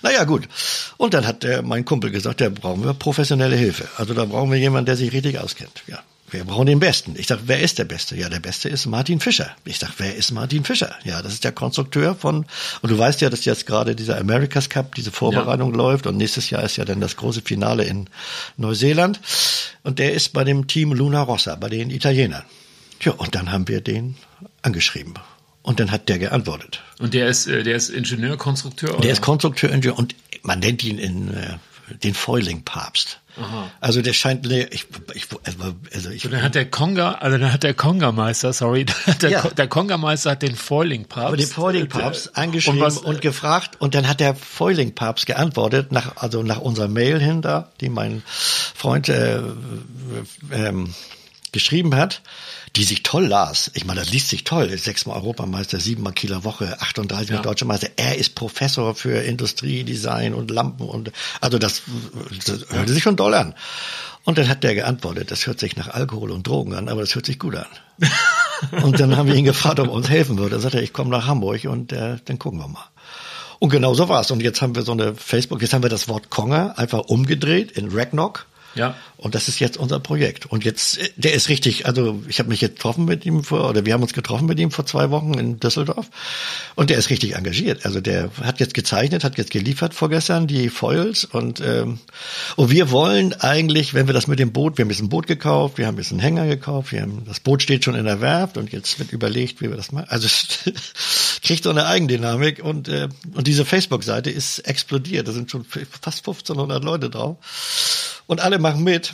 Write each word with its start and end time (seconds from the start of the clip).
Naja, 0.00 0.24
gut. 0.24 0.48
Und 0.96 1.12
dann 1.12 1.26
hat 1.26 1.42
der, 1.42 1.60
mein 1.60 1.84
Kumpel 1.84 2.10
gesagt, 2.10 2.40
da 2.40 2.48
brauchen 2.48 2.82
wir 2.82 2.94
professionelle 2.94 3.56
Hilfe. 3.56 3.88
Also 3.98 4.14
da 4.14 4.24
brauchen 4.24 4.50
wir 4.50 4.58
jemanden, 4.58 4.86
der 4.86 4.96
sich 4.96 5.12
richtig 5.12 5.38
auskennt. 5.38 5.82
Ja. 5.86 5.98
Wir 6.30 6.44
brauchen 6.44 6.66
den 6.66 6.80
Besten. 6.80 7.14
Ich 7.16 7.26
sag, 7.26 7.40
wer 7.46 7.60
ist 7.60 7.78
der 7.78 7.84
Beste? 7.84 8.16
Ja, 8.16 8.28
der 8.28 8.40
Beste 8.40 8.68
ist 8.68 8.86
Martin 8.86 9.20
Fischer. 9.20 9.54
Ich 9.64 9.78
sag, 9.78 9.90
wer 9.98 10.14
ist 10.14 10.30
Martin 10.30 10.64
Fischer? 10.64 10.94
Ja, 11.04 11.22
das 11.22 11.32
ist 11.32 11.44
der 11.44 11.52
Konstrukteur 11.52 12.14
von, 12.14 12.46
und 12.82 12.90
du 12.90 12.96
weißt 12.96 13.20
ja, 13.20 13.30
dass 13.30 13.44
jetzt 13.44 13.66
gerade 13.66 13.96
dieser 13.96 14.18
America's 14.18 14.68
Cup, 14.68 14.94
diese 14.94 15.10
Vorbereitung 15.10 15.72
ja. 15.72 15.76
läuft 15.76 16.06
und 16.06 16.16
nächstes 16.16 16.50
Jahr 16.50 16.62
ist 16.62 16.76
ja 16.76 16.84
dann 16.84 17.00
das 17.00 17.16
große 17.16 17.42
Finale 17.42 17.84
in 17.84 18.08
Neuseeland. 18.56 19.20
Und 19.82 19.98
der 19.98 20.12
ist 20.12 20.32
bei 20.32 20.44
dem 20.44 20.66
Team 20.66 20.92
Luna 20.92 21.22
Rossa, 21.22 21.56
bei 21.56 21.68
den 21.68 21.90
Italienern. 21.90 22.44
Tja, 23.00 23.12
und 23.12 23.34
dann 23.34 23.50
haben 23.50 23.66
wir 23.66 23.80
den 23.80 24.16
angeschrieben. 24.62 25.14
Und 25.62 25.80
dann 25.80 25.90
hat 25.90 26.08
der 26.08 26.18
geantwortet. 26.18 26.82
Und 26.98 27.12
der 27.14 27.28
ist, 27.28 27.46
äh, 27.46 27.62
der 27.62 27.76
ist 27.76 27.90
Ingenieur, 27.90 28.36
Konstrukteur? 28.36 28.98
Der 29.00 29.12
ist 29.12 29.20
Konstrukteur, 29.20 29.70
Ingenieur 29.70 29.98
und 29.98 30.14
man 30.42 30.58
nennt 30.60 30.84
ihn 30.84 30.98
in, 30.98 31.34
äh, 31.34 31.58
den 32.02 32.14
Foiling-Papst. 33.36 33.70
Also 33.80 34.02
der 34.02 34.12
scheint, 34.12 34.46
nee, 34.46 34.66
ich, 34.70 34.86
ich, 35.14 35.26
also, 35.44 35.74
also 35.92 36.10
ich. 36.10 36.22
So, 36.22 36.28
dann 36.28 36.42
hat 36.42 36.54
der 36.54 36.68
Konga, 36.68 37.12
also 37.12 37.38
dann 37.38 37.52
hat 37.52 37.62
der 37.62 37.74
Konga-Meister, 37.74 38.52
sorry, 38.52 38.86
der, 39.22 39.30
ja. 39.30 39.42
der 39.42 39.68
Konga-Meister 39.68 40.32
hat 40.32 40.42
den 40.42 40.56
Foiling-Papst. 40.56 41.26
Aber 41.26 41.36
den 41.36 41.46
Foiling-Papst 41.46 42.36
angeschrieben 42.36 42.82
und, 42.82 42.96
und, 43.04 43.20
gefragt 43.20 43.80
und 43.80 43.94
dann 43.94 44.08
hat 44.08 44.20
der 44.20 44.34
Foiling-Papst 44.34 45.26
geantwortet, 45.26 45.92
nach, 45.92 46.16
also 46.16 46.42
nach 46.42 46.58
unserer 46.58 46.88
Mail 46.88 47.20
hin 47.20 47.42
da, 47.42 47.70
die 47.80 47.88
mein 47.88 48.22
Freund 48.26 49.08
äh, 49.08 49.40
ähm, 50.52 50.94
geschrieben 51.52 51.96
hat 51.96 52.22
die 52.76 52.84
sich 52.84 53.02
toll 53.02 53.26
las. 53.26 53.70
Ich 53.74 53.84
meine, 53.84 54.00
das 54.00 54.10
liest 54.10 54.28
sich 54.28 54.44
toll. 54.44 54.76
Sechsmal 54.78 55.16
Europameister, 55.16 55.80
siebenmal 55.80 56.12
Kieler 56.12 56.44
Woche, 56.44 56.80
38 56.80 57.30
ja. 57.30 57.42
Deutscher 57.42 57.66
Meister. 57.66 57.88
Er 57.96 58.16
ist 58.16 58.34
Professor 58.34 58.94
für 58.94 59.22
Industriedesign 59.22 60.34
und 60.34 60.50
Lampen 60.50 60.88
und 60.88 61.12
also 61.40 61.58
das, 61.58 61.82
das 62.46 62.66
hörte 62.70 62.92
sich 62.92 63.02
schon 63.02 63.16
toll 63.16 63.34
an. 63.34 63.54
Und 64.24 64.38
dann 64.38 64.48
hat 64.48 64.62
der 64.62 64.74
geantwortet, 64.74 65.30
das 65.30 65.46
hört 65.46 65.58
sich 65.58 65.76
nach 65.76 65.88
Alkohol 65.88 66.30
und 66.30 66.46
Drogen 66.46 66.74
an, 66.74 66.88
aber 66.88 67.00
das 67.00 67.14
hört 67.14 67.26
sich 67.26 67.38
gut 67.38 67.56
an. 67.56 67.66
und 68.82 69.00
dann 69.00 69.16
haben 69.16 69.28
wir 69.28 69.34
ihn 69.34 69.46
gefragt, 69.46 69.80
ob 69.80 69.88
er 69.88 69.92
uns 69.92 70.10
helfen 70.10 70.38
würde. 70.38 70.50
Dann 70.50 70.60
sagte 70.60 70.78
er, 70.78 70.82
ich 70.82 70.92
komme 70.92 71.10
nach 71.10 71.26
Hamburg 71.26 71.64
und 71.64 71.92
äh, 71.92 72.18
dann 72.24 72.38
gucken 72.38 72.60
wir 72.60 72.68
mal. 72.68 72.84
Und 73.58 73.70
genau 73.70 73.94
so 73.94 74.08
war's. 74.08 74.30
Und 74.30 74.42
jetzt 74.42 74.62
haben 74.62 74.74
wir 74.74 74.82
so 74.82 74.92
eine 74.92 75.14
Facebook, 75.14 75.60
jetzt 75.62 75.72
haben 75.72 75.82
wir 75.82 75.90
das 75.90 76.08
Wort 76.08 76.30
Konger 76.30 76.78
einfach 76.78 77.00
umgedreht 77.00 77.72
in 77.72 77.90
Ragnock. 77.90 78.46
Ja. 78.74 78.94
Und 79.16 79.34
das 79.34 79.48
ist 79.48 79.58
jetzt 79.58 79.76
unser 79.76 80.00
Projekt. 80.00 80.46
Und 80.46 80.64
jetzt, 80.64 80.98
der 81.16 81.34
ist 81.34 81.48
richtig, 81.48 81.86
also 81.86 82.22
ich 82.28 82.38
habe 82.38 82.48
mich 82.48 82.60
jetzt 82.60 82.76
getroffen 82.76 83.04
mit 83.04 83.26
ihm 83.26 83.44
vor, 83.44 83.68
oder 83.68 83.84
wir 83.84 83.92
haben 83.92 84.02
uns 84.02 84.14
getroffen 84.14 84.46
mit 84.46 84.58
ihm 84.58 84.70
vor 84.70 84.86
zwei 84.86 85.10
Wochen 85.10 85.34
in 85.34 85.60
Düsseldorf. 85.60 86.08
Und 86.74 86.90
der 86.90 86.96
ist 86.96 87.10
richtig 87.10 87.36
engagiert. 87.36 87.84
Also 87.84 88.00
der 88.00 88.30
hat 88.42 88.60
jetzt 88.60 88.74
gezeichnet, 88.74 89.24
hat 89.24 89.36
jetzt 89.38 89.50
geliefert 89.50 89.92
vorgestern 89.94 90.46
die 90.46 90.70
Foils. 90.70 91.24
Und, 91.24 91.60
ähm, 91.60 91.98
und 92.56 92.70
wir 92.70 92.90
wollen 92.90 93.34
eigentlich, 93.34 93.92
wenn 93.92 94.06
wir 94.06 94.14
das 94.14 94.26
mit 94.26 94.38
dem 94.38 94.52
Boot, 94.52 94.78
wir 94.78 94.84
haben 94.84 94.90
jetzt 94.90 95.02
ein 95.02 95.08
Boot 95.08 95.26
gekauft, 95.26 95.76
wir 95.76 95.86
haben 95.86 95.98
jetzt 95.98 96.12
einen 96.12 96.20
Hänger 96.20 96.46
gekauft, 96.46 96.92
wir 96.92 97.02
haben, 97.02 97.24
das 97.26 97.40
Boot 97.40 97.62
steht 97.62 97.84
schon 97.84 97.94
in 97.94 98.04
der 98.04 98.20
Werft 98.20 98.56
und 98.56 98.72
jetzt 98.72 98.98
wird 98.98 99.12
überlegt, 99.12 99.60
wie 99.60 99.68
wir 99.68 99.76
das 99.76 99.92
machen. 99.92 100.06
Also 100.08 100.28
kriegt 101.42 101.64
so 101.64 101.70
eine 101.70 101.86
Eigendynamik 101.86 102.64
und, 102.64 102.88
äh, 102.88 103.08
und 103.34 103.46
diese 103.46 103.64
Facebook-Seite 103.64 104.30
ist 104.30 104.60
explodiert. 104.60 105.28
Da 105.28 105.32
sind 105.32 105.50
schon 105.50 105.64
fast 105.64 106.20
1500 106.20 106.82
Leute 106.84 107.10
drauf. 107.10 107.36
Und 108.30 108.40
alle 108.40 108.60
machen 108.60 108.84
mit. 108.84 109.12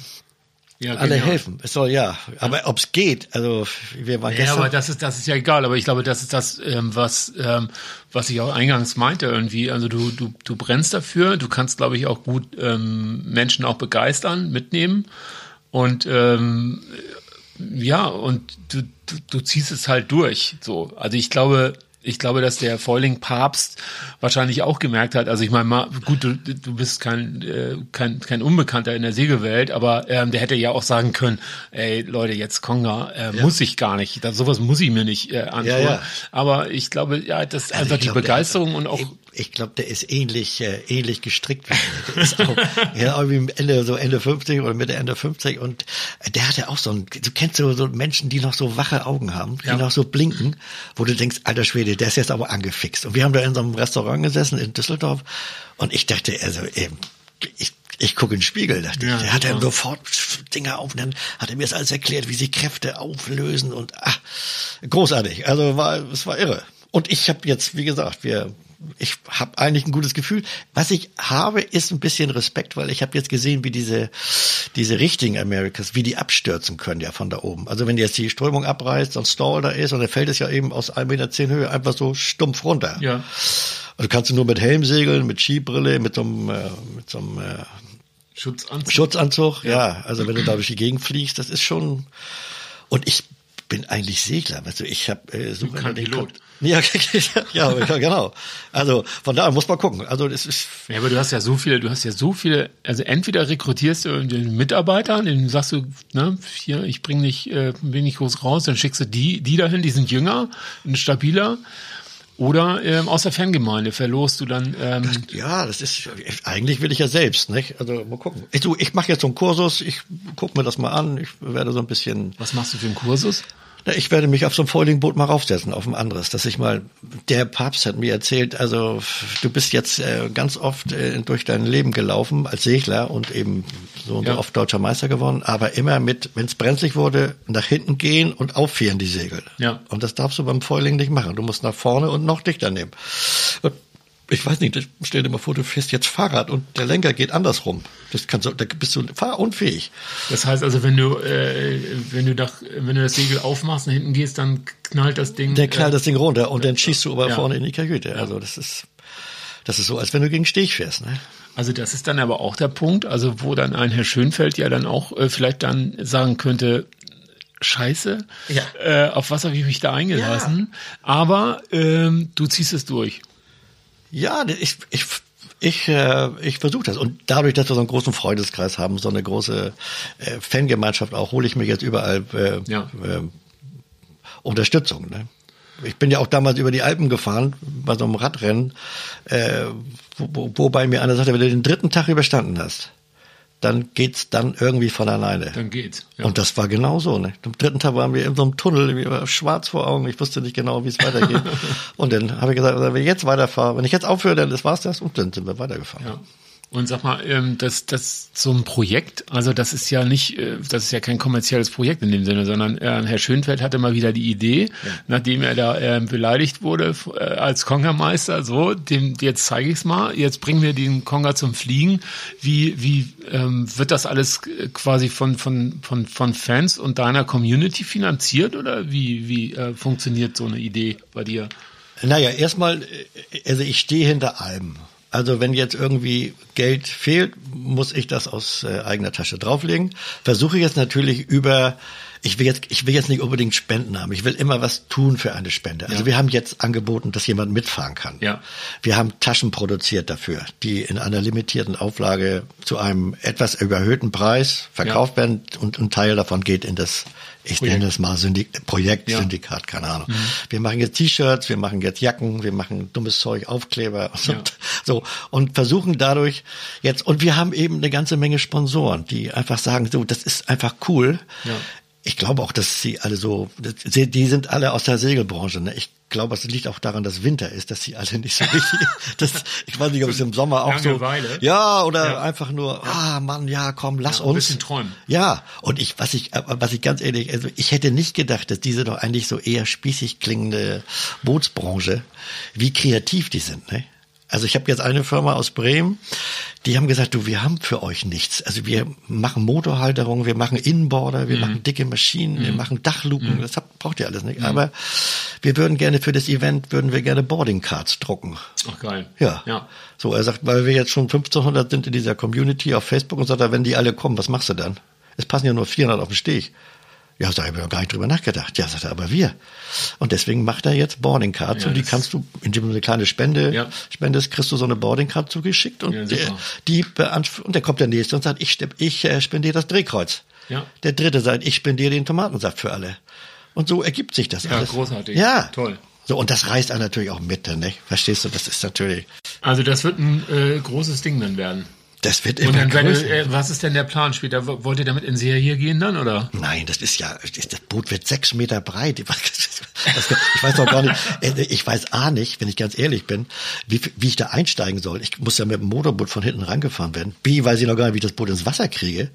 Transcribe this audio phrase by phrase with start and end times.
[0.78, 1.24] Ja, Alle genau.
[1.28, 1.58] helfen.
[1.62, 2.18] Es soll ja.
[2.38, 2.66] Aber ja.
[2.66, 3.66] ob es geht, also
[3.98, 4.56] wir waren ja, gestern.
[4.56, 5.64] Ja, aber das ist das ist ja egal.
[5.64, 7.70] Aber ich glaube, das ist das, ähm, was ähm,
[8.12, 9.70] was ich auch eingangs meinte irgendwie.
[9.70, 11.38] Also du du du brennst dafür.
[11.38, 15.06] Du kannst, glaube ich, auch gut ähm, Menschen auch begeistern, mitnehmen
[15.70, 16.82] und ähm,
[17.58, 20.56] ja und du, du du ziehst es halt durch.
[20.60, 20.92] So.
[20.94, 21.72] Also ich glaube,
[22.06, 23.82] ich glaube, dass der Foiling Papst
[24.20, 28.42] wahrscheinlich auch gemerkt hat, also ich meine, gut, du, du bist kein, äh, kein, kein
[28.42, 31.40] Unbekannter in der Segelwelt, aber ähm, der hätte ja auch sagen können,
[31.72, 33.42] ey Leute, jetzt Konga, äh, ja.
[33.42, 35.66] muss ich gar nicht, das, sowas muss ich mir nicht äh, antun.
[35.66, 36.02] Ja, ja.
[36.30, 39.00] Aber ich glaube, ja, das ist also einfach die glaub, Begeisterung und auch
[39.38, 41.68] ich glaube, der ist ähnlich, äh, ähnlich gestrickt.
[41.68, 42.56] Der ist auch
[42.94, 45.84] ja, irgendwie Ende, so Ende 50 oder Mitte, Ende 50 und
[46.34, 49.34] der hatte auch so ein, du kennst so, so Menschen, die noch so wache Augen
[49.34, 49.76] haben, die ja.
[49.76, 50.56] noch so blinken,
[50.96, 53.06] wo du denkst, alter Schwede, der ist jetzt aber angefixt.
[53.06, 55.22] Und wir haben da in so einem Restaurant gesessen in Düsseldorf
[55.76, 56.96] und ich dachte, also eben,
[57.58, 59.22] ich, ich gucke in den Spiegel, dachte ja, ich.
[59.22, 60.00] Der hat dann sofort
[60.54, 63.92] Dinger auf und dann hat er mir das alles erklärt, wie sich Kräfte auflösen und
[63.96, 64.18] ach,
[64.88, 65.46] großartig.
[65.46, 66.62] Also war, es war irre.
[66.90, 68.54] und ich habe jetzt, wie gesagt, wir
[68.98, 70.42] ich habe eigentlich ein gutes Gefühl.
[70.74, 74.10] Was ich habe, ist ein bisschen Respekt, weil ich habe jetzt gesehen, wie diese
[74.76, 77.68] diese richtigen Americas, wie die abstürzen können ja von da oben.
[77.68, 80.48] Also wenn jetzt die Strömung abreißt und Stall da ist und dann fällt es ja
[80.48, 82.98] eben aus 1,10 Meter Höhe einfach so stumpf runter.
[83.00, 83.24] Ja.
[83.96, 87.18] Also kannst du nur mit Helm segeln, mit Skibrille, mit so einem, äh, mit so
[87.18, 87.64] einem äh,
[88.34, 88.92] Schutzanzug.
[88.92, 89.64] Schutzanzug.
[89.64, 89.70] Ja.
[89.70, 92.06] ja, also wenn du da durch die Gegend fliegst, das ist schon.
[92.88, 93.24] Und ich
[93.68, 96.30] bin eigentlich Segler, weißt du, ich habe äh, so kein Pilot.
[96.60, 96.80] Ja,
[97.52, 98.32] ja, genau.
[98.72, 100.06] Also von daher muss man gucken.
[100.06, 100.68] Also das ist.
[100.88, 102.70] Ja, aber du hast ja so viele, du hast ja so viele.
[102.82, 107.74] Also entweder rekrutierst du den Mitarbeiter, den sagst du, ne, hier, ich bring nicht, äh,
[107.82, 110.48] bin nicht groß raus, dann schickst du die, die dahin, die sind jünger,
[110.94, 111.58] stabiler.
[112.38, 114.76] Oder ähm, aus der Fangemeinde verlost du dann.
[114.78, 116.10] Ähm das, ja, das ist
[116.44, 117.80] eigentlich will ich ja selbst, nicht?
[117.80, 118.44] Also mal gucken.
[118.52, 120.02] Ich, du, ich mache jetzt so einen Kursus, ich
[120.36, 122.34] guck mir das mal an, ich werde so ein bisschen.
[122.38, 123.42] Was machst du für einen Kursus?
[123.94, 126.82] Ich werde mich auf so ein Foiling-Boot mal raufsetzen, auf ein anderes, dass ich mal,
[127.28, 129.00] der Papst hat mir erzählt, also
[129.42, 133.64] du bist jetzt äh, ganz oft äh, durch dein Leben gelaufen als Segler und eben
[134.04, 134.34] so und ja.
[134.34, 138.32] so oft deutscher Meister geworden, aber immer mit, wenn es brenzlig wurde, nach hinten gehen
[138.32, 139.42] und auffieren die Segel.
[139.58, 139.80] Ja.
[139.88, 141.36] Und das darfst du beim Foiling nicht machen.
[141.36, 142.90] Du musst nach vorne und noch dichter nehmen.
[143.62, 143.72] Und
[144.28, 147.30] ich weiß nicht, stell dir mal vor, du fährst jetzt Fahrrad und der Lenker geht
[147.30, 147.82] andersrum.
[148.10, 149.92] Das kannst du, da bist du fahrunfähig.
[150.30, 153.92] Das heißt also, wenn du, äh, wenn du da, wenn du das Segel aufmachst und
[153.92, 155.54] hinten gehst, dann knallt das Ding.
[155.54, 157.34] Der knallt äh, das Ding runter und dann schießt du aber ja.
[157.36, 158.16] vorne in die Kajüte.
[158.16, 158.88] Also das ist,
[159.64, 161.18] das ist so, als wenn du gegen Steg fährst, ne?
[161.54, 164.68] Also das ist dann aber auch der Punkt, also wo dann ein Herr Schönfeld ja
[164.68, 166.86] dann auch äh, vielleicht dann sagen könnte,
[167.62, 168.18] Scheiße,
[168.48, 168.62] ja.
[168.84, 170.68] äh, auf was habe ich mich da eingelassen?
[170.70, 170.78] Ja.
[171.02, 173.22] Aber ähm, du ziehst es durch.
[174.16, 175.04] Ja, ich, ich,
[175.60, 176.96] ich, äh, ich versuche das.
[176.96, 179.74] Und dadurch, dass wir so einen großen Freundeskreis haben, so eine große
[180.16, 182.90] äh, Fangemeinschaft auch, hole ich mir jetzt überall äh, ja.
[183.04, 183.20] äh,
[184.42, 185.10] Unterstützung.
[185.10, 185.26] Ne?
[185.84, 188.72] Ich bin ja auch damals über die Alpen gefahren, bei so einem Radrennen,
[189.26, 189.66] äh,
[190.16, 192.92] wo, wobei mir einer sagte, wenn du den dritten Tag überstanden hast,
[193.60, 195.50] dann geht's dann irgendwie von alleine.
[195.52, 196.06] Dann geht's.
[196.18, 196.26] Ja.
[196.26, 197.18] Und das war genau so.
[197.18, 197.32] Ne?
[197.44, 200.20] Am dritten Tag waren wir in so einem Tunnel, wir waren schwarz vor Augen, ich
[200.20, 201.42] wusste nicht genau, wie es weitergeht.
[201.96, 204.64] und dann habe ich gesagt, wenn ich jetzt weiterfahre, wenn ich jetzt aufhöre, dann das
[204.64, 206.06] war's das und dann sind wir weitergefahren.
[206.06, 206.20] Ja.
[206.68, 210.56] Und sag mal, ähm, das, das so ein Projekt, also das ist ja nicht, äh,
[210.68, 213.94] das ist ja kein kommerzielles Projekt in dem Sinne, sondern äh, Herr Schönfeld hatte mal
[213.94, 214.90] wieder die Idee, ja.
[215.06, 219.84] nachdem er da äh, beleidigt wurde äh, als Kongermeister, so, dem, jetzt zeige ich es
[219.84, 222.00] mal, jetzt bringen wir den Konger zum Fliegen.
[222.40, 224.40] Wie, wie ähm, wird das alles
[224.74, 230.36] quasi von, von, von, von Fans und deiner Community finanziert oder wie, wie äh, funktioniert
[230.36, 231.48] so eine Idee bei dir?
[232.02, 234.76] Naja, erstmal, äh, also ich stehe hinter allem.
[235.16, 239.94] Also wenn jetzt irgendwie Geld fehlt, muss ich das aus äh, eigener Tasche drauflegen.
[240.24, 241.78] Versuche jetzt natürlich über
[242.26, 244.10] ich will jetzt, ich will jetzt nicht unbedingt Spenden haben.
[244.10, 245.86] Ich will immer was tun für eine Spende.
[245.86, 246.06] Also ja.
[246.06, 248.16] wir haben jetzt angeboten, dass jemand mitfahren kann.
[248.20, 248.40] Ja.
[248.82, 254.68] Wir haben Taschen produziert dafür, die in einer limitierten Auflage zu einem etwas überhöhten Preis
[254.72, 255.22] verkauft ja.
[255.22, 257.04] werden und ein Teil davon geht in das,
[257.44, 257.78] ich Projekt.
[257.78, 259.18] nenne es mal Syndik Projekt, ja.
[259.20, 260.08] Syndikat, keine Ahnung.
[260.08, 260.14] Mhm.
[260.50, 264.42] Wir machen jetzt T-Shirts, wir machen jetzt Jacken, wir machen dummes Zeug, Aufkleber und ja.
[264.84, 266.42] so und versuchen dadurch
[266.82, 270.48] jetzt und wir haben eben eine ganze Menge Sponsoren, die einfach sagen, so, das ist
[270.48, 271.20] einfach cool.
[271.44, 271.52] Ja
[272.06, 275.60] ich glaube auch, dass sie alle so, die sind alle aus der Segelbranche.
[275.60, 275.74] Ne?
[275.74, 278.80] Ich glaube, es liegt auch daran, dass Winter ist, dass sie alle nicht so richtig.
[279.18, 279.32] das,
[279.66, 281.28] ich weiß nicht, ob es im Sommer auch Langeweile.
[281.28, 281.40] so.
[281.40, 282.22] Ja, oder ja.
[282.22, 284.34] einfach nur, ah Mann, ja, komm, lass ja, uns.
[284.34, 284.92] Ein bisschen träumen.
[285.08, 288.60] Ja, und ich, was ich, was ich ganz ehrlich, also ich hätte nicht gedacht, dass
[288.60, 290.84] diese doch eigentlich so eher spießig klingende
[291.24, 292.02] Bootsbranche,
[292.54, 293.70] wie kreativ die sind.
[293.72, 293.84] Ne?
[294.28, 295.98] Also ich habe jetzt eine Firma aus Bremen,
[296.64, 298.42] die haben gesagt, du, wir haben für euch nichts.
[298.42, 301.40] Also wir machen Motorhalterungen, wir machen Inboarder, wir mhm.
[301.40, 302.44] machen dicke Maschinen, mhm.
[302.44, 303.42] wir machen Dachluken, mhm.
[303.42, 304.40] das habt, braucht ihr alles nicht.
[304.40, 304.46] Mhm.
[304.46, 304.72] Aber
[305.42, 308.36] wir würden gerne für das Event, würden wir gerne Boarding Cards drucken.
[308.68, 309.06] Ach geil.
[309.20, 309.44] Ja.
[309.46, 309.68] ja.
[309.96, 313.26] So, er sagt, weil wir jetzt schon 1500 sind in dieser Community auf Facebook und
[313.26, 314.78] sagt er, wenn die alle kommen, was machst du dann?
[315.16, 316.52] Es passen ja nur 400 auf den Steg.
[317.18, 318.58] Ja, da habe ich gar nicht drüber nachgedacht.
[318.58, 319.34] Ja, sagt er, aber wir.
[319.98, 322.82] Und deswegen macht er jetzt Boarding Cards ja, und die kannst du, indem du eine
[322.82, 323.68] kleine Spende ja.
[323.88, 326.36] spendest, kriegst du so eine Boarding Card zugeschickt und ja, der,
[326.68, 326.84] die
[327.42, 330.22] und der kommt der nächste und sagt, ich, ich äh, spendiere das Drehkreuz.
[330.50, 330.66] Ja.
[330.82, 332.96] Der dritte sagt, ich spendiere den Tomatensaft für alle.
[333.54, 334.68] Und so ergibt sich das ja, alles.
[334.68, 335.16] großartig.
[335.16, 335.44] Ja.
[335.54, 335.78] Toll.
[336.04, 337.72] So, und das reißt er natürlich auch mit, ne?
[337.86, 338.28] Verstehst du?
[338.28, 339.06] Das ist natürlich.
[339.40, 341.66] Also das wird ein äh, großes Ding dann werden.
[342.06, 343.10] Das wird immer Und dann, größer.
[343.10, 344.46] Äh, was ist denn der Plan später?
[344.46, 346.30] Wollt ihr damit in Serie gehen dann, oder?
[346.32, 349.00] Nein, das ist ja, das Boot wird sechs Meter breit.
[349.00, 353.26] ich weiß doch gar nicht, äh, ich weiß A nicht, wenn ich ganz ehrlich bin,
[353.66, 355.02] wie, wie ich da einsteigen soll.
[355.02, 357.16] Ich muss ja mit dem Motorboot von hinten rangefahren werden.
[357.24, 359.10] B, weiß ich noch gar nicht, wie ich das Boot ins Wasser kriege,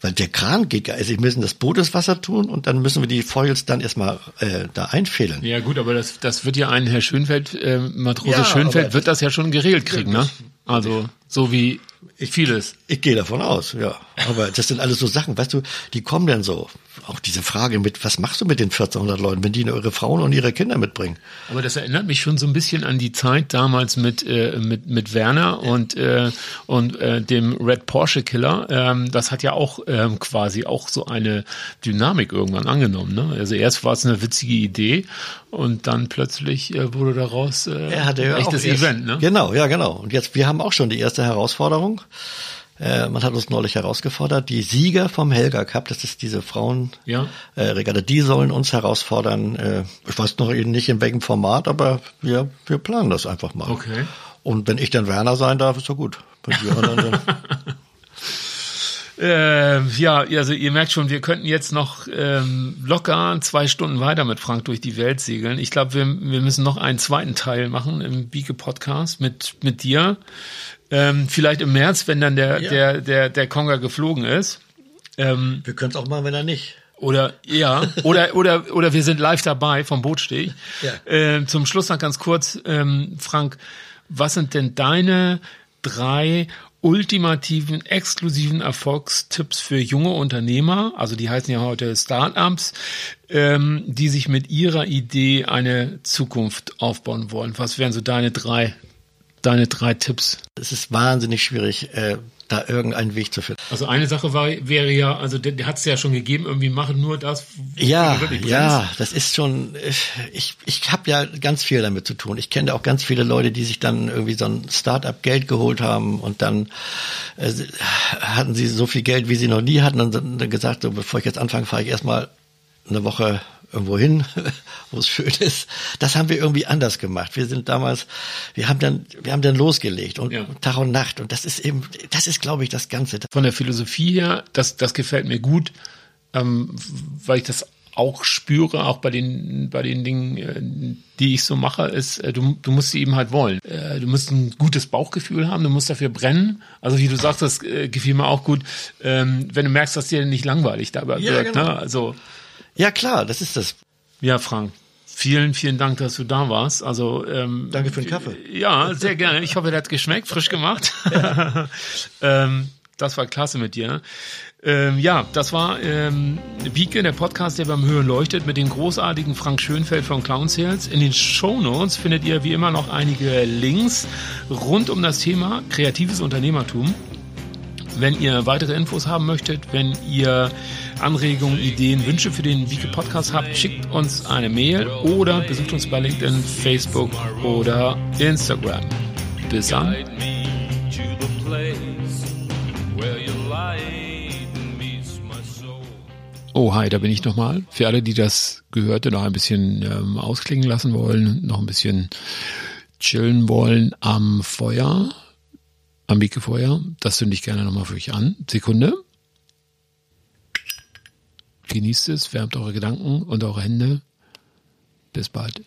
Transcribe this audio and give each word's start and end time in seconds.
weil 0.00 0.12
der 0.12 0.28
Kran 0.28 0.68
geht. 0.68 0.88
Also 0.88 1.10
wir 1.10 1.20
müssen 1.20 1.40
das 1.40 1.54
Boot 1.54 1.78
ins 1.78 1.94
Wasser 1.94 2.20
tun 2.20 2.48
und 2.48 2.68
dann 2.68 2.80
müssen 2.80 3.02
wir 3.02 3.08
die 3.08 3.22
Foils 3.22 3.64
dann 3.64 3.80
erstmal 3.80 4.20
äh, 4.38 4.68
da 4.72 4.84
einfädeln. 4.86 5.44
Ja 5.44 5.58
gut, 5.58 5.78
aber 5.78 5.94
das, 5.94 6.20
das 6.20 6.44
wird 6.44 6.56
ja 6.56 6.68
ein 6.68 6.86
Herr 6.86 7.00
Schönfeld, 7.00 7.54
äh, 7.54 7.78
Matrose 7.78 8.38
ja, 8.38 8.44
Schönfeld, 8.44 8.94
wird 8.94 9.08
das 9.08 9.20
ja 9.20 9.30
schon 9.30 9.50
geregelt 9.50 9.84
kriegen, 9.84 10.12
ne? 10.12 10.28
Also 10.64 11.08
so 11.28 11.52
wie 11.52 11.80
ich, 12.16 12.30
vieles. 12.30 12.74
Ich, 12.86 12.96
ich 12.96 13.00
gehe 13.00 13.16
davon 13.16 13.42
aus, 13.42 13.72
ja. 13.72 13.98
Aber 14.28 14.50
das 14.50 14.68
sind 14.68 14.80
alles 14.80 14.98
so 14.98 15.06
Sachen, 15.06 15.36
weißt 15.36 15.52
du, 15.54 15.62
die 15.92 16.02
kommen 16.02 16.26
dann 16.26 16.42
so. 16.42 16.68
Auch 17.06 17.20
diese 17.20 17.42
Frage 17.42 17.78
mit, 17.78 18.04
was 18.04 18.18
machst 18.18 18.40
du 18.40 18.46
mit 18.46 18.58
den 18.58 18.70
1400 18.70 19.20
Leuten, 19.20 19.44
wenn 19.44 19.52
die 19.52 19.60
ihre 19.60 19.92
Frauen 19.92 20.22
und 20.22 20.32
ihre 20.32 20.52
Kinder 20.52 20.76
mitbringen? 20.76 21.16
Aber 21.48 21.62
das 21.62 21.76
erinnert 21.76 22.04
mich 22.06 22.20
schon 22.20 22.36
so 22.36 22.48
ein 22.48 22.52
bisschen 22.52 22.82
an 22.82 22.98
die 22.98 23.12
Zeit 23.12 23.54
damals 23.54 23.96
mit 23.96 24.26
äh, 24.26 24.58
mit 24.58 24.88
mit 24.88 25.14
Werner 25.14 25.62
und 25.62 25.96
äh, 25.96 26.32
und 26.66 26.98
äh, 27.00 27.22
dem 27.22 27.52
Red 27.58 27.86
Porsche 27.86 28.24
Killer. 28.24 28.66
Ähm, 28.70 29.12
das 29.12 29.30
hat 29.30 29.44
ja 29.44 29.52
auch 29.52 29.78
ähm, 29.86 30.18
quasi 30.18 30.66
auch 30.66 30.88
so 30.88 31.06
eine 31.06 31.44
Dynamik 31.84 32.32
irgendwann 32.32 32.66
angenommen. 32.66 33.14
Ne? 33.14 33.36
Also 33.38 33.54
erst 33.54 33.84
war 33.84 33.92
es 33.92 34.04
eine 34.04 34.20
witzige 34.20 34.54
Idee 34.54 35.06
und 35.50 35.86
dann 35.86 36.08
plötzlich 36.08 36.74
äh, 36.74 36.92
wurde 36.92 37.14
daraus 37.14 37.68
äh, 37.68 37.88
er 37.88 38.06
hatte 38.06 38.24
ja 38.24 38.36
echtes 38.36 38.64
erst, 38.64 38.82
Event. 38.82 39.06
Ne? 39.06 39.18
Genau, 39.20 39.54
ja 39.54 39.68
genau. 39.68 39.92
Und 39.92 40.12
jetzt 40.12 40.34
wir 40.34 40.48
haben 40.48 40.60
auch 40.60 40.72
schon 40.72 40.90
die 40.90 40.98
erste 40.98 41.22
Herausforderung. 41.22 42.00
Äh, 42.78 43.08
man 43.08 43.22
hat 43.22 43.32
uns 43.32 43.48
neulich 43.48 43.74
herausgefordert, 43.74 44.48
die 44.50 44.62
Sieger 44.62 45.08
vom 45.08 45.32
Helga 45.32 45.64
Cup, 45.64 45.88
das 45.88 46.04
ist 46.04 46.20
diese 46.22 46.42
Frauenregatta, 46.42 47.40
ja. 47.56 47.98
äh, 47.98 48.02
die 48.02 48.20
sollen 48.20 48.50
uns 48.50 48.72
herausfordern. 48.72 49.56
Äh, 49.56 49.84
ich 50.06 50.18
weiß 50.18 50.36
noch 50.38 50.52
nicht 50.52 50.88
in 50.88 51.00
welchem 51.00 51.20
Format, 51.20 51.68
aber 51.68 52.00
wir, 52.20 52.50
wir 52.66 52.78
planen 52.78 53.10
das 53.10 53.26
einfach 53.26 53.54
mal. 53.54 53.70
Okay. 53.70 54.04
Und 54.42 54.68
wenn 54.68 54.78
ich 54.78 54.90
dann 54.90 55.06
Werner 55.06 55.36
sein 55.36 55.58
darf, 55.58 55.76
ist 55.76 55.88
doch 55.88 55.96
gut. 55.96 56.18
Äh, 59.18 59.82
ja, 59.96 60.18
also 60.18 60.52
ihr 60.52 60.70
merkt 60.70 60.92
schon, 60.92 61.08
wir 61.08 61.22
könnten 61.22 61.46
jetzt 61.46 61.72
noch 61.72 62.06
ähm, 62.14 62.76
locker 62.84 63.38
zwei 63.40 63.66
Stunden 63.66 63.98
weiter 63.98 64.26
mit 64.26 64.40
Frank 64.40 64.66
durch 64.66 64.80
die 64.80 64.98
Welt 64.98 65.20
segeln. 65.20 65.58
Ich 65.58 65.70
glaube, 65.70 65.94
wir, 65.94 66.06
wir 66.06 66.40
müssen 66.42 66.62
noch 66.62 66.76
einen 66.76 66.98
zweiten 66.98 67.34
Teil 67.34 67.70
machen 67.70 68.02
im 68.02 68.28
Bieke 68.28 68.52
Podcast 68.52 69.20
mit 69.22 69.54
mit 69.62 69.82
dir. 69.82 70.18
Ähm, 70.90 71.28
vielleicht 71.28 71.60
im 71.60 71.72
März, 71.72 72.06
wenn 72.06 72.20
dann 72.20 72.36
der, 72.36 72.62
ja. 72.62 72.70
der, 72.70 73.00
der, 73.00 73.28
der 73.28 73.46
Konga 73.48 73.76
geflogen 73.76 74.24
ist. 74.24 74.60
Ähm, 75.18 75.62
wir 75.64 75.74
können 75.74 75.90
es 75.90 75.96
auch 75.96 76.06
machen, 76.06 76.24
wenn 76.24 76.34
er 76.34 76.44
nicht. 76.44 76.76
Oder 76.98 77.34
ja, 77.44 77.82
oder 78.04 78.34
oder 78.34 78.74
oder 78.74 78.92
wir 78.94 79.02
sind 79.02 79.20
live 79.20 79.42
dabei 79.42 79.84
vom 79.84 80.00
Bootsteg. 80.00 80.52
Ja. 80.80 80.92
Ähm, 81.06 81.46
zum 81.46 81.66
Schluss 81.66 81.90
noch 81.90 81.98
ganz 81.98 82.18
kurz, 82.18 82.58
ähm, 82.64 83.16
Frank, 83.18 83.58
was 84.08 84.34
sind 84.34 84.54
denn 84.54 84.74
deine 84.74 85.40
drei 85.82 86.48
ultimativen, 86.80 87.84
exklusiven 87.84 88.60
Erfolgstipps 88.60 89.58
für 89.58 89.78
junge 89.78 90.10
Unternehmer, 90.10 90.92
also 90.96 91.16
die 91.16 91.28
heißen 91.28 91.52
ja 91.52 91.60
heute 91.60 91.96
Startups, 91.96 92.74
ähm, 93.28 93.82
die 93.86 94.08
sich 94.08 94.28
mit 94.28 94.50
ihrer 94.50 94.86
Idee 94.86 95.46
eine 95.46 95.98
Zukunft 96.02 96.80
aufbauen 96.80 97.32
wollen. 97.32 97.54
Was 97.56 97.78
wären 97.78 97.92
so 97.92 98.00
deine 98.00 98.30
drei 98.30 98.74
deine 99.46 99.66
drei 99.66 99.94
Tipps? 99.94 100.38
Es 100.60 100.72
ist 100.72 100.92
wahnsinnig 100.92 101.42
schwierig, 101.42 101.94
äh, 101.94 102.16
da 102.48 102.64
irgendeinen 102.68 103.14
Weg 103.14 103.32
zu 103.32 103.42
finden. 103.42 103.60
Also 103.70 103.86
eine 103.86 104.06
Sache 104.06 104.32
war, 104.32 104.48
wäre 104.48 104.90
ja, 104.90 105.16
also 105.16 105.38
der, 105.38 105.52
der 105.52 105.66
hat 105.66 105.78
es 105.78 105.84
ja 105.84 105.96
schon 105.96 106.12
gegeben, 106.12 106.44
irgendwie 106.46 106.68
machen 106.68 107.00
nur 107.00 107.18
das. 107.18 107.46
Ja, 107.76 108.20
ja, 108.44 108.88
das 108.98 109.12
ist 109.12 109.34
schon. 109.34 109.74
Ich 110.32 110.56
ich 110.64 110.92
habe 110.92 111.10
ja 111.10 111.24
ganz 111.24 111.64
viel 111.64 111.82
damit 111.82 112.06
zu 112.06 112.14
tun. 112.14 112.38
Ich 112.38 112.50
kenne 112.50 112.74
auch 112.74 112.82
ganz 112.82 113.02
viele 113.02 113.24
Leute, 113.24 113.50
die 113.50 113.64
sich 113.64 113.80
dann 113.80 114.08
irgendwie 114.08 114.34
so 114.34 114.44
ein 114.44 114.68
Start-up 114.70 115.22
Geld 115.22 115.48
geholt 115.48 115.80
haben 115.80 116.20
und 116.20 116.42
dann 116.42 116.68
äh, 117.36 117.52
hatten 118.20 118.54
sie 118.54 118.68
so 118.68 118.86
viel 118.86 119.02
Geld, 119.02 119.28
wie 119.28 119.36
sie 119.36 119.48
noch 119.48 119.62
nie 119.62 119.80
hatten 119.80 120.00
und 120.00 120.14
dann 120.14 120.50
gesagt, 120.50 120.82
so 120.82 120.92
bevor 120.92 121.18
ich 121.18 121.26
jetzt 121.26 121.38
anfange, 121.38 121.66
fahre 121.66 121.82
ich 121.82 121.88
erstmal 121.88 122.28
eine 122.88 123.02
Woche 123.02 123.40
irgendwo 123.72 123.98
hin, 123.98 124.24
wo 124.90 124.98
es 124.98 125.08
schön 125.08 125.32
ist. 125.40 125.68
Das 125.98 126.16
haben 126.16 126.28
wir 126.28 126.38
irgendwie 126.38 126.66
anders 126.66 126.98
gemacht. 126.98 127.36
Wir 127.36 127.46
sind 127.46 127.68
damals, 127.68 128.06
wir 128.54 128.68
haben 128.68 128.78
dann, 128.78 129.06
wir 129.22 129.32
haben 129.32 129.42
dann 129.42 129.56
losgelegt 129.56 130.18
und 130.18 130.32
ja. 130.32 130.46
Tag 130.60 130.78
und 130.78 130.90
Nacht. 130.90 131.20
Und 131.20 131.32
das 131.32 131.44
ist 131.44 131.60
eben, 131.60 131.82
das 132.10 132.26
ist, 132.26 132.40
glaube 132.40 132.64
ich, 132.64 132.68
das 132.68 132.88
Ganze. 132.88 133.18
Von 133.30 133.42
der 133.42 133.52
Philosophie 133.52 134.12
her, 134.12 134.44
das, 134.52 134.76
das 134.76 134.94
gefällt 134.94 135.26
mir 135.26 135.38
gut, 135.38 135.72
ähm, 136.32 136.74
weil 137.24 137.38
ich 137.38 137.44
das 137.44 137.66
auch 137.96 138.24
spüre, 138.24 138.84
auch 138.84 138.98
bei 138.98 139.10
den, 139.10 139.70
bei 139.70 139.82
den 139.82 140.04
Dingen, 140.04 140.36
äh, 140.36 140.60
die 141.18 141.34
ich 141.34 141.44
so 141.44 141.56
mache, 141.56 141.86
ist, 141.86 142.18
äh, 142.18 142.32
du, 142.32 142.56
du 142.60 142.70
musst 142.70 142.90
sie 142.90 143.00
eben 143.00 143.16
halt 143.16 143.32
wollen. 143.32 143.58
Äh, 143.64 144.00
du 144.00 144.06
musst 144.06 144.30
ein 144.30 144.54
gutes 144.58 144.86
Bauchgefühl 144.86 145.48
haben, 145.48 145.64
du 145.64 145.70
musst 145.70 145.88
dafür 145.88 146.10
brennen. 146.10 146.62
Also 146.82 146.98
wie 146.98 147.08
du 147.08 147.16
sagst, 147.16 147.40
das 147.40 147.58
gefiel 147.60 148.14
mir 148.14 148.26
auch 148.26 148.44
gut, 148.44 148.60
ähm, 149.02 149.48
wenn 149.52 149.64
du 149.64 149.70
merkst, 149.70 149.96
dass 149.96 150.08
dir 150.08 150.26
nicht 150.26 150.44
langweilig 150.44 150.92
dabei 150.92 151.18
ja, 151.18 151.32
wird. 151.32 151.54
Genau. 151.54 151.64
Ne? 151.64 151.78
Also 151.78 152.14
ja, 152.76 152.90
klar, 152.90 153.24
das 153.24 153.40
ist 153.40 153.56
das. 153.56 153.76
Ja, 154.20 154.38
Frank. 154.38 154.72
Vielen, 155.06 155.54
vielen 155.54 155.78
Dank, 155.78 155.98
dass 155.98 156.16
du 156.16 156.24
da 156.24 156.48
warst. 156.50 156.82
Also 156.82 157.26
ähm, 157.26 157.68
danke 157.72 157.90
für 157.90 158.02
den 158.02 158.10
Kaffee. 158.10 158.36
Ja, 158.52 158.92
sehr 158.94 159.16
gerne. 159.16 159.42
Ich 159.42 159.56
hoffe, 159.56 159.70
der 159.70 159.78
hat 159.78 159.88
geschmeckt, 159.88 160.28
frisch 160.28 160.50
gemacht. 160.50 160.92
Ja. 161.10 161.70
ähm, 162.20 162.68
das 162.98 163.16
war 163.16 163.26
klasse 163.26 163.56
mit 163.56 163.74
dir. 163.74 164.02
Ähm, 164.62 164.98
ja, 164.98 165.24
das 165.32 165.52
war 165.52 165.80
ähm, 165.80 166.38
Wieke, 166.64 167.02
der 167.02 167.12
Podcast, 167.12 167.58
der 167.58 167.66
beim 167.66 167.84
Höhen 167.84 168.06
leuchtet, 168.06 168.46
mit 168.46 168.56
dem 168.56 168.68
großartigen 168.68 169.34
Frank 169.34 169.60
Schönfeld 169.60 170.04
von 170.04 170.22
Clown 170.22 170.48
Sales. 170.48 170.86
In 170.86 171.00
den 171.00 171.12
Show 171.12 171.60
Notes 171.60 171.96
findet 171.96 172.24
ihr 172.24 172.42
wie 172.42 172.52
immer 172.52 172.70
noch 172.70 172.88
einige 172.88 173.44
Links 173.44 174.08
rund 174.50 174.90
um 174.90 175.02
das 175.02 175.20
Thema 175.20 175.62
kreatives 175.68 176.20
Unternehmertum. 176.20 176.94
Wenn 177.98 178.20
ihr 178.20 178.44
weitere 178.44 178.74
Infos 178.74 179.06
haben 179.06 179.24
möchtet, 179.24 179.72
wenn 179.72 179.96
ihr 180.08 180.50
Anregungen, 181.00 181.58
Ideen, 181.58 182.04
Wünsche 182.06 182.30
für 182.30 182.42
den 182.42 182.70
Wiki 182.70 182.88
Podcast 182.88 183.32
habt, 183.32 183.56
schickt 183.56 183.90
uns 183.90 184.26
eine 184.26 184.50
Mail 184.50 184.86
oder 184.86 185.40
besucht 185.40 185.72
uns 185.72 185.86
bei 185.88 186.00
LinkedIn, 186.00 186.34
Facebook 186.42 187.10
oder 187.42 187.96
Instagram. 188.18 188.84
Bis 189.48 189.68
dann. 189.68 189.96
Oh, 196.52 196.74
hi, 196.74 196.88
da 196.88 196.98
bin 196.98 197.10
ich 197.10 197.24
nochmal. 197.24 197.62
Für 197.70 197.86
alle, 197.86 198.02
die 198.02 198.14
das 198.14 198.64
Gehörte 198.72 199.10
noch 199.10 199.22
ein 199.22 199.32
bisschen 199.32 199.82
ähm, 199.82 200.18
ausklingen 200.18 200.68
lassen 200.68 200.94
wollen, 200.94 201.46
noch 201.46 201.60
ein 201.60 201.66
bisschen 201.66 202.08
chillen 202.98 203.48
wollen 203.48 203.94
am 204.00 204.42
Feuer, 204.42 205.10
am 206.06 206.20
Wikifeuer. 206.20 206.80
Das 207.00 207.16
zünde 207.16 207.34
ich 207.34 207.42
gerne 207.42 207.64
nochmal 207.64 207.84
für 207.84 207.94
euch 207.94 208.12
an. 208.12 208.36
Sekunde. 208.48 208.92
Genießt 211.68 212.08
es, 212.10 212.32
wärmt 212.32 212.56
eure 212.56 212.72
Gedanken 212.72 213.22
und 213.22 213.42
eure 213.44 213.62
Hände. 213.62 214.02
Bis 215.12 215.28
bald. 215.28 215.62